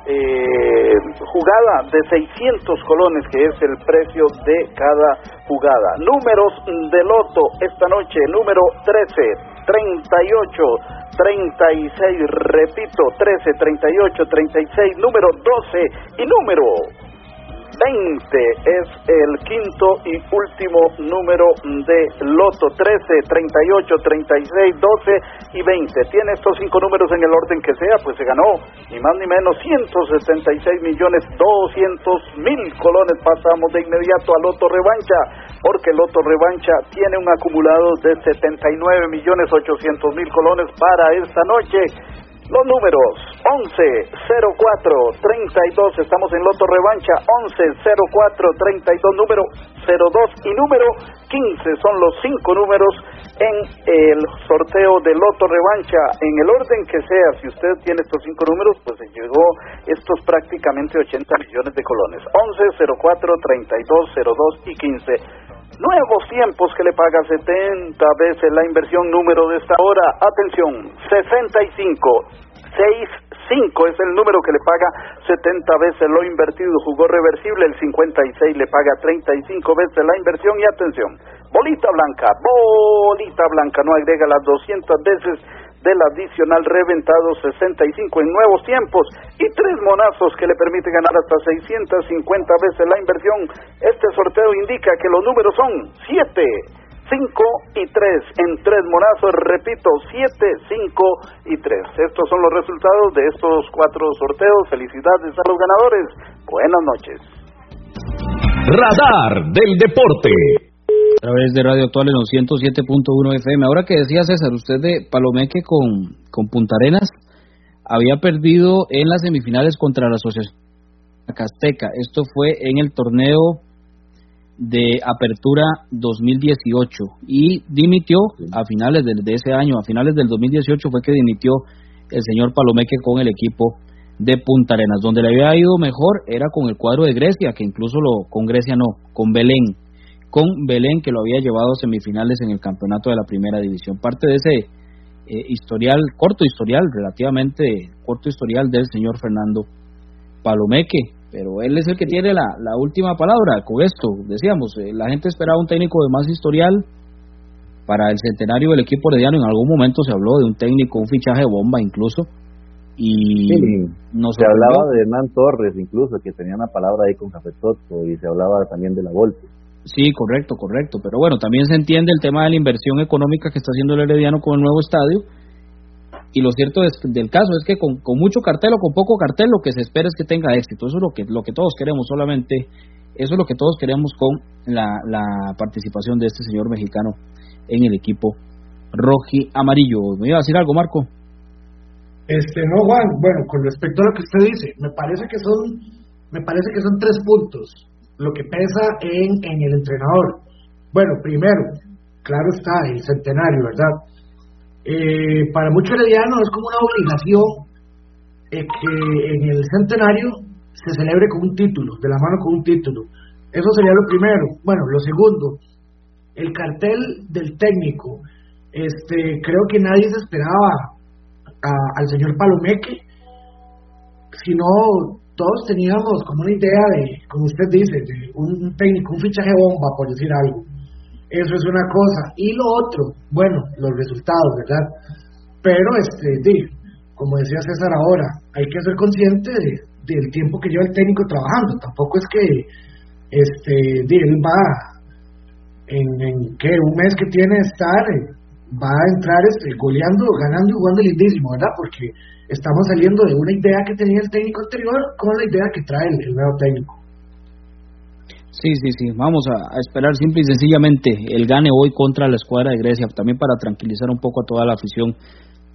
eh, 0.04 0.92
jugada 1.32 1.88
de 1.88 2.00
600 2.12 2.84
colones 2.84 3.24
que 3.32 3.40
es 3.40 3.56
el 3.62 3.72
precio 3.88 4.26
de 4.44 4.68
cada 4.76 5.16
jugada. 5.48 5.96
Números 6.04 6.52
de 6.92 7.02
loto 7.04 7.40
esta 7.60 7.88
noche, 7.88 8.20
número 8.28 8.60
13, 8.84 9.64
38, 9.64 10.62
36, 11.16 12.20
repito, 12.52 13.02
13, 13.16 13.50
38, 13.58 14.26
36, 14.28 14.98
número 14.98 15.28
12 15.32 15.86
y 16.18 16.26
número 16.26 16.64
20 17.74 18.38
es 18.64 18.86
el 19.08 19.30
quinto 19.44 19.98
y 20.04 20.16
último 20.30 20.80
número 20.98 21.46
de 21.62 22.00
Loto. 22.20 22.68
13, 22.76 23.28
38, 23.28 23.94
36, 24.02 24.80
12 24.80 25.58
y 25.58 25.62
20. 25.62 26.10
Tiene 26.10 26.32
estos 26.34 26.56
cinco 26.58 26.78
números 26.80 27.10
en 27.12 27.22
el 27.22 27.30
orden 27.30 27.60
que 27.60 27.74
sea, 27.74 27.96
pues 28.02 28.16
se 28.16 28.24
ganó 28.24 28.62
ni 28.90 28.98
más 29.00 29.14
ni 29.18 29.26
menos 29.26 29.56
176 29.62 30.82
millones 30.82 31.24
200 31.36 32.38
mil 32.38 32.62
colones. 32.78 33.16
Pasamos 33.22 33.72
de 33.72 33.82
inmediato 33.82 34.32
a 34.32 34.42
Loto 34.42 34.68
Revancha, 34.68 35.20
porque 35.62 35.90
Loto 35.92 36.20
Revancha 36.22 36.72
tiene 36.90 37.18
un 37.18 37.28
acumulado 37.28 37.94
de 38.02 38.14
79 38.22 39.08
millones 39.08 39.52
800 39.52 40.14
mil 40.14 40.28
colones 40.30 40.66
para 40.78 41.14
esta 41.14 41.42
noche. 41.46 42.23
Los 42.50 42.60
números 42.66 43.16
11 43.40 43.72
04 44.20 44.60
32, 45.16 45.98
estamos 45.98 46.30
en 46.32 46.44
Loto 46.44 46.66
Revancha, 46.68 47.16
11 47.40 47.56
04 47.80 48.48
32, 48.58 49.16
número 49.16 49.42
02 49.88 50.44
y 50.44 50.52
número 50.52 50.84
15 51.28 51.64
son 51.80 52.00
los 52.00 52.14
cinco 52.20 52.54
números 52.54 52.92
en 53.40 53.56
el 53.88 54.20
sorteo 54.46 55.00
de 55.00 55.14
Loto 55.14 55.48
Revancha. 55.48 55.98
En 56.20 56.34
el 56.44 56.50
orden 56.50 56.84
que 56.84 57.00
sea, 57.00 57.40
si 57.40 57.48
usted 57.48 57.80
tiene 57.82 58.04
estos 58.04 58.22
cinco 58.22 58.44
números, 58.44 58.76
pues 58.84 58.98
se 58.98 59.08
llegó 59.08 59.44
estos 59.88 60.20
prácticamente 60.26 61.00
80 61.00 61.24
millones 61.48 61.74
de 61.74 61.82
colones. 61.82 62.22
11 62.28 62.92
04 62.92 63.34
32 63.40 64.10
02 64.20 64.68
y 64.68 64.74
15. 64.76 65.53
Nuevos 65.78 66.22
tiempos 66.30 66.70
que 66.76 66.84
le 66.84 66.92
paga 66.92 67.18
70 67.26 68.06
veces 68.18 68.52
la 68.52 68.64
inversión 68.64 69.10
número 69.10 69.48
de 69.48 69.56
esta 69.56 69.74
hora. 69.82 70.06
Atención, 70.22 70.92
65. 71.10 72.44
65 72.78 73.86
es 73.86 73.98
el 73.98 74.14
número 74.14 74.38
que 74.42 74.52
le 74.52 74.62
paga 74.62 74.86
70 75.26 75.78
veces 75.78 76.06
lo 76.08 76.22
invertido. 76.22 76.70
Jugó 76.84 77.08
reversible, 77.08 77.66
el 77.66 77.78
56 77.78 78.56
le 78.56 78.66
paga 78.68 78.94
35 79.02 79.74
veces 79.74 79.98
la 79.98 80.16
inversión. 80.16 80.54
Y 80.58 80.64
atención, 80.64 81.10
bolita 81.50 81.90
blanca, 81.90 82.30
bolita 82.38 83.42
blanca, 83.50 83.82
no 83.82 83.94
agrega 83.94 84.26
las 84.26 84.42
200 84.44 85.02
veces 85.02 85.42
del 85.84 86.00
adicional 86.10 86.64
reventado 86.64 87.36
65 87.44 87.84
en 88.20 88.28
nuevos 88.32 88.64
tiempos 88.64 89.04
y 89.36 89.46
tres 89.52 89.76
monazos 89.84 90.32
que 90.40 90.48
le 90.48 90.56
permiten 90.56 90.92
ganar 90.96 91.12
hasta 91.12 91.36
650 91.44 92.00
veces 92.64 92.88
la 92.88 92.98
inversión. 92.98 93.38
Este 93.84 94.08
sorteo 94.16 94.48
indica 94.64 94.96
que 94.96 95.12
los 95.12 95.22
números 95.28 95.52
son 95.54 95.70
7, 96.08 96.40
5 97.04 97.44
y 97.76 97.84
3 97.84 97.92
en 98.40 98.64
tres 98.64 98.82
monazos, 98.88 99.30
repito, 99.44 99.90
7, 100.08 100.24
5 100.72 101.52
y 101.52 101.56
3. 101.60 102.08
Estos 102.08 102.24
son 102.32 102.40
los 102.40 102.52
resultados 102.64 103.12
de 103.12 103.22
estos 103.28 103.68
cuatro 103.72 104.08
sorteos. 104.16 104.68
Felicidades 104.70 105.36
a 105.36 105.44
los 105.44 105.58
ganadores. 105.60 106.06
Buenas 106.48 106.82
noches. 106.88 107.20
Radar 108.72 109.52
del 109.52 109.76
Deporte 109.76 110.63
través 111.24 111.54
de 111.54 111.62
Radio 111.62 111.84
Actual 111.84 112.08
en 112.08 112.20
los 112.20 112.28
107.1 112.28 113.40
FM. 113.40 113.64
Ahora 113.64 113.84
que 113.88 113.96
decía 113.96 114.24
César, 114.24 114.52
usted 114.52 114.76
de 114.76 115.08
Palomeque 115.10 115.62
con, 115.64 116.20
con 116.30 116.48
Punta 116.48 116.76
Arenas 116.76 117.08
había 117.82 118.20
perdido 118.20 118.84
en 118.90 119.08
las 119.08 119.22
semifinales 119.22 119.78
contra 119.78 120.08
la 120.10 120.16
Asociación 120.16 120.52
Casteca. 121.34 121.88
Esto 121.96 122.24
fue 122.28 122.52
en 122.60 122.76
el 122.76 122.92
torneo 122.92 123.64
de 124.58 125.00
Apertura 125.00 125.64
2018 125.92 127.24
y 127.26 127.64
dimitió 127.72 128.18
a 128.52 128.66
finales 128.68 129.04
de, 129.04 129.14
de, 129.16 129.32
ese 129.32 129.54
año, 129.54 129.78
a 129.80 129.82
finales 129.82 130.14
del 130.14 130.28
2018 130.28 130.90
fue 130.90 131.00
que 131.00 131.12
dimitió 131.12 131.52
el 132.10 132.20
señor 132.20 132.52
Palomeque 132.52 132.96
con 133.02 133.18
el 133.18 133.28
equipo 133.28 133.80
de 134.18 134.36
Punta 134.44 134.74
Arenas. 134.74 135.00
Donde 135.00 135.22
le 135.22 135.28
había 135.28 135.56
ido 135.58 135.78
mejor 135.78 136.20
era 136.26 136.52
con 136.52 136.68
el 136.68 136.76
cuadro 136.76 137.04
de 137.04 137.14
Grecia, 137.14 137.54
que 137.56 137.64
incluso 137.64 137.96
lo 137.96 138.28
con 138.28 138.44
Grecia 138.44 138.76
no, 138.76 139.00
con 139.14 139.32
Belén 139.32 139.83
con 140.34 140.66
Belén, 140.66 140.98
que 140.98 141.12
lo 141.12 141.20
había 141.20 141.38
llevado 141.38 141.70
a 141.70 141.80
semifinales 141.80 142.40
en 142.42 142.50
el 142.50 142.58
campeonato 142.58 143.08
de 143.08 143.14
la 143.14 143.22
primera 143.22 143.60
división. 143.60 144.02
Parte 144.02 144.26
de 144.26 144.34
ese 144.34 144.66
eh, 145.30 145.46
historial, 145.46 146.02
corto 146.16 146.42
historial, 146.44 146.82
relativamente 146.92 147.62
corto 148.04 148.28
historial 148.28 148.66
del 148.68 148.82
señor 148.90 149.14
Fernando 149.22 149.62
Palomeque, 150.42 151.14
pero 151.30 151.62
él 151.62 151.78
es 151.78 151.86
el 151.86 151.96
que 151.96 152.06
tiene 152.06 152.34
la, 152.34 152.50
la 152.58 152.74
última 152.76 153.14
palabra 153.14 153.62
con 153.64 153.80
esto. 153.80 154.10
Decíamos, 154.26 154.74
eh, 154.82 154.90
la 154.92 155.06
gente 155.08 155.28
esperaba 155.28 155.60
un 155.60 155.70
técnico 155.70 156.02
de 156.02 156.10
más 156.10 156.26
historial. 156.28 156.84
Para 157.86 158.10
el 158.10 158.18
centenario 158.18 158.70
del 158.70 158.80
equipo 158.80 159.12
herediano 159.12 159.36
en 159.36 159.44
algún 159.44 159.68
momento 159.68 160.02
se 160.02 160.10
habló 160.10 160.38
de 160.40 160.46
un 160.46 160.56
técnico, 160.56 160.98
un 160.98 161.06
fichaje 161.06 161.44
bomba 161.44 161.80
incluso, 161.80 162.22
y 162.96 163.46
se 164.32 164.46
hablaba 164.50 164.90
de 164.90 165.00
Hernán 165.02 165.28
Torres 165.34 165.74
incluso 165.78 166.16
que 166.24 166.32
tenía 166.32 166.56
una 166.56 166.66
palabra 166.72 167.06
ahí 167.06 167.14
con 167.14 167.30
Cafetoto 167.30 168.02
y 168.08 168.16
se 168.16 168.26
hablaba 168.26 168.64
también 168.70 168.94
de 168.94 169.02
la 169.02 169.12
Volpe 169.12 169.46
Sí, 169.84 170.12
correcto, 170.16 170.56
correcto. 170.56 170.98
Pero 171.02 171.18
bueno, 171.18 171.36
también 171.36 171.66
se 171.66 171.76
entiende 171.76 172.12
el 172.12 172.20
tema 172.20 172.44
de 172.44 172.50
la 172.50 172.56
inversión 172.56 173.00
económica 173.00 173.50
que 173.50 173.58
está 173.58 173.68
haciendo 173.68 173.94
el 173.94 174.08
Herediano 174.08 174.40
con 174.40 174.56
el 174.56 174.62
nuevo 174.64 174.80
estadio. 174.80 175.28
Y 176.32 176.40
lo 176.40 176.50
cierto 176.50 176.80
del 176.80 177.30
caso 177.30 177.52
es 177.60 177.64
que 177.64 177.76
con, 177.78 178.00
mucho 178.18 178.40
cartel 178.40 178.72
o 178.74 178.78
con 178.78 178.92
poco 178.92 179.16
cartel 179.16 179.46
lo 179.52 179.62
que 179.62 179.70
se 179.70 179.82
espera 179.82 180.08
es 180.08 180.16
que 180.16 180.24
tenga 180.24 180.56
éxito. 180.56 180.86
Eso 180.86 180.96
es 180.96 181.02
lo 181.02 181.12
que, 181.14 181.24
lo 181.28 181.42
que 181.42 181.52
todos 181.52 181.74
queremos, 181.78 182.06
solamente 182.08 182.66
eso 183.14 183.34
es 183.34 183.38
lo 183.38 183.44
que 183.44 183.54
todos 183.54 183.76
queremos 183.78 184.10
con 184.18 184.42
la, 184.66 184.98
la 185.06 185.54
participación 185.56 186.18
de 186.18 186.26
este 186.26 186.42
señor 186.42 186.68
mexicano 186.68 187.14
en 187.68 187.84
el 187.84 187.94
equipo 187.94 188.34
roji 188.90 189.50
amarillo. 189.54 190.16
¿Me 190.18 190.28
iba 190.28 190.38
a 190.38 190.42
decir 190.42 190.56
algo, 190.56 190.74
Marco? 190.74 191.06
Este, 192.26 192.60
no, 192.66 192.82
Juan. 192.88 193.06
Bueno, 193.20 193.40
con 193.46 193.62
respecto 193.62 194.02
a 194.02 194.06
lo 194.10 194.12
que 194.16 194.24
usted 194.24 194.50
dice, 194.50 194.66
me 194.80 194.90
parece 194.90 195.22
que 195.30 195.38
son, 195.38 195.78
me 196.32 196.40
parece 196.40 196.66
que 196.74 196.80
son 196.80 196.98
tres 196.98 197.16
puntos 197.22 197.93
lo 198.18 198.32
que 198.32 198.44
pesa 198.44 198.82
en, 199.00 199.42
en 199.42 199.62
el 199.62 199.72
entrenador. 199.78 200.40
Bueno, 200.92 201.10
primero, 201.22 201.62
claro 202.22 202.48
está, 202.54 202.72
el 202.88 203.02
centenario, 203.02 203.64
¿verdad? 203.64 203.92
Eh, 204.84 205.50
para 205.52 205.70
muchos 205.70 205.96
heredianos 205.96 206.38
es 206.42 206.50
como 206.50 206.68
una 206.68 206.80
obligación 206.84 207.46
eh, 208.50 208.62
que 208.62 208.92
en 209.34 209.42
el 209.50 209.62
centenario 209.64 210.28
se 210.74 210.90
celebre 210.94 211.26
con 211.30 211.48
un 211.48 211.54
título, 211.54 211.94
de 212.00 212.08
la 212.08 212.16
mano 212.20 212.36
con 212.42 212.54
un 212.54 212.62
título. 212.62 213.02
Eso 213.50 213.68
sería 213.76 213.92
lo 213.94 214.06
primero. 214.08 214.46
Bueno, 214.64 214.82
lo 214.90 214.98
segundo, 214.98 215.58
el 216.34 216.52
cartel 216.52 216.98
del 217.30 217.56
técnico. 217.56 218.20
Este, 218.72 219.40
creo 219.42 219.62
que 219.70 219.78
nadie 219.78 220.08
se 220.08 220.18
esperaba 220.18 220.94
al 221.96 222.08
señor 222.08 222.36
Palomeque, 222.36 222.98
sino 224.44 224.64
todos 225.36 225.66
teníamos 225.66 226.22
como 226.26 226.42
una 226.42 226.54
idea 226.54 226.84
de, 226.94 227.18
como 227.28 227.44
usted 227.44 227.66
dice, 227.70 227.96
de 228.06 228.30
un 228.34 228.74
técnico, 228.76 229.14
un 229.14 229.20
fichaje 229.20 229.50
bomba, 229.50 229.90
por 229.96 230.08
decir 230.08 230.30
algo. 230.30 230.62
Eso 231.30 231.54
es 231.54 231.64
una 231.66 231.82
cosa. 231.90 232.22
Y 232.36 232.54
lo 232.54 232.62
otro, 232.62 233.02
bueno, 233.30 233.58
los 233.78 233.90
resultados, 233.98 234.50
¿verdad? 234.62 234.84
Pero, 235.62 235.90
este, 235.98 236.70
como 237.14 237.36
decía 237.38 237.58
César 237.58 237.90
ahora, 237.90 238.26
hay 238.54 238.64
que 238.64 238.80
ser 238.84 238.94
consciente 238.94 239.50
del 240.06 240.30
tiempo 240.30 240.60
que 240.60 240.68
lleva 240.68 240.86
el 240.86 240.94
técnico 240.94 241.22
trabajando. 241.26 241.78
Tampoco 241.82 242.18
es 242.18 242.26
que, 242.30 242.46
este, 243.34 243.74
él 244.06 244.36
va 244.38 244.94
en, 245.88 246.06
en 246.20 246.56
que 246.58 246.70
un 246.70 246.94
mes 246.94 247.14
que 247.18 247.26
tiene 247.26 247.58
estar, 247.58 248.04
va 248.80 248.90
a 248.90 249.08
entrar 249.14 249.42
este, 249.54 249.70
goleando, 249.78 250.24
ganando 250.40 250.68
y 250.70 250.76
jugando 250.78 251.00
lindísimo, 251.02 251.46
¿verdad? 251.52 251.72
Porque 251.76 252.10
estamos 252.48 252.82
saliendo 252.90 253.22
de 253.24 253.34
una 253.34 253.52
idea 253.52 253.78
que 253.86 253.94
tenía 253.94 254.20
el 254.22 254.30
técnico 254.30 254.62
anterior 254.62 254.98
con 255.18 255.32
la 255.36 255.44
idea 255.44 255.66
que 255.72 255.82
trae 255.82 256.06
el, 256.08 256.34
nuevo 256.34 256.54
técnico. 256.58 256.92
Sí, 258.50 258.70
sí, 258.80 258.90
sí. 258.98 259.06
Vamos 259.16 259.44
a, 259.50 259.78
esperar 259.82 260.14
simple 260.14 260.42
y 260.42 260.46
sencillamente 260.46 261.10
el 261.34 261.46
gane 261.46 261.70
hoy 261.74 261.90
contra 261.90 262.28
la 262.28 262.36
escuadra 262.36 262.70
de 262.70 262.78
Grecia, 262.78 263.06
también 263.14 263.38
para 263.38 263.58
tranquilizar 263.58 264.08
un 264.10 264.18
poco 264.18 264.42
a 264.42 264.46
toda 264.46 264.64
la 264.64 264.74
afición 264.74 265.14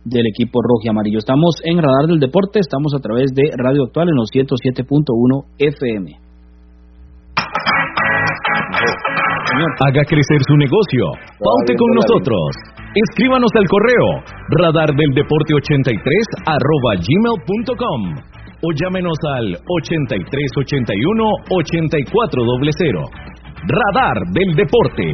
del 0.06 0.26
equipo 0.28 0.62
rojo 0.64 0.84
y 0.86 0.90
amarillo. 0.90 1.20
Estamos 1.20 1.60
en 1.64 1.78
Radar 1.78 2.08
del 2.08 2.20
Deporte, 2.20 2.60
estamos 2.60 2.96
a 2.96 3.00
través 3.04 3.32
de 3.36 3.52
Radio 3.58 3.84
Actual 3.84 4.08
en 4.10 4.16
los 4.16 4.32
107.1 4.32 5.44
FM. 5.60 6.30
Haga 9.86 10.04
crecer 10.08 10.40
su 10.48 10.56
negocio. 10.56 11.04
Ponte 11.38 11.76
con 11.76 11.92
nosotros. 11.96 12.79
Escríbanos 12.96 13.52
al 13.54 13.68
correo 13.70 14.24
radardeldeporte83 14.50 16.02
arroba 16.48 16.96
gmail.com 16.98 18.16
o 18.62 18.72
llámenos 18.74 19.18
al 19.38 19.56
8381 19.68 21.24
8400. 21.52 23.10
Radar 23.68 24.18
del 24.34 24.56
Deporte. 24.56 25.14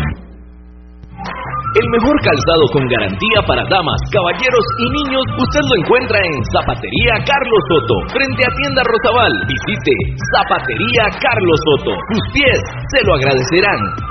El 1.71 1.87
mejor 1.87 2.19
calzado 2.19 2.63
con 2.75 2.83
garantía 2.83 3.39
para 3.47 3.63
damas, 3.71 3.95
caballeros 4.11 4.65
y 4.75 4.85
niños 4.91 5.23
usted 5.39 5.63
lo 5.63 5.75
encuentra 5.79 6.19
en 6.19 6.35
Zapatería 6.51 7.15
Carlos 7.23 7.63
Soto, 7.71 7.95
frente 8.11 8.43
a 8.43 8.51
Tienda 8.59 8.83
Rosabal. 8.83 9.31
Visite 9.47 9.95
Zapatería 10.35 11.03
Carlos 11.15 11.59
Soto. 11.63 11.95
Sus 12.11 12.23
pies 12.35 12.59
se 12.91 12.99
lo 13.07 13.15
agradecerán. 13.15 14.10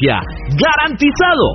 ¡Garantizado! 0.00 1.54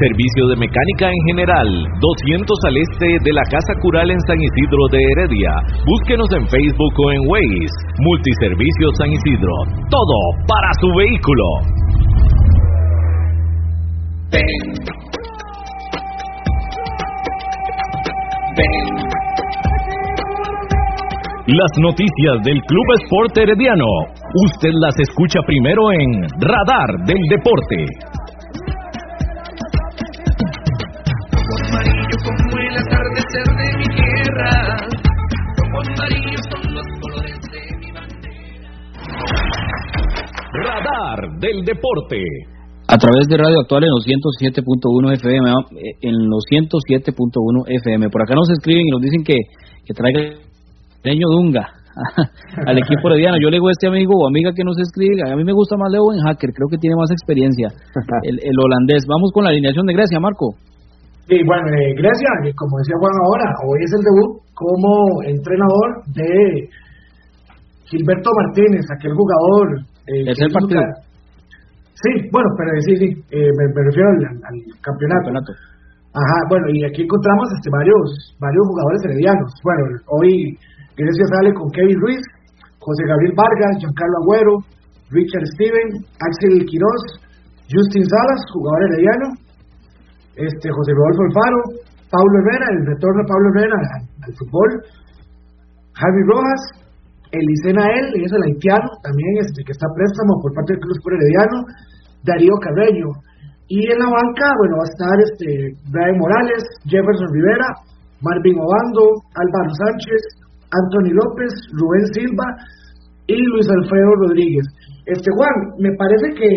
servicio 0.00 0.48
de 0.48 0.56
mecánica 0.56 1.06
en 1.08 1.22
general, 1.26 1.68
200 2.00 2.58
al 2.66 2.76
este 2.76 3.06
de 3.24 3.32
la 3.32 3.42
Casa 3.50 3.74
Cural 3.80 4.10
en 4.10 4.20
San 4.26 4.38
Isidro 4.40 4.82
de 4.90 4.98
Heredia. 5.02 5.52
Búsquenos 5.86 6.28
en 6.32 6.46
Facebook 6.48 6.94
o 6.98 7.12
en 7.12 7.22
Waze. 7.26 7.76
Multiservicio 8.00 8.86
San 8.98 9.10
Isidro. 9.12 9.54
Todo 9.90 10.18
para 10.46 10.70
su 10.80 10.88
vehículo. 10.96 11.44
Las 21.48 21.72
noticias 21.80 22.44
del 22.44 22.60
Club 22.60 22.86
Sport 23.04 23.38
Herediano. 23.38 23.86
Usted 24.52 24.68
las 24.84 24.94
escucha 25.00 25.40
primero 25.46 25.80
en 25.92 26.28
Radar 26.44 27.06
del 27.06 27.22
Deporte. 27.30 27.86
Del 41.40 41.64
deporte. 41.64 42.18
A 42.88 42.96
través 42.96 43.28
de 43.28 43.36
Radio 43.36 43.60
Actual 43.60 43.84
en 43.84 43.90
los 43.90 44.04
107.1 44.06 45.12
FM, 45.12 45.44
en 46.00 46.16
los 46.30 46.42
107.1 46.48 47.68
FM. 47.68 48.08
Por 48.08 48.22
acá 48.22 48.34
nos 48.34 48.48
escriben 48.50 48.86
y 48.86 48.90
nos 48.90 49.02
dicen 49.02 49.22
que, 49.22 49.36
que 49.84 49.92
traiga 49.92 50.20
el 51.04 51.20
Dunga 51.20 51.68
al 52.66 52.78
equipo 52.78 53.08
herediano. 53.08 53.36
Yo 53.42 53.50
le 53.50 53.56
digo 53.56 53.68
a 53.68 53.72
este 53.72 53.88
amigo 53.88 54.12
o 54.16 54.26
amiga 54.26 54.52
que 54.56 54.64
nos 54.64 54.78
escribe, 54.78 55.20
a 55.30 55.36
mí 55.36 55.44
me 55.44 55.52
gusta 55.52 55.76
más 55.76 55.92
Leo 55.92 56.12
en 56.16 56.24
Hacker, 56.24 56.50
creo 56.56 56.68
que 56.70 56.78
tiene 56.78 56.96
más 56.96 57.10
experiencia, 57.10 57.68
el, 58.22 58.40
el 58.40 58.56
holandés. 58.56 59.04
Vamos 59.06 59.30
con 59.32 59.44
la 59.44 59.50
alineación 59.50 59.84
de 59.84 59.92
Grecia, 59.92 60.18
Marco. 60.18 60.56
Sí, 61.28 61.36
bueno, 61.44 61.68
eh, 61.68 61.92
Grecia, 61.92 62.32
como 62.56 62.80
decía 62.80 62.96
Juan 62.96 63.12
ahora, 63.28 63.46
hoy 63.68 63.84
es 63.84 63.92
el 63.92 64.00
debut 64.00 64.30
como 64.56 65.22
entrenador 65.28 65.88
de 66.16 66.72
Gilberto 67.84 68.30
Martínez, 68.32 68.80
aquel 68.96 69.12
jugador. 69.12 69.66
Eh, 70.08 70.24
es 70.24 70.40
el 70.40 70.48
partido. 70.48 70.80
Sí, 71.98 72.10
bueno, 72.30 72.48
pero 72.54 72.70
sí, 72.86 72.94
sí, 72.94 73.08
eh, 73.34 73.50
me, 73.58 73.82
refiero 73.82 74.08
al, 74.10 74.58
campeonato. 74.82 75.50
Ajá, 76.14 76.38
bueno, 76.48 76.66
y 76.70 76.84
aquí 76.86 77.02
encontramos 77.02 77.46
este, 77.58 77.70
varios, 77.70 78.36
varios 78.38 78.64
jugadores 78.70 79.00
heredianos. 79.04 79.50
Bueno, 79.62 79.82
hoy 80.06 80.56
Grecia 80.94 81.26
sale 81.26 81.52
con 81.54 81.70
Kevin 81.70 81.98
Ruiz, 82.00 82.22
José 82.78 83.02
Gabriel 83.06 83.34
Vargas, 83.34 83.82
Giancarlo 83.82 84.16
Agüero, 84.22 84.54
Richard 85.10 85.46
Steven, 85.58 85.88
Axel 86.22 86.64
Quiroz, 86.66 87.02
Justin 87.66 88.06
Salas, 88.06 88.40
jugador 88.52 88.80
herediano, 88.88 89.26
este, 90.38 90.70
José 90.70 90.92
Rodolfo 90.94 91.22
Alfaro, 91.26 91.60
Pablo 92.10 92.34
Herrera, 92.40 92.66
el 92.78 92.86
retorno 92.94 93.20
de 93.22 93.28
Pablo 93.28 93.46
Herrera 93.52 93.78
al, 94.22 94.32
fútbol, 94.38 94.70
Javi 95.98 96.22
Rojas, 96.30 96.62
Elisena 97.30 97.84
El, 97.92 98.24
es 98.24 98.32
el 98.32 98.42
haitiano, 98.48 98.88
también 99.04 99.44
que 99.44 99.72
está 99.72 99.86
préstamo 99.92 100.40
por 100.40 100.54
parte 100.54 100.72
del 100.72 100.80
Club 100.80 100.96
Sport 100.96 101.16
Herediano, 101.20 101.58
Darío 102.24 102.54
Carreño. 102.60 103.08
Y 103.68 103.84
en 103.84 103.98
la 104.00 104.08
banca, 104.08 104.48
bueno, 104.64 104.80
va 104.80 104.86
a 104.88 104.92
estar 104.96 105.16
este, 105.28 105.48
Brian 105.92 106.16
Morales, 106.16 106.64
Jefferson 106.88 107.28
Rivera, 107.36 107.68
Marvin 108.24 108.56
Obando, 108.56 109.20
Álvaro 109.36 109.70
Sánchez, 109.76 110.22
Anthony 110.72 111.12
López, 111.12 111.52
Rubén 111.76 112.06
Silva 112.16 112.48
y 113.28 113.36
Luis 113.36 113.68
Alfredo 113.68 114.12
Rodríguez. 114.24 114.64
Este 115.04 115.28
Juan, 115.36 115.56
me 115.78 115.92
parece 116.00 116.32
que, 116.32 116.48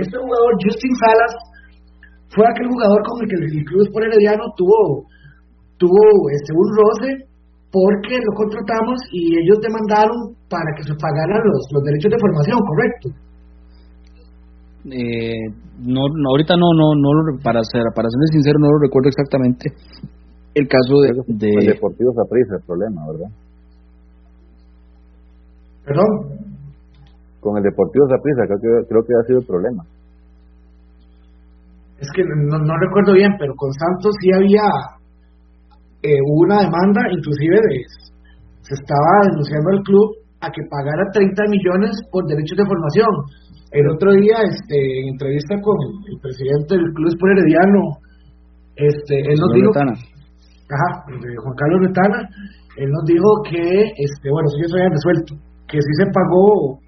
este 0.00 0.16
jugador, 0.16 0.52
Justin 0.60 0.94
Salas, 1.00 1.34
fue 2.36 2.44
aquel 2.44 2.68
jugador 2.68 3.00
con 3.00 3.16
el 3.24 3.28
que 3.28 3.36
el 3.48 3.64
Club 3.64 3.88
Sport 3.88 4.06
Herediano 4.12 4.44
tuvo, 4.56 5.08
tuvo 5.80 6.04
este, 6.36 6.52
un 6.52 6.68
roce 6.76 7.27
porque 7.70 8.16
lo 8.16 8.32
contratamos 8.34 8.96
y 9.12 9.36
ellos 9.36 9.60
demandaron 9.60 10.34
para 10.48 10.72
que 10.76 10.82
se 10.84 10.94
pagaran 10.96 11.42
los, 11.44 11.68
los 11.72 11.82
derechos 11.84 12.10
de 12.12 12.18
formación, 12.18 12.58
¿correcto? 12.64 13.08
Eh, 14.88 15.52
no, 15.84 16.00
ahorita 16.00 16.56
no, 16.56 16.72
no, 16.72 16.96
no 16.96 17.38
para 17.42 17.60
ser, 17.64 17.84
para 17.94 18.08
ser 18.08 18.32
sincero, 18.32 18.58
no 18.58 18.72
lo 18.72 18.78
recuerdo 18.80 19.08
exactamente. 19.08 19.68
El 20.54 20.66
caso 20.66 21.00
de, 21.04 21.12
de... 21.28 21.50
El 21.60 21.66
Deportivo 21.76 22.12
Saprissa 22.14 22.56
el 22.56 22.64
problema, 22.64 23.06
¿verdad? 23.12 23.30
¿Perdón? 25.84 26.10
Con 27.40 27.56
el 27.58 27.62
Deportivo 27.62 28.08
Saprissa 28.08 28.48
creo 28.48 28.60
que, 28.60 28.88
creo 28.88 29.02
que 29.04 29.12
ha 29.12 29.26
sido 29.26 29.38
el 29.40 29.46
problema. 29.46 29.84
Es 32.00 32.08
que 32.14 32.22
no, 32.22 32.58
no 32.58 32.74
recuerdo 32.80 33.12
bien, 33.12 33.32
pero 33.38 33.52
con 33.56 33.72
Santos 33.72 34.14
sí 34.22 34.30
había 34.32 34.97
eh, 36.02 36.20
hubo 36.26 36.46
una 36.46 36.62
demanda, 36.62 37.00
inclusive 37.10 37.56
de, 37.56 37.76
se 38.62 38.74
estaba 38.74 39.26
denunciando 39.30 39.70
al 39.70 39.82
club 39.82 40.08
a 40.40 40.50
que 40.50 40.62
pagara 40.70 41.02
30 41.12 41.42
millones 41.50 41.90
por 42.12 42.26
derechos 42.26 42.58
de 42.58 42.66
formación. 42.66 43.12
El 43.72 43.84
otro 43.90 44.12
día, 44.12 44.38
este, 44.46 44.78
en 45.00 45.18
entrevista 45.18 45.54
con 45.60 45.76
el, 46.08 46.20
presidente 46.20 46.76
del 46.76 46.92
club 46.94 47.08
Sport 47.08 47.32
Herediano, 47.36 47.82
este, 48.76 49.14
él 49.20 49.36
nos 49.36 49.52
dijo, 49.52 49.70
ajá, 49.74 50.88
Juan 51.04 51.56
Carlos 51.56 51.80
Retana, 51.82 52.20
él 52.78 52.88
nos 52.88 53.04
dijo 53.04 53.28
que, 53.50 53.92
este, 53.98 54.30
bueno, 54.30 54.48
si 54.54 54.62
eso 54.62 54.78
ya 54.78 54.88
resuelto, 54.88 55.34
que 55.66 55.82
sí 55.82 55.92
se 55.98 56.06
pagó 56.14 56.78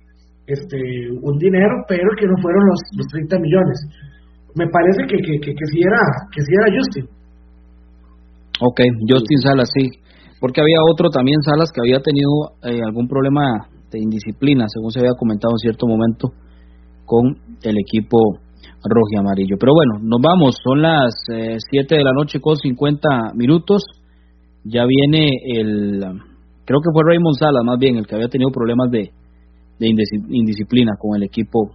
este, 0.46 0.78
un 1.20 1.36
dinero, 1.38 1.74
pero 1.88 2.08
que 2.18 2.26
no 2.26 2.36
fueron 2.40 2.62
los, 2.66 2.80
los 2.96 3.06
30 3.08 3.38
millones. 3.38 3.78
Me 4.54 4.66
parece 4.66 5.02
que, 5.06 5.18
que, 5.18 5.52
que, 5.52 5.66
sí 5.70 5.80
era, 5.82 6.00
que 6.32 6.42
sí 6.42 6.52
era 6.54 6.74
Justin. 6.74 7.19
Ok, 8.60 8.80
Justin 9.08 9.38
Salas, 9.38 9.70
sí. 9.72 9.90
Porque 10.38 10.60
había 10.60 10.78
otro 10.90 11.10
también, 11.10 11.40
Salas, 11.42 11.70
que 11.72 11.80
había 11.80 12.00
tenido 12.00 12.56
eh, 12.62 12.80
algún 12.84 13.08
problema 13.08 13.68
de 13.90 13.98
indisciplina, 13.98 14.66
según 14.68 14.90
se 14.90 15.00
había 15.00 15.16
comentado 15.18 15.52
en 15.54 15.58
cierto 15.58 15.86
momento, 15.86 16.32
con 17.04 17.36
el 17.62 17.76
equipo 17.78 18.18
rojo 18.84 19.08
y 19.12 19.16
amarillo. 19.16 19.56
Pero 19.58 19.72
bueno, 19.74 19.98
nos 20.02 20.20
vamos, 20.22 20.56
son 20.62 20.82
las 20.82 21.12
7 21.26 21.58
eh, 21.72 21.98
de 21.98 22.04
la 22.04 22.12
noche 22.12 22.40
con 22.40 22.56
50 22.56 23.32
minutos. 23.34 23.82
Ya 24.64 24.84
viene 24.84 25.28
el, 25.56 26.00
creo 26.64 26.80
que 26.80 26.92
fue 26.92 27.02
Raymond 27.04 27.36
Salas 27.38 27.64
más 27.64 27.78
bien, 27.78 27.96
el 27.96 28.06
que 28.06 28.14
había 28.14 28.28
tenido 28.28 28.50
problemas 28.50 28.90
de, 28.90 29.10
de 29.78 29.88
indisciplina 30.28 30.92
con 30.98 31.16
el 31.16 31.22
equipo 31.22 31.72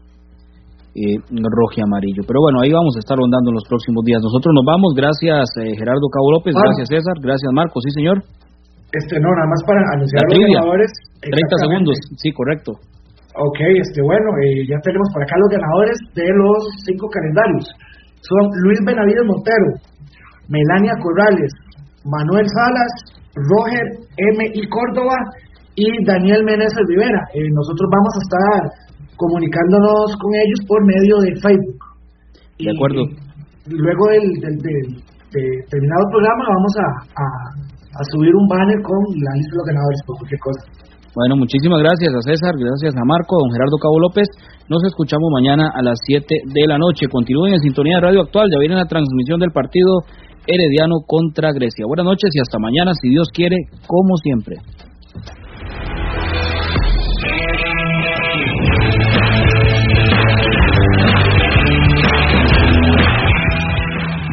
eh, 0.95 1.19
rojo 1.27 1.75
y 1.75 1.83
amarillo. 1.83 2.23
Pero 2.23 2.39
bueno, 2.39 2.63
ahí 2.63 2.71
vamos 2.71 2.95
a 2.95 3.03
estar 3.03 3.19
rondando 3.19 3.51
en 3.51 3.59
los 3.59 3.67
próximos 3.67 3.99
días. 4.07 4.23
Nosotros 4.23 4.55
nos 4.55 4.63
vamos, 4.63 4.95
gracias 4.95 5.43
eh, 5.59 5.75
Gerardo 5.75 6.07
Cabo 6.07 6.31
López, 6.31 6.55
gracias 6.55 6.87
César, 6.87 7.19
gracias 7.19 7.51
Marco, 7.51 7.83
sí 7.83 7.91
señor. 7.91 8.23
Este, 8.95 9.19
no, 9.19 9.27
nada 9.27 9.47
más 9.51 9.61
para 9.67 9.83
anunciar 9.91 10.23
los 10.23 10.39
ganadores. 10.39 10.91
30 11.19 11.35
segundos, 11.67 11.95
sí, 12.15 12.31
correcto. 12.31 12.71
Ok, 13.35 13.59
este, 13.83 13.99
bueno, 13.99 14.31
eh, 14.39 14.63
ya 14.63 14.79
tenemos 14.79 15.11
por 15.11 15.19
acá 15.19 15.35
los 15.35 15.51
ganadores 15.51 15.99
de 16.15 16.27
los 16.31 16.63
cinco 16.87 17.11
calendarios. 17.11 17.67
Son 18.23 18.43
Luis 18.63 18.79
Benavides 18.87 19.27
Montero, 19.27 19.67
Melania 20.47 20.95
Corrales, 21.03 21.51
Manuel 22.07 22.47
Salas, 22.47 22.91
Roger 23.35 24.07
M. 24.15 24.39
y 24.55 24.63
Córdoba 24.71 25.19
y 25.75 25.83
Daniel 26.07 26.45
Meneses 26.45 26.79
Rivera. 26.87 27.19
Eh, 27.35 27.43
nosotros 27.51 27.89
vamos 27.91 28.13
a 28.15 28.23
estar 28.23 28.84
comunicándonos 29.17 30.15
con 30.19 30.31
ellos 30.35 30.59
por 30.67 30.79
medio 30.85 31.15
de 31.23 31.31
Facebook. 31.41 31.79
De 32.59 32.71
acuerdo. 32.71 33.03
luego 33.67 34.03
del, 34.11 34.55
de 35.35 35.45
terminado 35.67 36.01
el 36.07 36.11
programa 36.11 36.43
vamos 36.47 36.73
a, 36.79 36.87
a, 37.99 38.03
subir 38.11 38.31
un 38.31 38.47
banner 38.47 38.79
con 38.83 38.99
la 39.19 39.31
lista 39.35 39.51
de 39.51 39.59
los 39.59 39.67
ganadores 39.67 40.01
por 40.07 40.15
cualquier 40.19 40.39
cosa. 40.39 40.61
Bueno, 41.15 41.39
muchísimas 41.39 41.79
gracias 41.79 42.11
a 42.11 42.21
César, 42.27 42.55
gracias 42.59 42.91
a 42.91 43.03
Marco, 43.07 43.39
a 43.39 43.43
don 43.47 43.51
Gerardo 43.55 43.79
Cabo 43.79 43.99
López. 43.99 44.27
Nos 44.67 44.83
escuchamos 44.83 45.31
mañana 45.31 45.71
a 45.71 45.81
las 45.81 45.95
7 46.03 46.27
de 46.27 46.67
la 46.67 46.77
noche. 46.77 47.07
Continúen 47.07 47.55
en 47.55 47.59
sintonía 47.59 47.97
de 47.97 48.11
Radio 48.11 48.21
Actual, 48.27 48.51
ya 48.51 48.59
viene 48.59 48.75
la 48.75 48.87
transmisión 48.87 49.39
del 49.39 49.51
partido 49.51 50.03
Herediano 50.43 51.07
contra 51.07 51.53
Grecia. 51.55 51.87
Buenas 51.87 52.05
noches 52.05 52.29
y 52.33 52.39
hasta 52.39 52.59
mañana, 52.59 52.91
si 52.99 53.09
Dios 53.09 53.29
quiere, 53.33 53.55
como 53.87 54.17
siempre. 54.17 54.57